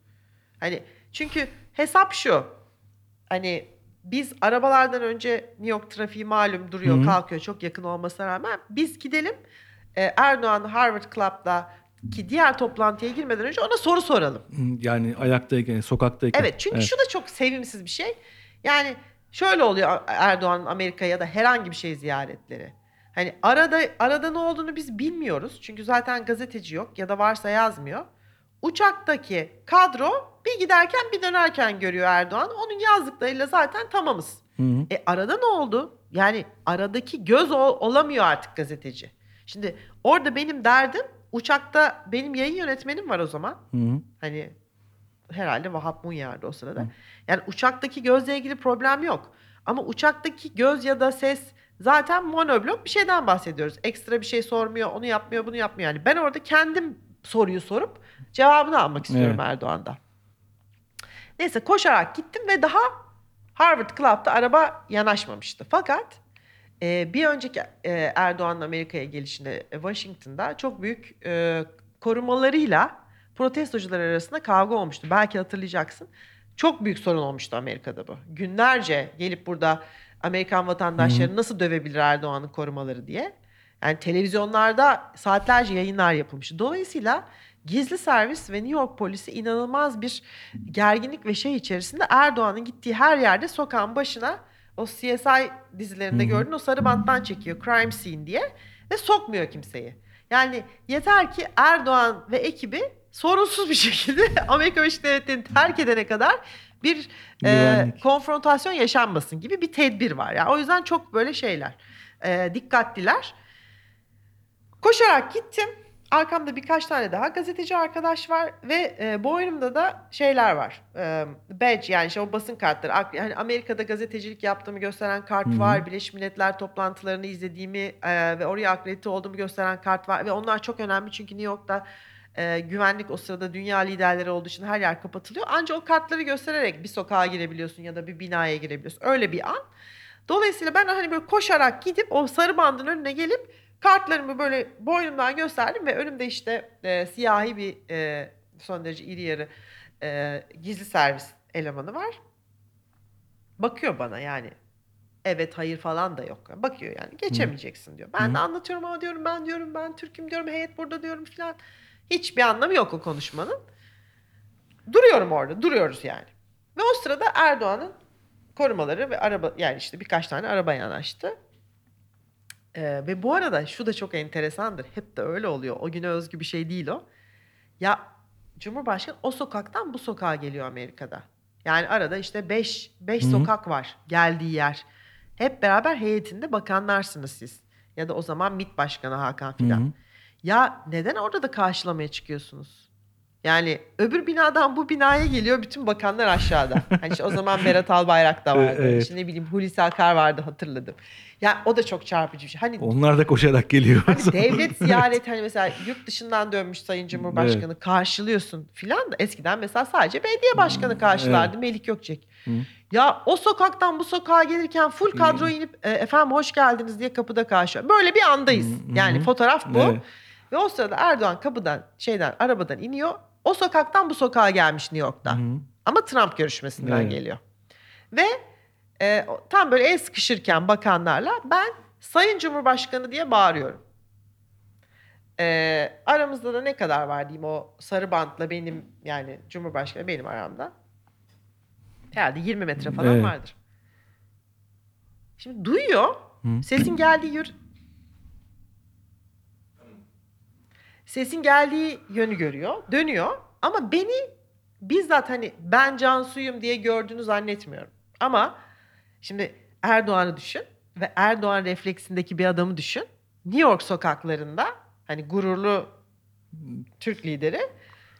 [0.60, 0.82] Hani
[1.12, 2.46] çünkü hesap şu.
[3.28, 3.68] Hani
[4.04, 7.04] biz arabalardan önce New York trafiği malum duruyor, Hı hı.
[7.04, 9.34] kalkıyor çok yakın olmasına rağmen biz gidelim.
[9.96, 11.72] e, Erdoğan Harvard Club'da
[12.14, 14.42] ki diğer toplantıya girmeden önce ona soru soralım.
[14.80, 16.40] Yani ayaktayken, sokaktayken.
[16.40, 18.14] Evet çünkü şu da çok sevimsiz bir şey.
[18.64, 18.96] Yani
[19.32, 22.72] şöyle oluyor Erdoğan'ın Amerika'ya ya da herhangi bir şey ziyaretleri.
[23.14, 25.58] Hani arada arada ne olduğunu biz bilmiyoruz.
[25.62, 28.04] Çünkü zaten gazeteci yok ya da varsa yazmıyor.
[28.62, 30.10] Uçaktaki kadro
[30.46, 32.50] bir giderken bir dönerken görüyor Erdoğan.
[32.50, 34.38] Onun yazdıklarıyla zaten tamamız.
[34.56, 34.86] Hı hı.
[34.90, 35.98] E arada ne oldu?
[36.12, 39.10] Yani aradaki göz ol- olamıyor artık gazeteci.
[39.46, 43.56] Şimdi orada benim derdim uçakta benim yayın yönetmenim var o zaman.
[43.70, 44.00] Hı hı.
[44.20, 44.52] Hani
[45.30, 46.86] herhalde Vahap Munyar'dı o sırada.
[47.28, 49.32] Yani uçaktaki gözle ilgili problem yok.
[49.66, 51.42] Ama uçaktaki göz ya da ses
[51.80, 53.78] zaten monoblok bir şeyden bahsediyoruz.
[53.84, 55.90] Ekstra bir şey sormuyor, onu yapmıyor, bunu yapmıyor.
[55.90, 57.98] Yani ben orada kendim soruyu sorup
[58.32, 59.50] cevabını almak istiyorum Evet.
[59.50, 59.96] Erdoğan'dan.
[61.38, 62.78] Neyse koşarak gittim ve daha
[63.54, 65.66] Harvard Club'da araba yanaşmamıştı.
[65.70, 66.06] Fakat
[66.82, 71.64] e, bir önceki e, Erdoğan'ın Amerika'ya gelişinde e, Washington'da çok büyük e,
[72.00, 72.98] korumalarıyla
[73.34, 75.06] protestocular arasında kavga olmuştu.
[75.10, 76.08] Belki hatırlayacaksın.
[76.56, 78.16] Çok büyük sorun olmuştu Amerika'da bu.
[78.28, 79.82] Günlerce gelip burada
[80.22, 83.32] Amerikan vatandaşları nasıl dövebilir Erdoğan'ın korumaları diye.
[83.82, 86.58] Yani televizyonlarda saatlerce yayınlar yapılmış.
[86.58, 87.28] Dolayısıyla
[87.66, 90.22] gizli servis ve New York polisi inanılmaz bir
[90.70, 94.38] gerginlik ve şey içerisinde Erdoğan'ın gittiği her yerde sokağın başına
[94.76, 96.30] o CSI dizilerinde Hı hı.
[96.30, 98.52] gördüğün o sarı banttan çekiyor crime scene diye
[98.92, 99.94] ve sokmuyor kimseyi.
[100.30, 102.82] Yani yeter ki Erdoğan ve ekibi
[103.12, 106.36] sorunsuz bir şekilde Amerika Birleşik Devletleri'ni terk edene kadar
[106.82, 107.08] bir
[107.44, 110.32] e, konfrontasyon yaşanmasın gibi bir tedbir var.
[110.32, 111.74] Yani o yüzden çok böyle şeyler
[112.24, 113.34] e, dikkatliler.
[114.82, 115.68] Koşarak gittim.
[116.10, 120.82] Arkamda birkaç tane daha gazeteci arkadaş var ve e, boynumda da şeyler var.
[120.96, 122.92] E, badge yani işte o basın kartları.
[123.12, 125.58] Yani Amerika'da gazetecilik yaptığımı gösteren kart Hı hı.
[125.58, 125.86] var.
[125.86, 130.26] Birleşmiş Milletler toplantılarını izlediğimi e, ve oraya akredite olduğumu gösteren kart var.
[130.26, 131.86] Ve onlar çok önemli çünkü New York'ta
[132.36, 135.46] e, güvenlik o sırada dünya liderleri olduğu için her yer kapatılıyor.
[135.50, 139.00] Ancak o kartları göstererek bir sokağa girebiliyorsun ya da bir binaya girebiliyorsun.
[139.02, 139.58] Öyle bir an.
[140.28, 145.86] Dolayısıyla ben hani böyle koşarak gidip o sarı bandın önüne gelip kartlarımı böyle boynumdan gösterdim
[145.86, 149.48] ve önümde işte e, siyahi bir e, son derece iri yarı
[150.02, 152.20] e, gizli servis elemanı var.
[153.58, 154.50] Bakıyor bana yani.
[155.24, 156.62] Evet hayır falan da yok.
[156.62, 158.08] Bakıyor yani geçemeyeceksin diyor.
[158.20, 161.54] Ben de anlatıyorum ama diyorum ben diyorum ben Türk'üm diyorum heyet burada diyorum filan.
[162.10, 163.58] Hiçbir anlamı yok o konuşmanın.
[164.92, 166.26] Duruyorum orada duruyoruz yani.
[166.76, 167.92] Ve o sırada Erdoğan'ın
[168.56, 171.36] korumaları ve araba yani işte birkaç tane araba yanaştı.
[172.76, 174.86] Ee, ve bu arada şu da çok enteresandır.
[174.94, 175.76] Hep de öyle oluyor.
[175.80, 177.02] O güne özgü bir şey değil o.
[177.80, 178.00] Ya
[178.58, 181.22] Cumhurbaşkanı o sokaktan bu sokağa geliyor Amerika'da.
[181.64, 183.30] Yani arada işte 5 5 Hı hı.
[183.30, 184.84] sokak var geldiği yer.
[185.36, 187.60] Hep beraber heyetinde bakanlarsınız siz.
[187.96, 189.92] Ya da o zaman MİT Başkanı Hakan filan.
[190.42, 192.85] Ya neden orada da karşılamaya çıkıyorsunuz?
[193.46, 196.82] Yani öbür binadan bu binaya geliyor bütün bakanlar aşağıda.
[197.00, 198.76] Hani işte o zaman Berat Albayrak da vardı.
[198.78, 199.02] Evet.
[199.02, 200.94] İşte ne bileyim Hulusi Akar vardı hatırladım.
[201.40, 202.60] Ya o da çok çarpıcı bir şey.
[202.60, 204.02] Hani Onlar da koşarak geliyor.
[204.06, 209.84] Hani devlet ziyareti hani mesela yurt dışından dönmüş Sayın Cumhurbaşkanı karşılıyorsun filan da eskiden mesela
[209.84, 212.28] sadece belediye başkanı karşılardı Melik Gökçek.
[212.44, 212.50] Hı.
[212.92, 217.46] Ya o sokaktan bu sokağa gelirken full kadro inip e, efendim hoş geldiniz diye kapıda
[217.46, 217.90] karşılıyor.
[217.90, 218.66] Böyle bir andayız.
[218.66, 218.96] Hı hı.
[218.96, 219.78] Yani fotoğraf bu.
[219.78, 220.00] Evet.
[220.52, 223.14] Ve o sırada Erdoğan kapıdan şeyden arabadan iniyor.
[223.46, 225.38] O sokaktan bu sokağa gelmiş New York'ta.
[225.38, 225.60] Hı.
[225.84, 227.10] Ama Trump görüşmesinden Evet.
[227.10, 227.38] geliyor.
[228.12, 228.26] Ve
[229.02, 231.66] e, tam böyle el sıkışırken bakanlarla ben
[232.00, 233.82] Sayın Cumhurbaşkanı diye bağırıyorum.
[235.40, 240.72] E, aramızda da ne kadar var diyeyim o sarı bantla benim yani Cumhurbaşkanı benim aramda.
[242.14, 243.24] Herhalde 20 metre falan Evet.
[243.24, 243.56] vardır.
[245.38, 246.14] Şimdi duyuyor.
[246.42, 246.62] Hı.
[246.62, 247.54] Sesin geldiği yür...
[251.06, 252.82] Sesin geldiği yönü görüyor.
[252.92, 253.38] Dönüyor.
[253.62, 254.30] Ama beni
[254.80, 257.90] bizzat hani ben Cansu'yum diye gördüğünü zannetmiyorum.
[258.20, 258.58] Ama
[259.20, 260.62] şimdi Erdoğan'ı düşün
[260.96, 263.04] ve Erdoğan refleksindeki bir adamı düşün.
[263.44, 264.66] New York sokaklarında
[265.06, 265.86] hani gururlu
[267.00, 267.60] Türk lideri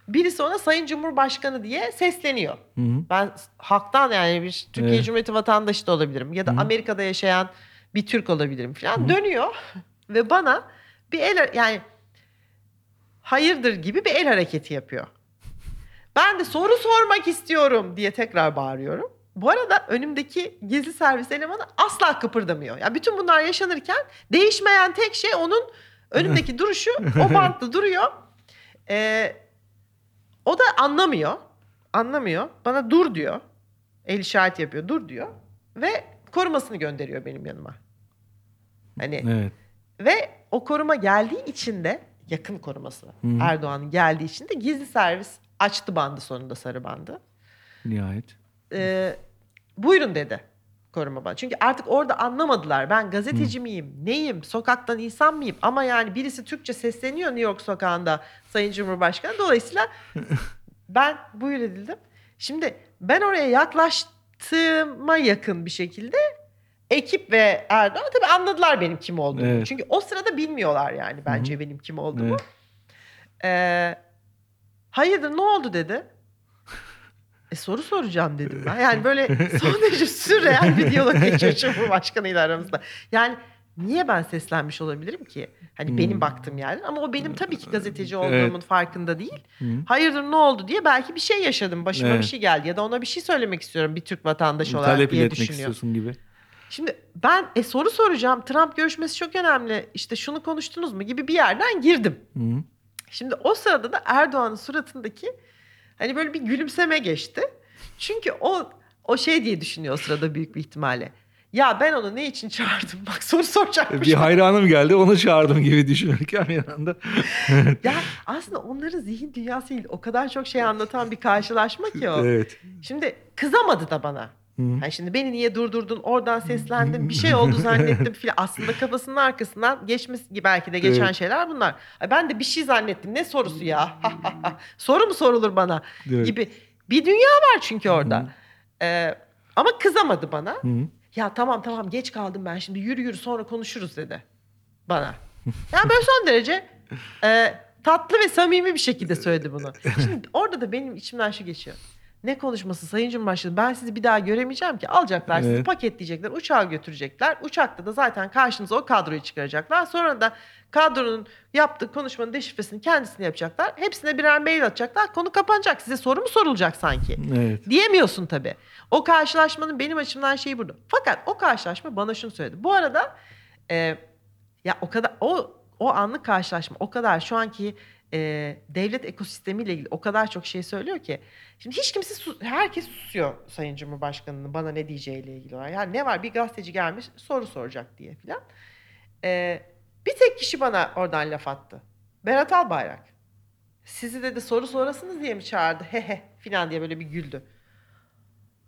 [0.08, 2.58] birisi ona Sayın Cumhurbaşkanı diye sesleniyor.
[2.74, 3.04] Hı hı.
[3.10, 5.04] Ben halktan yani bir Türkiye Evet.
[5.04, 6.60] Cumhuriyeti vatandaşı da olabilirim ya da Hı hı.
[6.60, 7.50] Amerika'da yaşayan
[7.94, 8.98] bir Türk olabilirim falan.
[8.98, 9.08] Hı hı.
[9.08, 9.54] Dönüyor
[10.10, 10.64] ve bana
[11.12, 11.80] bir el yani
[13.27, 15.07] hayırdır gibi bir el hareketi yapıyor.
[16.16, 19.12] Ben de soru sormak istiyorum diye tekrar bağırıyorum.
[19.36, 22.78] Bu arada önümdeki gizli servis elemanı asla kıpırdamıyor.
[22.78, 23.97] Yani bütün bunlar yaşanırken
[24.32, 25.70] değişmeyen tek şey onun
[26.11, 26.90] önümdeki duruşu.
[27.27, 28.12] O bantta duruyor.
[28.90, 29.36] Ee,
[30.44, 31.32] o da anlamıyor.
[31.93, 32.48] Anlamıyor.
[32.65, 33.40] Bana dur diyor.
[34.05, 34.89] El işareti yapıyor.
[34.89, 35.28] Dur diyor.
[35.77, 37.74] Ve korumasını gönderiyor benim yanıma.
[38.98, 39.53] Hani Evet.
[40.01, 43.39] ve o koruma geldiği için de yakın koruması hı.
[43.40, 47.20] Erdoğan'ın geldiği için de gizli servis açtı bandı sonunda sarı bandı.
[47.85, 48.36] Nihayet.
[48.73, 49.16] Ee,
[49.78, 50.40] buyurun dedi
[50.97, 51.36] koruma bana.
[51.36, 52.90] Çünkü artık orada anlamadılar.
[52.90, 55.57] Ben gazeteci miyim, neyim, sokaktan insan mıyım?
[55.62, 59.39] Ama yani birisi Türkçe sesleniyor New York sokağında Sayın Cumhurbaşkanı.
[59.39, 59.89] Dolayısıyla
[60.89, 61.97] ben buyur edildim.
[62.39, 66.16] Şimdi ben oraya yaklaştığıma yakın bir şekilde
[66.90, 69.46] ekip ve Erdoğan tabii anladılar benim kim olduğumu.
[69.46, 69.66] Evet.
[69.66, 71.60] Çünkü o sırada bilmiyorlar yani bence Hı hı.
[71.60, 72.36] benim kim olduğumu.
[72.36, 72.44] Evet.
[73.44, 73.98] Ee,
[74.90, 76.06] hayırdır ne oldu dedi.
[77.52, 78.80] E soru soracağım dedim ben.
[78.80, 79.26] Yani böyle
[79.60, 82.80] son derece sürreal bir diyalog geçiyor Cumhurbaşkanı ile aramızda.
[83.12, 83.36] Yani
[83.76, 85.50] niye ben seslenmiş olabilirim ki?
[85.74, 85.98] Hani Hmm.
[85.98, 88.24] benim baktığım yerden ama o benim tabii ki gazeteci Evet.
[88.46, 89.44] olduğumun farkında değil.
[89.58, 89.64] Hı.
[89.86, 91.84] Hayırdır ne oldu diye belki bir şey yaşadım.
[91.84, 92.20] Başıma Evet.
[92.20, 95.10] bir şey geldi ya da ona bir şey söylemek istiyorum bir Türk vatandaşı olarak Talep
[95.10, 95.58] diye iletmek düşünüyor.
[95.70, 96.12] istiyorsun gibi.
[96.70, 98.43] Şimdi ben e, soru soracağım.
[98.44, 99.88] Trump görüşmesi çok önemli.
[99.94, 102.20] İşte şunu konuştunuz mu gibi bir yerden girdim.
[102.36, 102.62] Hı.
[103.10, 105.26] Şimdi o sırada da Erdoğan'ın suratındaki
[105.98, 107.40] hani böyle bir gülümseme geçti.
[107.98, 108.70] Çünkü o
[109.05, 111.12] o şey diye düşünüyor o sırada büyük bir ihtimalle.
[111.52, 113.01] Ya ben onu ne için çağırdım?
[113.06, 114.09] Bak soru soracakmış.
[114.09, 116.97] Bir hayranım geldi onu çağırdım gibi düşünürken bir yandan.
[117.84, 117.94] Ya
[118.26, 122.24] aslında onların zihin dünyasıyla o kadar çok şey anlatan bir karşılaşma ki o.
[122.26, 122.59] evet.
[122.82, 124.30] Şimdi kızamadı da bana.
[124.56, 124.62] Hı.
[124.62, 128.34] Yani şimdi beni niye durdurdun oradan seslendim bir şey oldu zannettim filan.
[128.36, 131.14] Aslında kafasının arkasından geçmesi belki de geçen Evet.
[131.16, 131.74] şeyler bunlar.
[132.10, 133.98] Ben de bir şey zannettim ne sorusu ya.
[134.78, 135.82] Soru mu sorulur bana
[136.14, 136.26] Evet.
[136.26, 136.50] gibi.
[136.90, 138.28] Bir dünya var çünkü orada.
[138.82, 139.14] Ee,
[139.56, 140.52] ama kızamadı bana.
[140.62, 140.68] Hı.
[141.16, 144.22] Ya tamam tamam geç kaldım ben şimdi yürü yürü sonra konuşuruz dedi
[144.88, 145.14] bana.
[145.72, 146.66] Yani böyle son derece
[147.24, 147.54] e,
[147.84, 149.72] tatlı ve samimi bir şekilde söyledi bunu.
[150.04, 151.76] Şimdi orada da benim içimden şu geçiyor.
[152.27, 154.89] Ne konuşması Sayın Cumhurbaşkanı ben sizi bir daha göremeyeceğim ki.
[154.89, 155.66] Alacaklar sizi Evet.
[155.66, 157.36] paketleyecekler uçağa götürecekler.
[157.43, 159.86] Uçakta da zaten karşınıza o kadroyu çıkaracaklar.
[159.86, 160.32] Sonra da
[160.70, 163.73] kadronun yaptığı konuşmanın deşifresini kendisini yapacaklar.
[163.77, 165.12] Hepsine birer mail atacaklar.
[165.12, 165.82] Konu kapanacak.
[165.82, 167.19] Size soru mu sorulacak sanki?
[167.36, 167.70] Evet.
[167.70, 168.55] Diyemiyorsun tabii.
[168.90, 170.74] O karşılaşmanın benim açımdan şeyi burada.
[170.89, 172.65] Fakat o karşılaşma bana şunu söyledi.
[172.65, 173.16] Bu arada
[173.70, 173.98] e,
[174.65, 177.77] ya o kadar o o anlık karşılaşma o kadar şu anki
[178.12, 178.18] e,
[178.68, 181.20] devlet ekosistemiyle ilgili o kadar çok şey söylüyor ki.
[181.58, 185.72] Şimdi hiç kimse sus- herkes susuyor Sayın Cumhurbaşkanı'nın bana ne diyeceğiyle ilgili olarak.
[185.72, 188.40] Yani ne var bir gazeteci gelmiş soru soracak diye filan.
[189.24, 189.62] E,
[190.06, 191.82] bir tek kişi bana oradan laf attı.
[192.24, 193.04] Berat Albayrak.
[193.84, 195.84] Sizi dedi soru sorasınız diye mi çağırdı?
[195.84, 197.42] He he filan diye böyle bir güldü.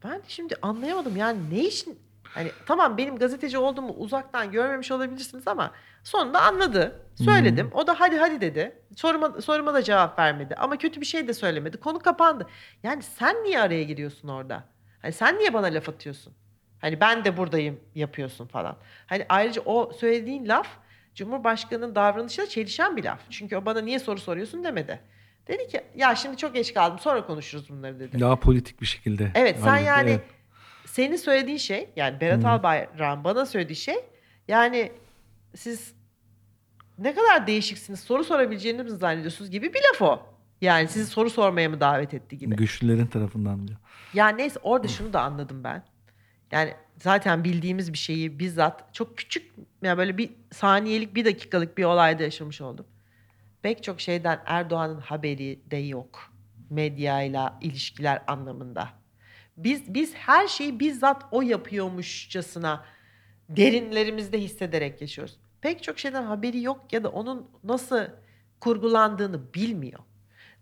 [0.05, 1.99] Ben şimdi anlayamadım yani ne için
[2.39, 5.71] hani tamam benim gazeteci olduğumu uzaktan görmemiş olabilirsiniz ama
[6.05, 7.07] sonunda anladı.
[7.25, 7.71] Söyledim.
[7.75, 8.83] O da hadi hadi dedi.
[8.97, 10.55] Soruma, soruma da cevap vermedi.
[10.55, 11.77] Ama kötü bir şey de söylemedi.
[11.77, 12.47] Konu kapandı.
[12.83, 14.65] Yani sen niye araya giriyorsun orada?
[15.03, 16.35] Hani sen niye bana laf atıyorsun?
[16.81, 18.77] Hani ben de buradayım yapıyorsun falan.
[19.07, 20.69] Hani ayrıca o söylediğin laf
[21.15, 23.21] Cumhurbaşkanı'nın davranışıyla çelişen bir laf.
[23.31, 25.01] Çünkü o bana niye soru soruyorsun demedi.
[25.49, 28.21] Dedi ki ya şimdi çok geç kaldım sonra konuşuruz bunları dedi.
[28.21, 29.33] Daha politik bir şekilde.
[29.35, 30.38] Evet sen halletti, yani evet.
[30.99, 32.49] Senin söylediğin şey yani Berat Hı.
[32.49, 33.97] Albayrak'ın bana söylediği şey
[34.49, 34.93] yani
[35.55, 35.95] siz
[36.99, 40.23] ne kadar değişiksiniz soru sorabileceğinizi mi zannediyorsunuz gibi bir laf o.
[40.61, 42.57] Yani sizi soru sormaya mı davet etti gibi.
[42.57, 43.79] Güçlülerin tarafından diyor.
[44.15, 45.83] Yani neyse orada şunu da anladım ben.
[46.53, 49.53] Yani zaten bildiğimiz bir şeyi bizzat çok küçük
[49.83, 52.87] yani böyle bir saniyelik bir dakikalık bir olayda yaşamış oldum.
[53.63, 56.33] Pek çok şeyden Erdoğan'ın haberi de yok.
[56.71, 58.99] Medyayla ilişkiler anlamında.
[59.59, 62.85] Biz biz her şeyi bizzat o yapıyormuşçasına
[63.49, 65.37] derinlerimizde hissederek yaşıyoruz.
[65.61, 68.01] Pek çok şeyden haberi yok ya da onun nasıl
[68.61, 70.01] kurgulandığını bilmiyor.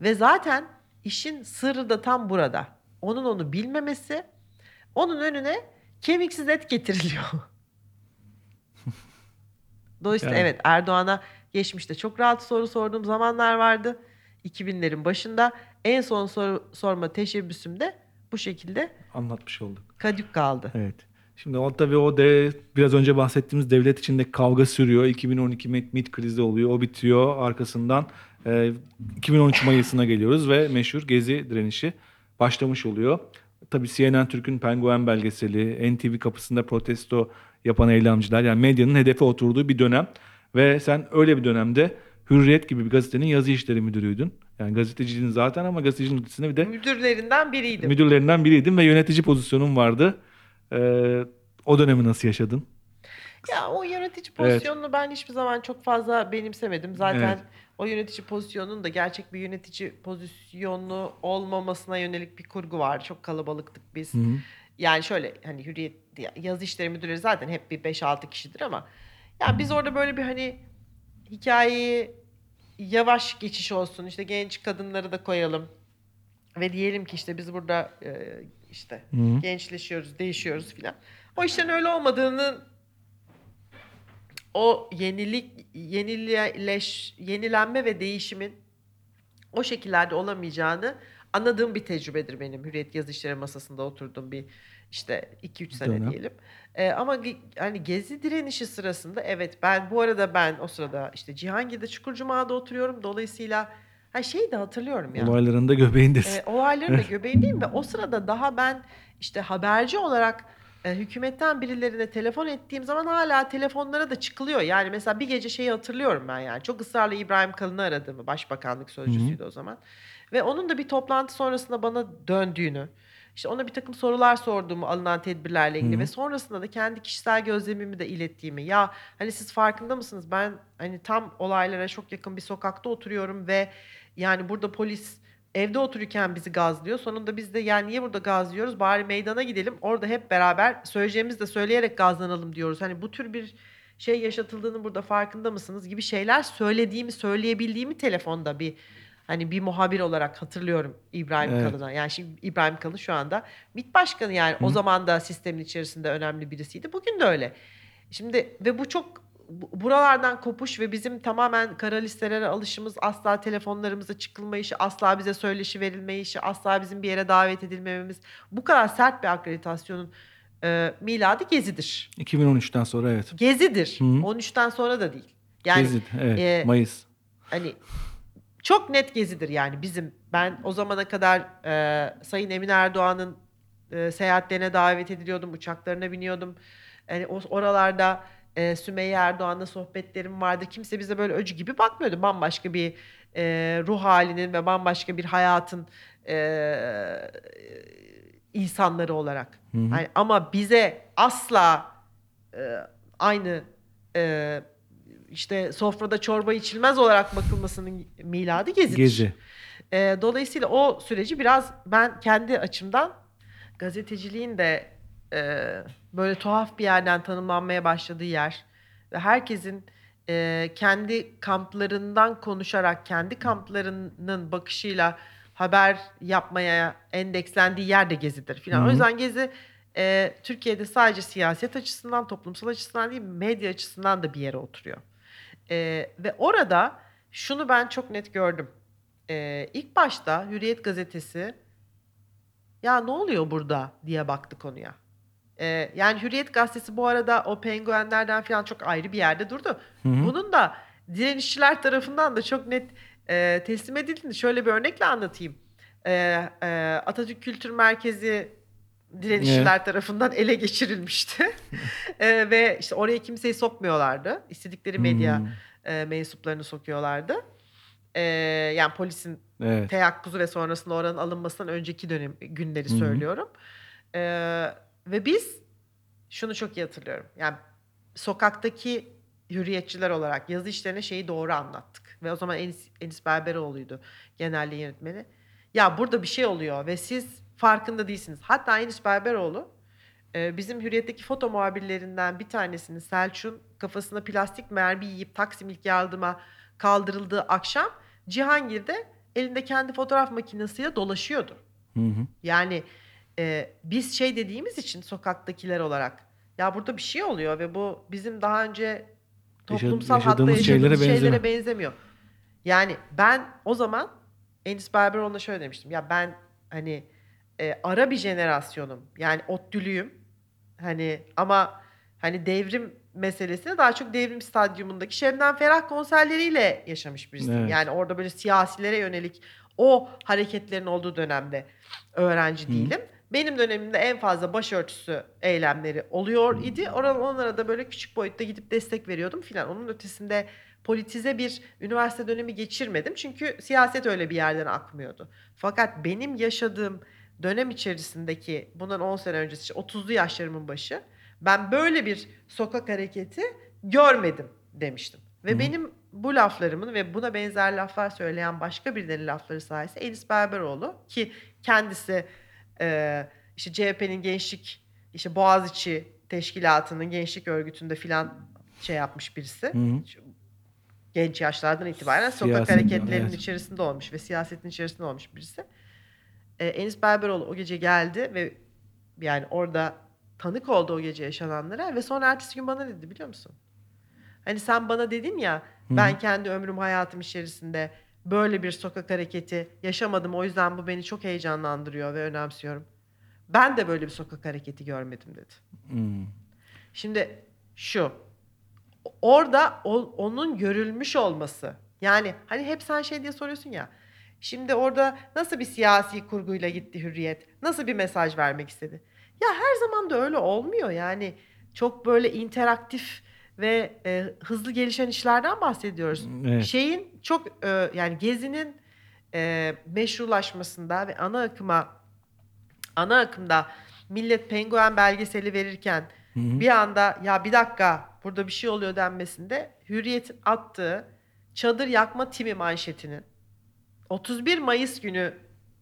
[0.01, 0.64] Ve zaten
[1.05, 2.68] işin sırrı da tam burada.
[3.02, 4.24] Onun onu bilmemesi,
[4.94, 5.56] onun önüne
[6.01, 7.24] kemiksiz et getiriliyor.
[10.05, 10.43] Dolayısıyla Yani.
[10.43, 13.98] evet Erdoğan'a geçmişte çok rahat soru sorduğum zamanlar vardı.
[14.44, 15.52] 2000'lerin başında
[15.85, 19.84] en son soru sorma teşebbüsüm de bu şekilde Anlatmış olduk.
[19.98, 20.72] kadük kaldı.
[20.74, 20.94] Evet.
[21.36, 25.04] Şimdi o tabii o de biraz önce bahsettiğimiz devlet içinde kavga sürüyor.
[25.04, 26.70] 2012 MİT, MİT krizi oluyor.
[26.70, 27.36] O bitiyor.
[27.38, 28.06] Arkasından
[28.46, 28.72] e,
[29.16, 31.92] 2013 Mayıs'ına geliyoruz ve meşhur Gezi direnişi
[32.40, 33.18] başlamış oluyor.
[33.70, 37.30] Tabii CNN Türk'ün Penguen belgeseli, NTV kapısında protesto
[37.64, 40.08] yapan eylemciler yani medyanın hedefe oturduğu bir dönem.
[40.54, 41.96] Ve sen öyle bir dönemde
[42.30, 44.32] Hürriyet gibi bir gazetenin yazı işleri müdürüydün.
[44.58, 47.88] Yani gazeteciliğin zaten ama gazetecinin ötesinde bir de Müdürlerinden biriydim.
[47.88, 50.18] müdürlerinden biriydin ve yönetici pozisyonun vardı.
[50.72, 51.24] Ee,
[51.66, 52.66] o dönemi nasıl yaşadın?
[53.50, 54.36] Ya o yönetici Evet.
[54.36, 56.94] pozisyonunu ben hiçbir zaman çok fazla benimsemedim.
[56.96, 57.38] Zaten Evet.
[57.78, 63.04] o yönetici pozisyonunun da gerçek bir yönetici pozisyonu olmamasına yönelik bir kurgu var.
[63.04, 64.14] Çok kalabalıktık biz.
[64.14, 64.22] Hı hı.
[64.78, 65.96] Yani şöyle hani hürriyet
[66.36, 68.86] yazı işleri müdürleri zaten hep bir 5-6 kişidir ama
[69.40, 70.56] yani biz orada böyle bir hani
[71.30, 72.10] hikayeyi
[72.78, 75.68] yavaş geçiş olsun işte genç kadınları da koyalım
[76.60, 80.94] ve diyelim ki işte biz burada e, işte Hı gençleşiyoruz, değişiyoruz filan.
[81.36, 82.58] O işlerin öyle olmadığını
[84.54, 88.54] o yenilik, yenileş, yenilenme ve değişimin
[89.52, 90.94] o şekillerde olamayacağını
[91.32, 92.64] anladığım bir tecrübedir benim.
[92.64, 94.44] Hürriyet Yazı İşleri masasında oturduğum bir
[94.97, 96.10] işte 2-3 sene Dönem.
[96.10, 96.32] diyelim.
[96.74, 97.16] Ee, ama
[97.59, 103.02] hani gezi direnişi sırasında evet ben bu arada ben o sırada işte Cihangir'de Çukurcuma'da oturuyorum.
[103.02, 103.68] Dolayısıyla
[104.12, 105.28] ha şeyi de hatırlıyorum ya.
[105.28, 106.39] Olayların da göbeğindesin.
[106.39, 108.82] E, olayların da göbeğindeyim ve o sırada daha ben
[109.20, 110.44] işte haberci olarak
[110.85, 114.60] e, hükümetten birilerine telefon ettiğim zaman hala telefonlara da çıkılıyor.
[114.60, 116.62] Yani mesela bir gece şeyi hatırlıyorum ben yani.
[116.62, 118.27] Çok ısrarla İbrahim Kalın'ı aradığımı.
[118.27, 119.78] Başbakanlık sözcüsüydü o zaman.
[120.32, 122.89] Ve onun da bir toplantı sonrasında bana döndüğünü,
[123.36, 126.00] işte ona bir takım sorular sorduğumu alınan tedbirlerle ilgili Hı hı.
[126.00, 128.62] ve sonrasında da kendi kişisel gözlemimi de ilettiğimi.
[128.62, 130.30] Ya hani siz farkında mısınız?
[130.30, 133.68] Ben hani tam olaylara çok yakın bir sokakta oturuyorum ve
[134.16, 135.20] yani burada polis
[135.54, 136.98] evde otururken bizi gazlıyor.
[136.98, 138.80] Sonunda biz de yani niye burada gazlıyoruz?
[138.80, 139.74] Bari meydana gidelim.
[139.80, 142.80] Orada hep beraber söyleyeceğimizi de söyleyerek gazlanalım diyoruz.
[142.80, 143.54] Hani bu tür bir
[143.98, 148.74] şey yaşatıldığının burada farkında mısınız gibi şeyler söylediğimi, söyleyebildiğimi telefonda bir
[149.26, 151.70] hani bir muhabir olarak hatırlıyorum İbrahim Evet.
[151.70, 151.92] Kalın'a.
[151.92, 153.42] Yani şimdi İbrahim Kalın şu anda
[153.74, 156.92] MİT Başkanı yani o zaman da sistemin içerisinde önemli birisiydi.
[156.92, 157.52] Bugün de öyle.
[158.10, 164.18] Şimdi ve bu çok bu- buralardan kopuş ve bizim tamamen kara listelere alışımız, asla telefonlarımıza
[164.18, 168.20] çıkılmayışı, asla bize söyleşi verilmeyişi, asla bizim bir yere davet edilmememiz,
[168.52, 170.12] bu kadar sert bir akreditasyonun
[170.64, 172.10] e, miladı Gezi'dir.
[172.18, 173.32] 2013'ten sonra evet.
[173.36, 173.96] Gezidir.
[173.98, 174.04] Hı.
[174.04, 175.24] 13'ten sonra da değil.
[175.64, 176.38] Yani Gezi, evet.
[176.38, 177.02] e, Mayıs.
[177.50, 177.74] hani
[178.66, 180.14] çok net gezidir yani bizim.
[180.32, 183.36] Ben o zamana kadar e, Sayın Emin Erdoğan'ın
[183.90, 186.56] e, seyahatlerine davet ediliyordum, uçaklarına biniyordum.
[187.09, 188.24] Yani o oralarda
[188.56, 190.64] e, Sümeyye Erdoğan'la sohbetlerim vardı.
[190.70, 192.22] Kimse bize böyle öcü gibi bakmıyordu.
[192.22, 192.94] Bambaşka bir
[193.36, 193.44] e,
[193.86, 195.86] ruh halinin ve bambaşka bir hayatın
[196.28, 197.30] e,
[198.55, 199.48] insanları olarak.
[199.72, 199.82] Hı hı.
[199.82, 201.93] Yani ama bize asla
[202.55, 202.76] e,
[203.18, 203.62] aynı
[204.16, 204.62] e,
[205.36, 208.96] işte sofrada çorba içilmez olarak bakılmasının miladı gezidir.
[208.96, 209.32] Gezi.
[209.92, 213.12] E, dolayısıyla o süreci biraz ben kendi açımdan
[213.78, 214.90] gazeteciliğin de
[215.32, 215.70] e,
[216.12, 218.64] böyle tuhaf bir yerden tanımlanmaya başladığı yer
[219.12, 219.86] ve herkesin
[220.28, 225.18] e, kendi kamplarından konuşarak kendi kamplarının bakışıyla
[225.54, 228.86] haber yapmaya endekslendiği yer de gezidir filan.
[228.86, 229.50] O yüzden gezi
[229.96, 234.98] e, Türkiye'de sadece siyaset açısından, toplumsal açısından değil, medya açısından da bir yere oturuyor.
[235.70, 235.76] E,
[236.18, 236.98] ve orada
[237.30, 238.70] şunu ben çok net gördüm.
[239.30, 241.55] E, ilk başta Hürriyet gazetesi
[242.82, 244.94] ya ne oluyor burada diye baktı konuya.
[245.60, 249.80] E, yani Hürriyet gazetesi bu arada o penguenlerden falan çok ayrı bir yerde durdu.
[250.02, 250.24] Hı hı.
[250.24, 250.76] Bunun da
[251.14, 252.90] direnişçiler tarafından da çok net
[253.28, 255.55] e, teslim edildiğini şöyle bir örnekle anlatayım.
[256.06, 256.12] E,
[256.62, 258.56] e, Atatürk Kültür Merkezi
[259.22, 261.44] direnişçiler tarafından ele geçirilmişti.
[262.20, 264.42] E, ve işte oraya kimseyi sokmuyorlardı.
[264.50, 265.48] İstedikleri medya Hmm,
[265.84, 267.34] e, mensuplarını sokuyorlardı.
[268.14, 268.20] E,
[268.76, 269.90] yani polisin Evet.
[269.90, 272.98] teyakkuzu ve sonrasında oranın alınmasından önceki dönem günleri hı.
[272.98, 273.48] söylüyorum.
[274.14, 274.20] E,
[275.06, 275.58] ve biz
[276.30, 277.26] şunu çok iyi hatırlıyorum.
[277.36, 277.56] Yani
[278.14, 279.12] sokaktaki
[279.50, 282.18] hürriyetçiler olarak yazı işlerine şeyi doğru anlattık.
[282.22, 284.00] Ve o zaman Enis, Enis Berberoğlu'ydu
[284.38, 285.26] genelliği yönetmeni.
[285.74, 288.38] Ya burada bir şey oluyor ve siz farkında değilsiniz.
[288.42, 289.68] Hatta Enis Berberoğlu
[290.34, 296.40] e, bizim Hürriyet'teki foto muhabirlerinden bir tanesinin Selçuk'un kafasına plastik mermi yiyip Taksim ilk yardıma
[296.78, 297.90] kaldırıldığı akşam
[298.28, 299.06] Cihangir'de
[299.36, 301.56] elinde kendi fotoğraf makinesiyle dolaşıyordu.
[301.94, 302.26] Hı hı.
[302.42, 302.82] Yani
[303.38, 306.26] e, biz şey dediğimiz için sokaktakiler olarak
[306.58, 309.06] ya burada bir şey oluyor ve bu bizim daha önce
[309.66, 311.44] toplumsal hatta yaşadığımız yaşadığımız şeylere şeylere, benzemiyor.
[311.44, 311.92] benzemiyor.
[312.64, 314.10] Yani ben o zaman
[314.66, 315.90] Enis Berberoğlu'na şöyle demiştim.
[315.90, 316.34] Ya ben
[316.70, 317.06] hani
[317.60, 319.06] e, ara bir jenerasyonum.
[319.18, 320.14] Yani ODTÜ'lüyüm.
[320.80, 321.80] Hani ama
[322.18, 327.60] hani devrim meselesini daha çok devrim stadyumundaki Şebnem Ferah konserleriyle yaşamış birisiyim.
[327.60, 327.70] Evet.
[327.70, 329.42] Yani orada böyle siyasilere yönelik
[329.78, 331.66] o hareketlerin olduğu dönemde
[332.12, 332.68] öğrenci Hı.
[332.68, 333.00] değilim.
[333.32, 336.90] Benim dönemimde en fazla başörtüsü eylemleri oluyor idi.
[336.90, 339.68] Oralar onlara da böyle küçük boyutta gidip destek veriyordum filan.
[339.68, 340.46] Onun ötesinde
[340.84, 343.14] politize bir üniversite dönemi geçirmedim.
[343.14, 345.28] Çünkü siyaset öyle bir yerden akmıyordu.
[345.56, 347.00] Fakat benim yaşadığım
[347.42, 351.02] dönem içerisindeki bundan 10 sene öncesi işte 30'lu yaşlarımın başı
[351.40, 353.42] ben böyle bir sokak hareketi
[353.82, 355.20] görmedim demiştim.
[355.44, 360.30] Ve Hı benim bu laflarımın ve buna benzer laflar söyleyen başka birilerinin lafları sayesinde Enis
[360.30, 361.32] Berberoğlu ki
[361.62, 362.26] kendisi
[362.80, 364.84] e, işte CHP'nin gençlik
[365.14, 368.34] işte Boğaziçi teşkilatının gençlik örgütünde filan
[368.80, 369.66] şey yapmış birisi.
[369.66, 370.02] Hı hı.
[371.14, 373.34] Genç yaşlardan itibaren sokak Siyasetten, hareketlerinin evet.
[373.34, 375.64] içerisinde olmuş ve siyasetin içerisinde olmuş birisi.
[376.58, 378.54] E, Enis Berberoğlu o gece geldi ve
[379.20, 379.94] yani orada
[380.38, 383.52] tanık oldu o gece yaşananlara ve sonra ertesi gün bana dedi biliyor musun?
[384.44, 385.56] Hani sen bana dedin ya
[385.88, 385.96] Hı.
[385.96, 387.90] ben kendi ömrüm hayatım içerisinde
[388.24, 390.34] böyle bir sokak hareketi yaşamadım.
[390.34, 392.84] O yüzden bu beni çok heyecanlandırıyor ve önemsiyorum.
[393.48, 395.52] Ben de böyle bir sokak hareketi görmedim dedi.
[395.88, 396.26] Hmm.
[396.92, 397.44] Şimdi
[397.76, 398.12] şu
[399.22, 403.88] orada o- onun görülmüş olması yani hani hep sen şey diye soruyorsun ya
[404.47, 409.02] şimdi orada nasıl bir siyasi kurguyla gitti Hürriyet nasıl bir mesaj vermek istedi
[409.43, 411.35] ya her zaman da öyle olmuyor yani
[411.74, 413.23] çok böyle interaktif
[413.59, 416.64] ve e, hızlı gelişen işlerden bahsediyoruz Evet.
[416.64, 418.77] şeyin çok e, yani gezinin
[419.35, 421.97] e, meşrulaşmasında ve ana akıma
[422.97, 423.66] ana akımda
[424.09, 426.01] millet penguen belgeseli verirken
[426.35, 426.60] Hı hı.
[426.60, 431.09] bir anda ya bir dakika burada bir şey oluyor denmesinde Hürriyet'in attığı
[431.55, 433.24] çadır yakma timi manşetinin
[434.10, 435.34] 31 Mayıs günü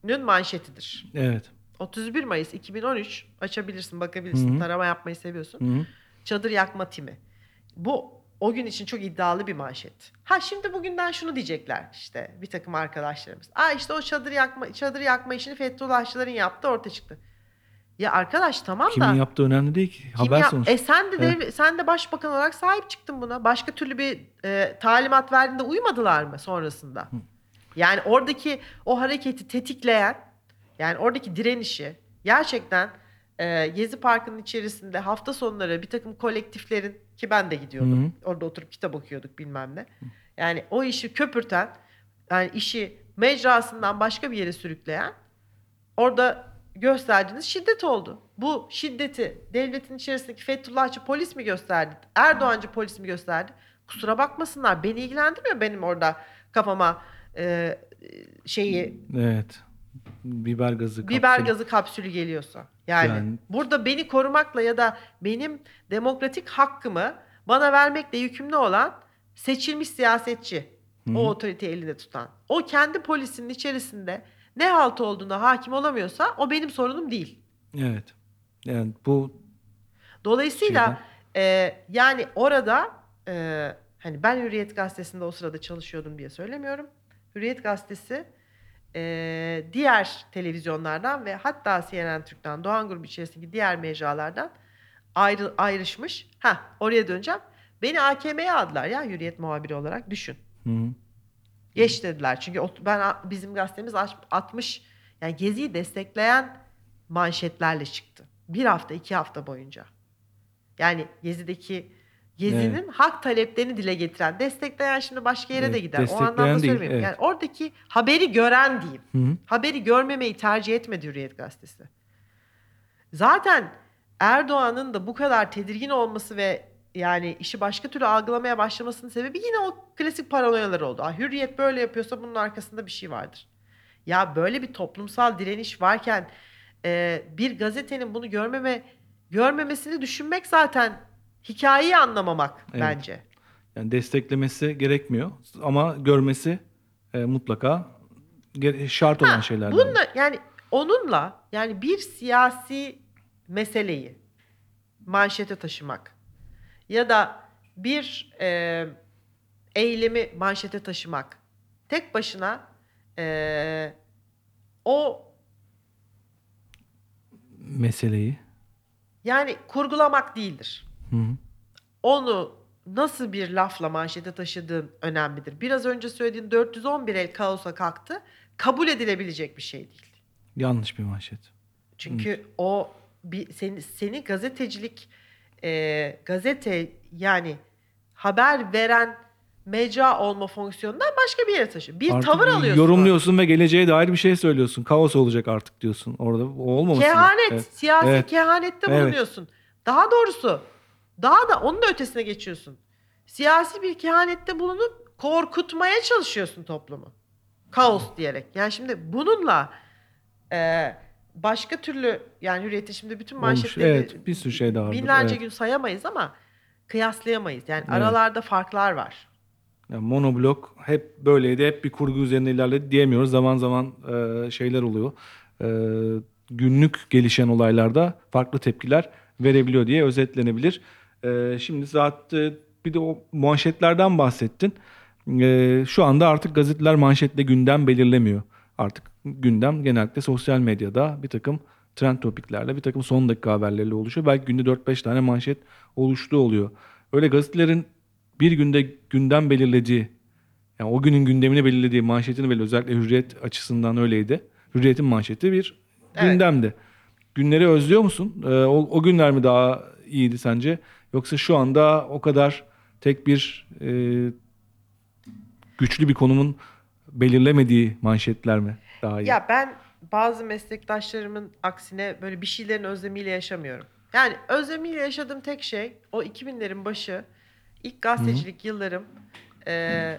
[0.04, 1.12] Hürriyet'in manşetidir.
[1.14, 1.50] Evet.
[1.78, 4.58] 31 Mayıs 2013 açabilirsin bakabilirsin Hı hı.
[4.58, 5.60] tarama yapmayı seviyorsun.
[5.60, 5.84] Hı -hı.
[6.24, 7.18] Çadır yakma timi.
[7.76, 10.12] Bu o gün için çok iddialı bir manşet.
[10.24, 13.50] Ha şimdi bugünden şunu diyecekler işte bir takım arkadaşlarımız.
[13.54, 17.18] Aa işte o çadır yakma çadır yakma işini Fethullahçıların yaptı ortaya çıktı.
[17.98, 20.02] Ya arkadaş tamam Kimin da yaptığı önemli değil ki.
[20.02, 20.72] kim Haber yap- sonuçta.
[20.72, 23.44] E sen de devlet- sen de başbakan olarak sahip çıktın buna.
[23.44, 27.08] Başka türlü bir e, talimat verdiğinde uymadılar mı sonrasında?
[27.76, 30.16] Yani oradaki o hareketi tetikleyen
[30.78, 32.90] yani oradaki direnişi gerçekten
[33.38, 38.16] e, Gezi Parkı'nın içerisinde hafta sonları bir takım kolektiflerin ki ben de gidiyordum.
[38.24, 39.86] Orada oturup kitap okuyorduk bilmem ne.
[40.36, 41.68] Yani o işi köpürten
[42.30, 45.12] yani işi mecrasından başka bir yere sürükleyen
[45.96, 48.20] orada gösterdiğiniz şiddet oldu.
[48.38, 51.96] Bu şiddeti devletin içerisindeki Fethullahçı polis mi gösterdi?
[52.14, 53.52] Erdoğancı polis mi gösterdi?
[53.86, 54.82] Kusura bakmasınlar.
[54.82, 56.16] Beni ilgilendirmiyor benim orada
[56.52, 57.02] kafama
[57.36, 57.78] e,
[58.46, 59.60] şeyi Evet.
[60.24, 61.08] Biber gazı.
[61.08, 61.46] biber kapsülü.
[61.46, 62.68] gazı kapsülü geliyorsa.
[62.86, 67.14] Yani, Yani- burada beni korumakla ya da benim demokratik hakkımı
[67.48, 68.94] bana vermekle yükümlü olan
[69.34, 70.68] seçilmiş siyasetçi.
[71.08, 71.18] Hı.
[71.18, 72.28] O otoriteyi elinde tutan.
[72.48, 74.22] O kendi polisinin içerisinde
[74.56, 77.38] ne halt olduğuna hakim olamıyorsa o benim sorunum değil.
[77.78, 78.04] Evet.
[78.64, 79.44] Yani bu
[80.24, 81.00] Dolayısıyla
[81.36, 82.90] e, yani orada
[83.28, 86.86] e, hani ben Hürriyet Gazetesi'nde o sırada çalışıyordum diye söylemiyorum.
[87.34, 88.24] Hürriyet Gazetesi
[88.96, 94.50] e, diğer televizyonlardan ve hatta CNN Türk'ten Doğan Grubu içerisindeki diğer mecralardan
[95.14, 96.30] ayrı, ayrışmış.
[96.38, 97.40] Ha oraya döneceğim.
[97.82, 100.36] Beni AKM'ye aldılar ya Hürriyet muhabiri olarak düşün.
[100.64, 100.92] Hı -hı.
[101.74, 102.40] Geç dediler.
[102.40, 104.82] Çünkü ben bizim gazetemiz aç- 60
[105.20, 106.56] yani Gezi'yi destekleyen
[107.08, 108.24] manşetlerle çıktı.
[108.48, 109.84] Bir hafta, iki hafta boyunca.
[110.78, 111.92] Yani Gezi'deki
[112.36, 116.08] Gezi'nin hak taleplerini dile getiren, destekleyen şimdi başka yere de Evet, gider.
[116.12, 116.92] O anlamda değil, söylemiyorum.
[116.92, 117.02] evet.
[117.04, 119.02] Yani oradaki haberi gören diyeyim.
[119.12, 119.36] Hı -hı.
[119.46, 121.84] Haberi görmemeyi tercih etmedi Hürriyet Gazetesi.
[123.12, 123.72] Zaten
[124.20, 129.58] Erdoğan'ın da bu kadar tedirgin olması ve yani işi başka türlü algılamaya başlamasının sebebi yine
[129.58, 131.02] o klasik paranoyalar oldu.
[131.04, 133.48] Ah, hürriyet böyle yapıyorsa bunun arkasında bir şey vardır.
[134.06, 136.28] Ya böyle bir toplumsal direniş varken
[136.84, 138.82] e, bir gazetenin bunu görmeme
[139.30, 140.92] görmemesini düşünmek zaten
[141.48, 142.80] hikayeyi anlamamak Evet.
[142.82, 143.22] bence.
[143.76, 145.30] Yani desteklemesi gerekmiyor
[145.62, 146.58] ama görmesi
[147.14, 147.90] e, mutlaka
[148.88, 149.78] şart olan şeylerden.
[149.78, 150.38] Bununla yani
[150.70, 152.98] onunla yani bir siyasi
[153.48, 154.18] meseleyi
[155.06, 156.14] manşete taşımak
[156.88, 157.40] ya da
[157.76, 158.86] bir e,
[159.74, 161.38] eylemi manşete taşımak
[161.88, 162.68] tek başına
[163.18, 163.94] e,
[164.84, 165.24] o
[167.58, 168.38] Meseleyi.
[169.24, 170.86] yani kurgulamak değildir.
[171.14, 171.36] Hı -hı.
[172.02, 172.54] Onu
[172.86, 175.60] nasıl bir lafla manşete taşıdığın önemlidir.
[175.60, 178.22] Biraz önce söylediğin 411 el kaosa kalktı.
[178.56, 180.06] Kabul edilebilecek bir şey değil.
[180.56, 181.38] Yanlış bir manşet.
[181.98, 182.90] Çünkü o
[183.24, 185.08] bir seni seni gazetecilik
[185.64, 187.56] e, gazete yani
[188.14, 189.16] haber veren
[189.66, 192.00] mecra olma fonksiyonundan başka bir yere taşıyor.
[192.00, 192.82] Bir Artık tavır alıyorsun.
[192.82, 194.82] Yorumluyorsun ve geleceğe dair bir şey söylüyorsun.
[194.82, 196.16] Kaos olacak artık diyorsun.
[196.18, 197.00] Orada o olmaması.
[197.00, 197.68] Kehanet, Evet.
[197.72, 198.26] siyasi Evet.
[198.26, 199.02] kehanette Evet.
[199.02, 199.48] bulunuyorsun.
[199.86, 200.60] Daha doğrusu
[201.22, 202.76] daha da onun da ötesine geçiyorsun.
[203.26, 207.12] Siyasi bir kehanette bulunup korkutmaya çalışıyorsun toplumu.
[207.70, 208.46] Kaos diyerek.
[208.54, 209.70] Yani şimdi bununla
[210.52, 210.90] e,
[211.34, 214.98] başka türlü yani hürriyetin şimdi bütün manşetleri Evet, bir sürü şey daha vardır.
[214.98, 215.40] binlerce Evet.
[215.40, 216.34] gün sayamayız ama
[216.86, 217.64] kıyaslayamayız.
[217.68, 217.94] Yani Evet.
[217.96, 219.28] aralarda farklar var.
[219.90, 221.66] Yani monoblok hep böyleydi.
[221.66, 223.30] Hep bir kurgu üzerine ilerledi diyemiyoruz.
[223.30, 223.86] Zaman zaman
[224.46, 225.12] e, şeyler oluyor.
[225.60, 225.68] E,
[226.50, 229.10] günlük gelişen olaylarda farklı tepkiler
[229.40, 230.80] verebiliyor diye özetlenebilir.
[231.24, 234.72] E, şimdi zaten bir de o manşetlerden bahsettin.
[235.40, 238.42] E, şu anda artık gazeteler manşetle gündem belirlemiyor.
[238.78, 241.60] Artık gündem genellikle sosyal medyada bir takım
[241.96, 244.26] trend topiklerle, bir takım son dakika haberleriyle oluşuyor.
[244.26, 245.58] Belki günde 4-5 tane manşet
[245.96, 246.70] oluştuğu oluyor.
[247.12, 247.86] Öyle gazetelerin
[248.40, 250.08] bir günde gündem belirlediği,
[250.78, 252.64] yani o günün gündemini belirlediği manşetini belirledi.
[252.64, 254.40] Özellikle Hürriyet açısından öyleydi.
[254.74, 255.80] Hürriyet'in manşeti bir
[256.16, 256.32] Evet.
[256.32, 256.74] gündemdi.
[257.34, 258.42] Günleri özlüyor musun?
[258.44, 260.78] Ee, o, o günler mi daha iyiydi sence?
[261.14, 262.64] Yoksa şu anda o kadar
[263.00, 263.88] tek bir e,
[265.78, 266.56] güçlü bir konumun
[267.12, 269.28] belirlemediği manşetler mi daha iyi?
[269.28, 269.74] Ya ben
[270.12, 273.86] bazı meslektaşlarımın aksine böyle bir şeylerin özlemiyle yaşamıyorum.
[274.12, 277.24] Yani özlemiyle yaşadığım tek şey o 2000'lerin başı
[277.82, 279.04] ilk gazetecilik yıllarım
[279.66, 280.18] e,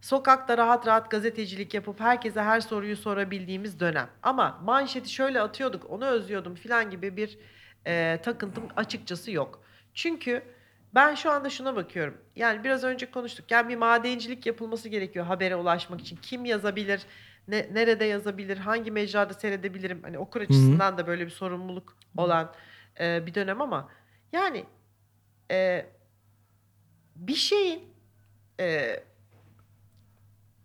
[0.00, 4.08] sokakta rahat rahat gazetecilik yapıp herkese her soruyu sorabildiğimiz dönem.
[4.22, 7.38] Ama manşeti şöyle atıyorduk onu özlüyordum filan gibi bir
[7.86, 9.59] e, takıntım açıkçası yok.
[9.94, 10.42] Çünkü
[10.94, 12.18] ben şu anda şuna bakıyorum.
[12.36, 13.50] Yani biraz önce konuştuk.
[13.50, 16.18] Yani bir madencilik yapılması gerekiyor habere ulaşmak için.
[16.22, 17.00] Kim yazabilir?
[17.50, 20.02] ne, nerede yazabilir, hangi mecrada seyredebilirim?
[20.02, 22.52] Hani okur açısından da böyle bir sorumluluk olan
[23.00, 23.88] e, bir dönem ama
[24.32, 24.64] yani
[25.50, 25.86] e,
[27.16, 27.82] bir şeyin
[28.60, 28.96] e,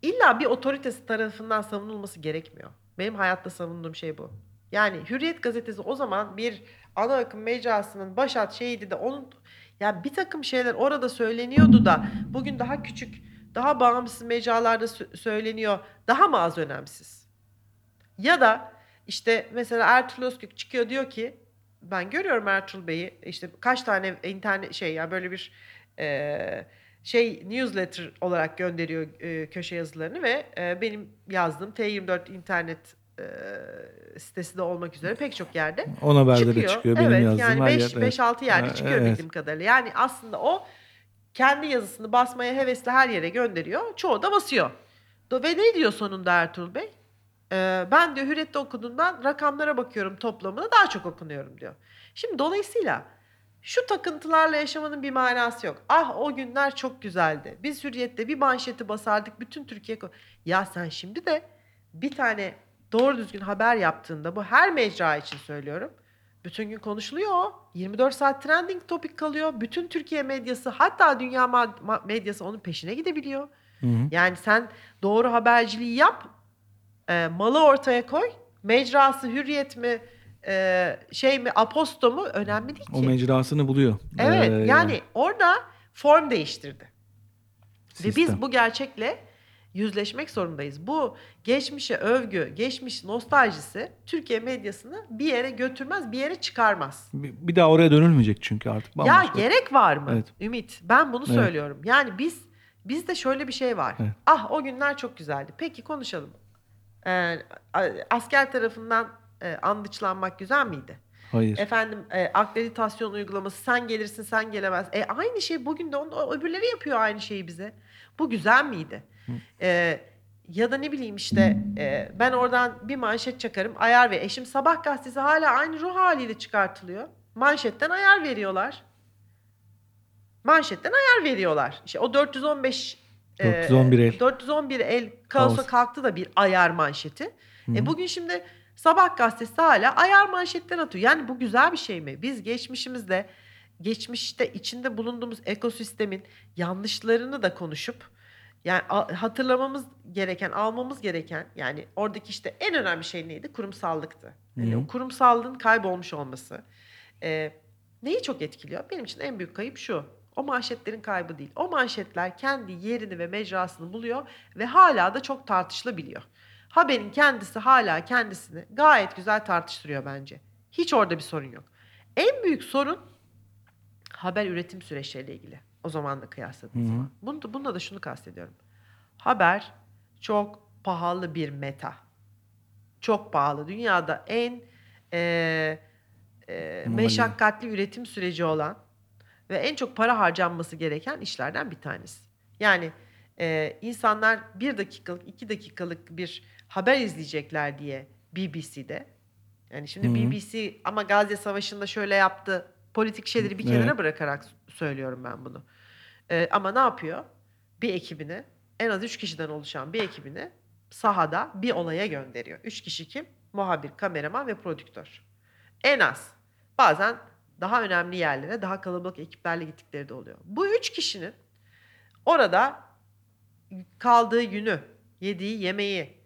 [0.02, 2.70] illa bir otoritesi tarafından savunulması gerekmiyor.
[2.98, 4.32] Benim hayatta savunduğum şey bu.
[4.72, 6.64] Yani Hürriyet gazetesi o zaman bir
[6.96, 9.30] ana akım mecrasının başat şeydi de onun
[9.80, 13.24] ya bir takım şeyler orada söyleniyordu da bugün daha küçük,
[13.56, 15.80] daha bağımsız mecralarda sö- söyleniyor.
[16.08, 17.28] Daha mı az önemsiz?
[18.18, 18.74] Ya da
[19.08, 21.40] işte mesela Ertuğrul Özkök çıkıyor diyor ki
[21.82, 25.52] ben görüyorum Ertuğrul Bey'i işte kaç tane internet şey ya böyle bir
[26.00, 26.68] e,
[27.04, 33.26] şey newsletter olarak gönderiyor e, köşe yazılarını ve e, benim yazdığım T24 internet e,
[34.20, 36.70] sitesi de olmak üzere pek çok yerde On haberde de çıkıyor.
[36.70, 36.96] çıkıyor.
[36.98, 38.02] Benim evet, yazdığım yani her 5 yer.
[38.02, 38.20] evet.
[38.20, 39.12] 6 yerde Ha, çıkıyor evet.
[39.12, 39.66] bildiğim kadarıyla.
[39.66, 40.68] Yani aslında o
[41.34, 43.96] kendi yazısını basmaya hevesli her yere gönderiyor.
[43.96, 44.72] Çoğu da basıyor.
[45.32, 46.92] Do- Ve ne diyor sonunda Ertuğrul Bey?
[47.52, 51.76] Ee, ben diyor Hürriyet'te okuduğumdan rakamlara bakıyorum toplamına daha çok okunuyorum diyor.
[52.16, 53.06] Şimdi dolayısıyla
[53.62, 55.82] şu takıntılarla yaşamanın bir manası yok.
[55.90, 57.58] Ah o günler çok güzeldi.
[57.64, 60.00] Biz Hürriyet'te bir manşeti basardık bütün Türkiye...
[60.46, 61.42] Ya sen şimdi de
[61.94, 62.54] bir tane
[63.00, 65.92] doğru düzgün haber yaptığında bu her mecra için söylüyorum.
[66.46, 67.70] Bütün gün konuşuluyor o.
[67.74, 69.54] 24 saat trending topik kalıyor.
[69.62, 71.68] Bütün Türkiye medyası hatta dünya
[72.06, 73.48] medyası onun peşine gidebiliyor.
[73.80, 74.08] Hı hı.
[74.12, 74.70] Yani sen
[75.04, 76.28] doğru haberciliği yap,
[77.10, 78.32] e, malı ortaya koy.
[78.64, 80.00] Mecrası hürriyet mi,
[80.48, 82.94] e, şey mi, aposto mu önemli değil ki.
[82.94, 83.96] O mecrasını buluyor.
[84.20, 85.56] Evet Ee, yani orada
[85.94, 86.92] form değiştirdi.
[88.04, 88.42] Ve biz sistem.
[88.42, 89.25] bu gerçekle
[89.76, 90.88] yüzleşmek zorundayız.
[90.88, 97.10] Bu geçmişe övgü, geçmiş nostaljisi Türkiye medyasını bir yere götürmez, bir yere çıkarmaz.
[97.14, 98.96] bir, bir daha oraya dönülmeyecek çünkü artık.
[98.96, 99.40] Ya bambaşka.
[99.40, 100.10] gerek var mı?
[100.14, 100.26] Evet.
[100.42, 101.36] Ümit, ben bunu Evet.
[101.36, 101.82] söylüyorum.
[101.84, 102.42] Yani biz
[102.86, 103.96] bizde şöyle bir şey var.
[104.00, 104.12] Evet.
[104.26, 105.52] Ah o günler çok güzeldi.
[105.58, 106.30] Peki konuşalım.
[107.08, 107.36] Ee,
[108.10, 109.08] asker tarafından
[109.42, 111.00] e, andıçlanmak güzel miydi?
[111.32, 111.58] Hayır.
[111.58, 114.88] Efendim e, akreditasyon uygulaması sen gelirsin sen gelemez.
[114.94, 117.74] E, aynı şey bugün de onu, öbürleri yapıyor aynı şeyi bize.
[118.20, 119.04] Bu güzel miydi?
[119.62, 120.00] E,
[120.50, 124.84] ya da ne bileyim işte e, ben oradan bir manşet çakarım ayar ve eşim sabah
[124.84, 127.08] gazetesi hala aynı ruh haliyle çıkartılıyor.
[127.36, 128.84] Manşetten ayar veriyorlar.
[130.44, 131.82] Manşetten ayar veriyorlar.
[131.86, 132.98] İşte o 415
[133.40, 134.20] e, 411 el.
[134.20, 135.68] 411 el kaosa Kaos.
[135.68, 137.34] kalktı da bir ayar manşeti.
[137.66, 137.72] Hı.
[137.76, 138.44] E bugün şimdi
[138.76, 141.04] Sabah gazetesi hala ayar manşetler atıyor.
[141.04, 142.22] Yani bu güzel bir şey mi?
[142.22, 143.26] Biz geçmişimizde,
[143.82, 146.24] geçmişte içinde bulunduğumuz ekosistemin
[146.58, 148.10] yanlışlarını da konuşup
[148.66, 148.82] yani
[149.14, 153.54] hatırlamamız gereken, almamız gereken yani oradaki işte en önemli şey neydi?
[153.54, 154.34] Kurumsallıktı.
[154.58, 154.80] Yani Hı hı.
[154.80, 156.64] o kurumsallığın kaybolmuş olması.
[157.24, 157.54] E,
[158.04, 158.84] neyi çok etkiliyor?
[158.92, 160.06] Benim için en büyük kayıp şu.
[160.36, 161.52] O manşetlerin kaybı değil.
[161.56, 166.24] O manşetler kendi yerini ve mecrasını buluyor ve hala da çok tartışılabiliyor.
[166.70, 170.42] Haberin kendisi hala kendisini gayet güzel tartıştırıyor bence.
[170.72, 171.64] Hiç orada bir sorun yok.
[172.18, 173.00] En büyük sorun
[174.14, 175.60] haber üretim süreçleriyle ilgili.
[175.86, 177.10] O zaman da kıyasladığım zaman.
[177.22, 178.54] Bunda, bunda da şunu kastediyorum.
[179.18, 179.74] Haber
[180.22, 181.94] çok pahalı bir meta.
[183.02, 183.68] Çok pahalı.
[183.68, 184.62] Dünyada en
[185.14, 185.80] e,
[186.50, 188.78] e, meşakkatli üretim süreci olan
[189.50, 192.22] ve en çok para harcanması gereken işlerden bir tanesi.
[192.60, 192.92] Yani
[193.40, 199.08] e, insanlar bir dakikalık, iki dakikalık bir haber izleyecekler diye BBC'de.
[199.70, 200.16] Yani şimdi Hı hı.
[200.16, 202.72] BBC ama Gazze Savaşı'nda şöyle yaptı.
[202.94, 203.98] Politik şeyleri bir kenara Evet.
[203.98, 205.64] bırakarak söylüyorum ben bunu.
[206.32, 207.24] E, ama ne yapıyor?
[207.82, 208.44] Bir ekibini,
[208.80, 210.52] en az üç kişiden oluşan bir ekibini
[210.90, 212.60] sahada bir olaya gönderiyor.
[212.64, 213.26] Üç kişi kim?
[213.54, 215.24] Muhabir, kameraman ve prodüktör.
[215.84, 216.34] En az.
[216.78, 217.18] Bazen
[217.62, 220.38] daha önemli yerlere, daha kalabalık ekiplerle gittikleri de oluyor.
[220.44, 221.34] Bu üç kişinin
[222.26, 222.84] orada
[224.00, 224.80] kaldığı günü,
[225.22, 226.18] yediği yemeği,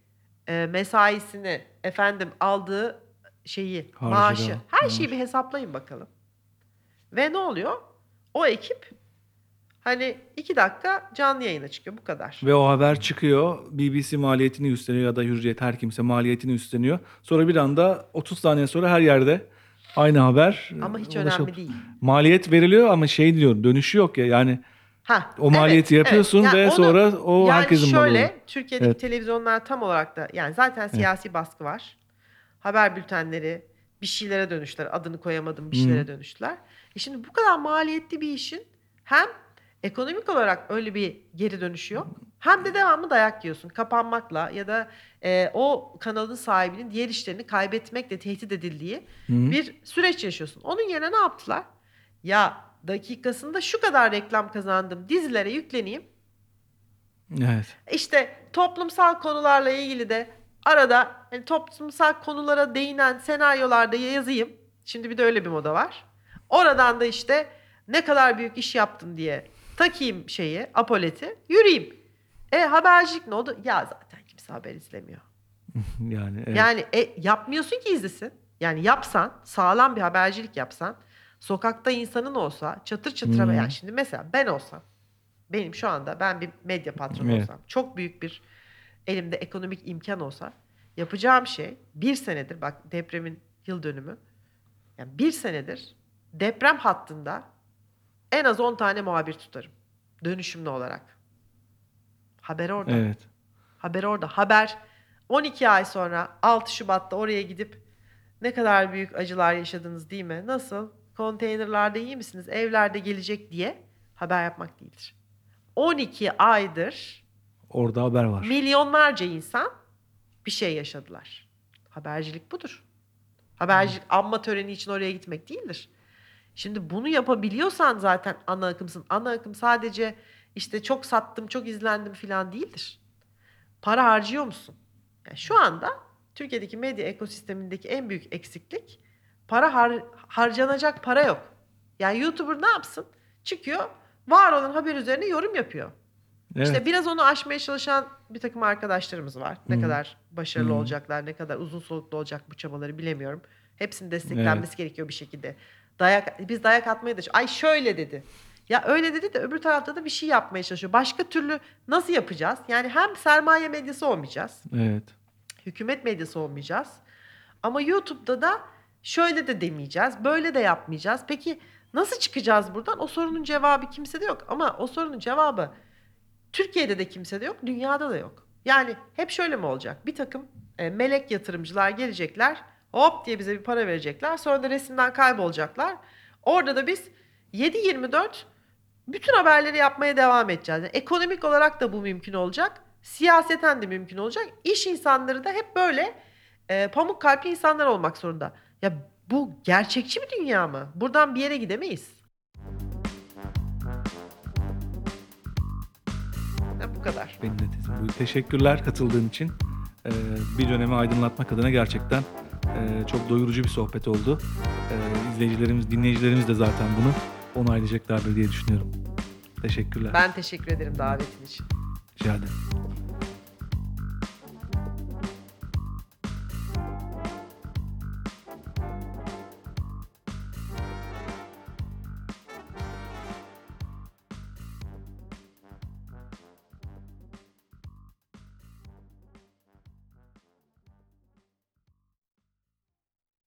[0.47, 3.03] e, mesaisini, efendim aldığı
[3.45, 6.09] şeyi, Harcı maaşı, her şeyi bir hesaplayın bakalım.
[7.13, 7.81] Ve ne oluyor?
[8.33, 8.91] O ekip
[9.81, 12.41] hani iki dakika canlı yayına çıkıyor bu kadar.
[12.43, 13.57] Ve o haber çıkıyor.
[13.71, 16.99] BBC maliyetini üstleniyor ya da Hürriyet her kimse maliyetini üstleniyor.
[17.23, 19.45] Sonra bir anda 30 saniye sonra her yerde
[19.95, 20.69] aynı haber.
[20.81, 21.71] Ama hiç ulaşıp- önemli değil.
[22.01, 24.59] Maliyet veriliyor ama şey diyor dönüşü yok ya yani
[25.03, 28.35] Ha, o maliyeti yapıyorsun Yani ve onu- sonra o yani herkesin malı şöyle.
[28.47, 28.99] Türkiye'deki Evet.
[28.99, 31.97] televizyonlar tam olarak da yani zaten siyasi baskı var.
[32.59, 33.65] Haber bültenleri
[34.01, 34.87] bir şeylere dönüştüler.
[34.91, 36.57] Adını koyamadım bir şeylere dönüştüler.
[36.95, 38.63] E şimdi bu kadar maliyetli bir işin
[39.03, 39.25] hem
[39.83, 42.07] ekonomik olarak öyle bir geri dönüşü yok.
[42.39, 43.69] Hem de devamlı dayak yiyorsun.
[43.69, 44.87] Kapanmakla ya da
[45.23, 50.61] e, o kanalın sahibinin diğer işlerini kaybetmekle tehdit edildiği Hı bir süreç yaşıyorsun.
[50.61, 51.63] Onun yerine ne yaptılar?
[52.23, 56.03] Ya dakikasında şu kadar reklam kazandım dizilere yükleneyim.
[57.37, 57.77] Evet.
[57.91, 60.29] İşte toplumsal konularla ilgili de
[60.65, 64.49] arada hani toplumsal konulara değinen senaryolarda yazayım.
[64.85, 66.05] Şimdi bir de öyle bir moda var.
[66.49, 67.47] Oradan da işte
[67.87, 69.47] ne kadar büyük iş yaptın diye
[69.79, 71.95] takayım şeyi, apoleti, yürüyeyim.
[72.51, 73.57] E habercilik ne oldu?
[73.63, 75.21] Ya zaten kimse haber izlemiyor.
[75.99, 76.57] Yani evet.
[76.57, 78.33] Yani e, yapmıyorsun ki izlesin.
[78.59, 80.95] Yani yapsan, sağlam bir habercilik yapsan,
[81.39, 83.53] sokakta insanın olsa, çatır çatır haber.
[83.53, 83.57] Hı.
[83.57, 84.81] Yani şimdi mesela ben olsam,
[85.49, 87.41] benim şu anda ben bir medya patronu Evet.
[87.41, 88.41] olsam, çok büyük bir
[89.07, 90.53] elimde ekonomik imkan olsa,
[90.97, 94.17] yapacağım şey bir senedir, bak depremin yıl dönümü,
[94.97, 95.95] yani bir senedir
[96.33, 97.43] deprem hattında
[98.31, 99.71] en az 10 tane muhabir tutarım.
[100.23, 101.17] Dönüşümlü olarak.
[102.41, 102.91] Haber orada.
[102.91, 103.17] evet.
[103.77, 104.27] Haber orada.
[104.27, 104.77] Haber
[105.29, 107.81] 12 ay sonra 6 Şubat'ta oraya gidip
[108.41, 110.43] ne kadar büyük acılar yaşadınız değil mi?
[110.45, 110.91] Nasıl?
[111.17, 112.49] Konteynerlarda iyi misiniz?
[112.49, 113.83] Evlerde gelecek diye
[114.15, 115.15] haber yapmak değildir.
[115.75, 117.23] 12 aydır
[117.69, 118.45] Orada haber var.
[118.45, 119.71] milyonlarca insan
[120.45, 121.49] bir şey yaşadılar.
[121.89, 122.83] Habercilik budur.
[123.55, 125.89] Habercilik anma töreni için oraya gitmek değildir.
[126.59, 129.05] Şimdi bunu yapabiliyorsan zaten ana akımsın.
[129.09, 130.15] Ana akım sadece
[130.55, 132.99] işte çok sattım, çok izlendim falan değildir.
[133.81, 134.75] Para harcıyor musun?
[135.27, 135.89] Yani şu anda
[136.35, 138.99] Türkiye'deki medya ekosistemindeki en büyük eksiklik
[139.47, 141.41] para har- harcanacak para yok.
[141.99, 143.05] Yani YouTuber ne yapsın?
[143.43, 143.89] Çıkıyor,
[144.27, 145.91] var olan haber üzerine yorum yapıyor.
[146.55, 146.67] Evet.
[146.67, 149.57] İşte biraz onu aşmaya çalışan bir takım arkadaşlarımız var.
[149.69, 149.81] Ne Hı.
[149.81, 150.73] kadar başarılı Hı.
[150.73, 153.41] olacaklar, ne kadar uzun soluklu olacak bu çabaları bilemiyorum.
[153.75, 155.55] Hepsinin desteklenmesi gerekiyor bir şekilde.
[155.99, 158.23] Dayak biz dayak atmaya da ay şöyle dedi.
[158.69, 160.93] Ya öyle dedi de öbür tarafta da bir şey yapmaya çalışıyor.
[160.93, 162.59] Başka türlü nasıl yapacağız?
[162.67, 165.03] Yani hem sermaye medyası olmayacağız, evet.
[165.65, 166.87] hükümet medyası olmayacağız.
[167.63, 168.61] Ama YouTube'da da
[169.03, 171.21] şöyle de demeyeceğiz, böyle de yapmayacağız.
[171.27, 171.59] Peki
[171.93, 173.01] nasıl çıkacağız buradan?
[173.01, 174.45] O sorunun cevabı kimsede yok.
[174.47, 175.71] Ama o sorunun cevabı
[176.53, 178.47] Türkiye'de de kimsede yok, dünyada da yok.
[178.65, 180.05] Yani hep şöyle mi olacak?
[180.05, 180.47] Bir takım
[180.77, 184.37] e, melek yatırımcılar gelecekler, hop diye bize bir para verecekler.
[184.37, 185.95] Sonra da resimden kaybolacaklar.
[186.43, 187.03] Orada da biz
[187.53, 188.29] 7-24
[189.07, 190.83] bütün haberleri yapmaya devam edeceğiz.
[190.83, 192.81] Yani ekonomik olarak da bu mümkün olacak.
[193.01, 194.45] Siyaseten de mümkün olacak.
[194.63, 196.13] İş insanları da hep böyle
[196.69, 198.53] e, pamuk kalpli insanlar olmak zorunda.
[198.81, 198.93] Ya
[199.29, 200.91] bu gerçekçi bir dünya mı?
[200.95, 202.19] Buradan bir yere gidemeyiz.
[206.81, 207.39] Ya bu kadar.
[207.43, 207.63] Benim de.
[208.17, 209.51] Teşekkürler katıldığın için.
[210.05, 210.11] Ee,
[210.57, 212.23] bir dönemi aydınlatmak adına gerçekten
[212.77, 214.39] e, çok doyurucu bir sohbet oldu.
[214.91, 217.13] Ee, izleyicilerimiz, dinleyicilerimiz de zaten bunu
[217.63, 218.91] onaylayacaklardır diye düşünüyorum.
[219.61, 220.11] Teşekkürler.
[220.13, 221.65] Ben teşekkür ederim davetin için.
[222.21, 222.53] Rica ederim.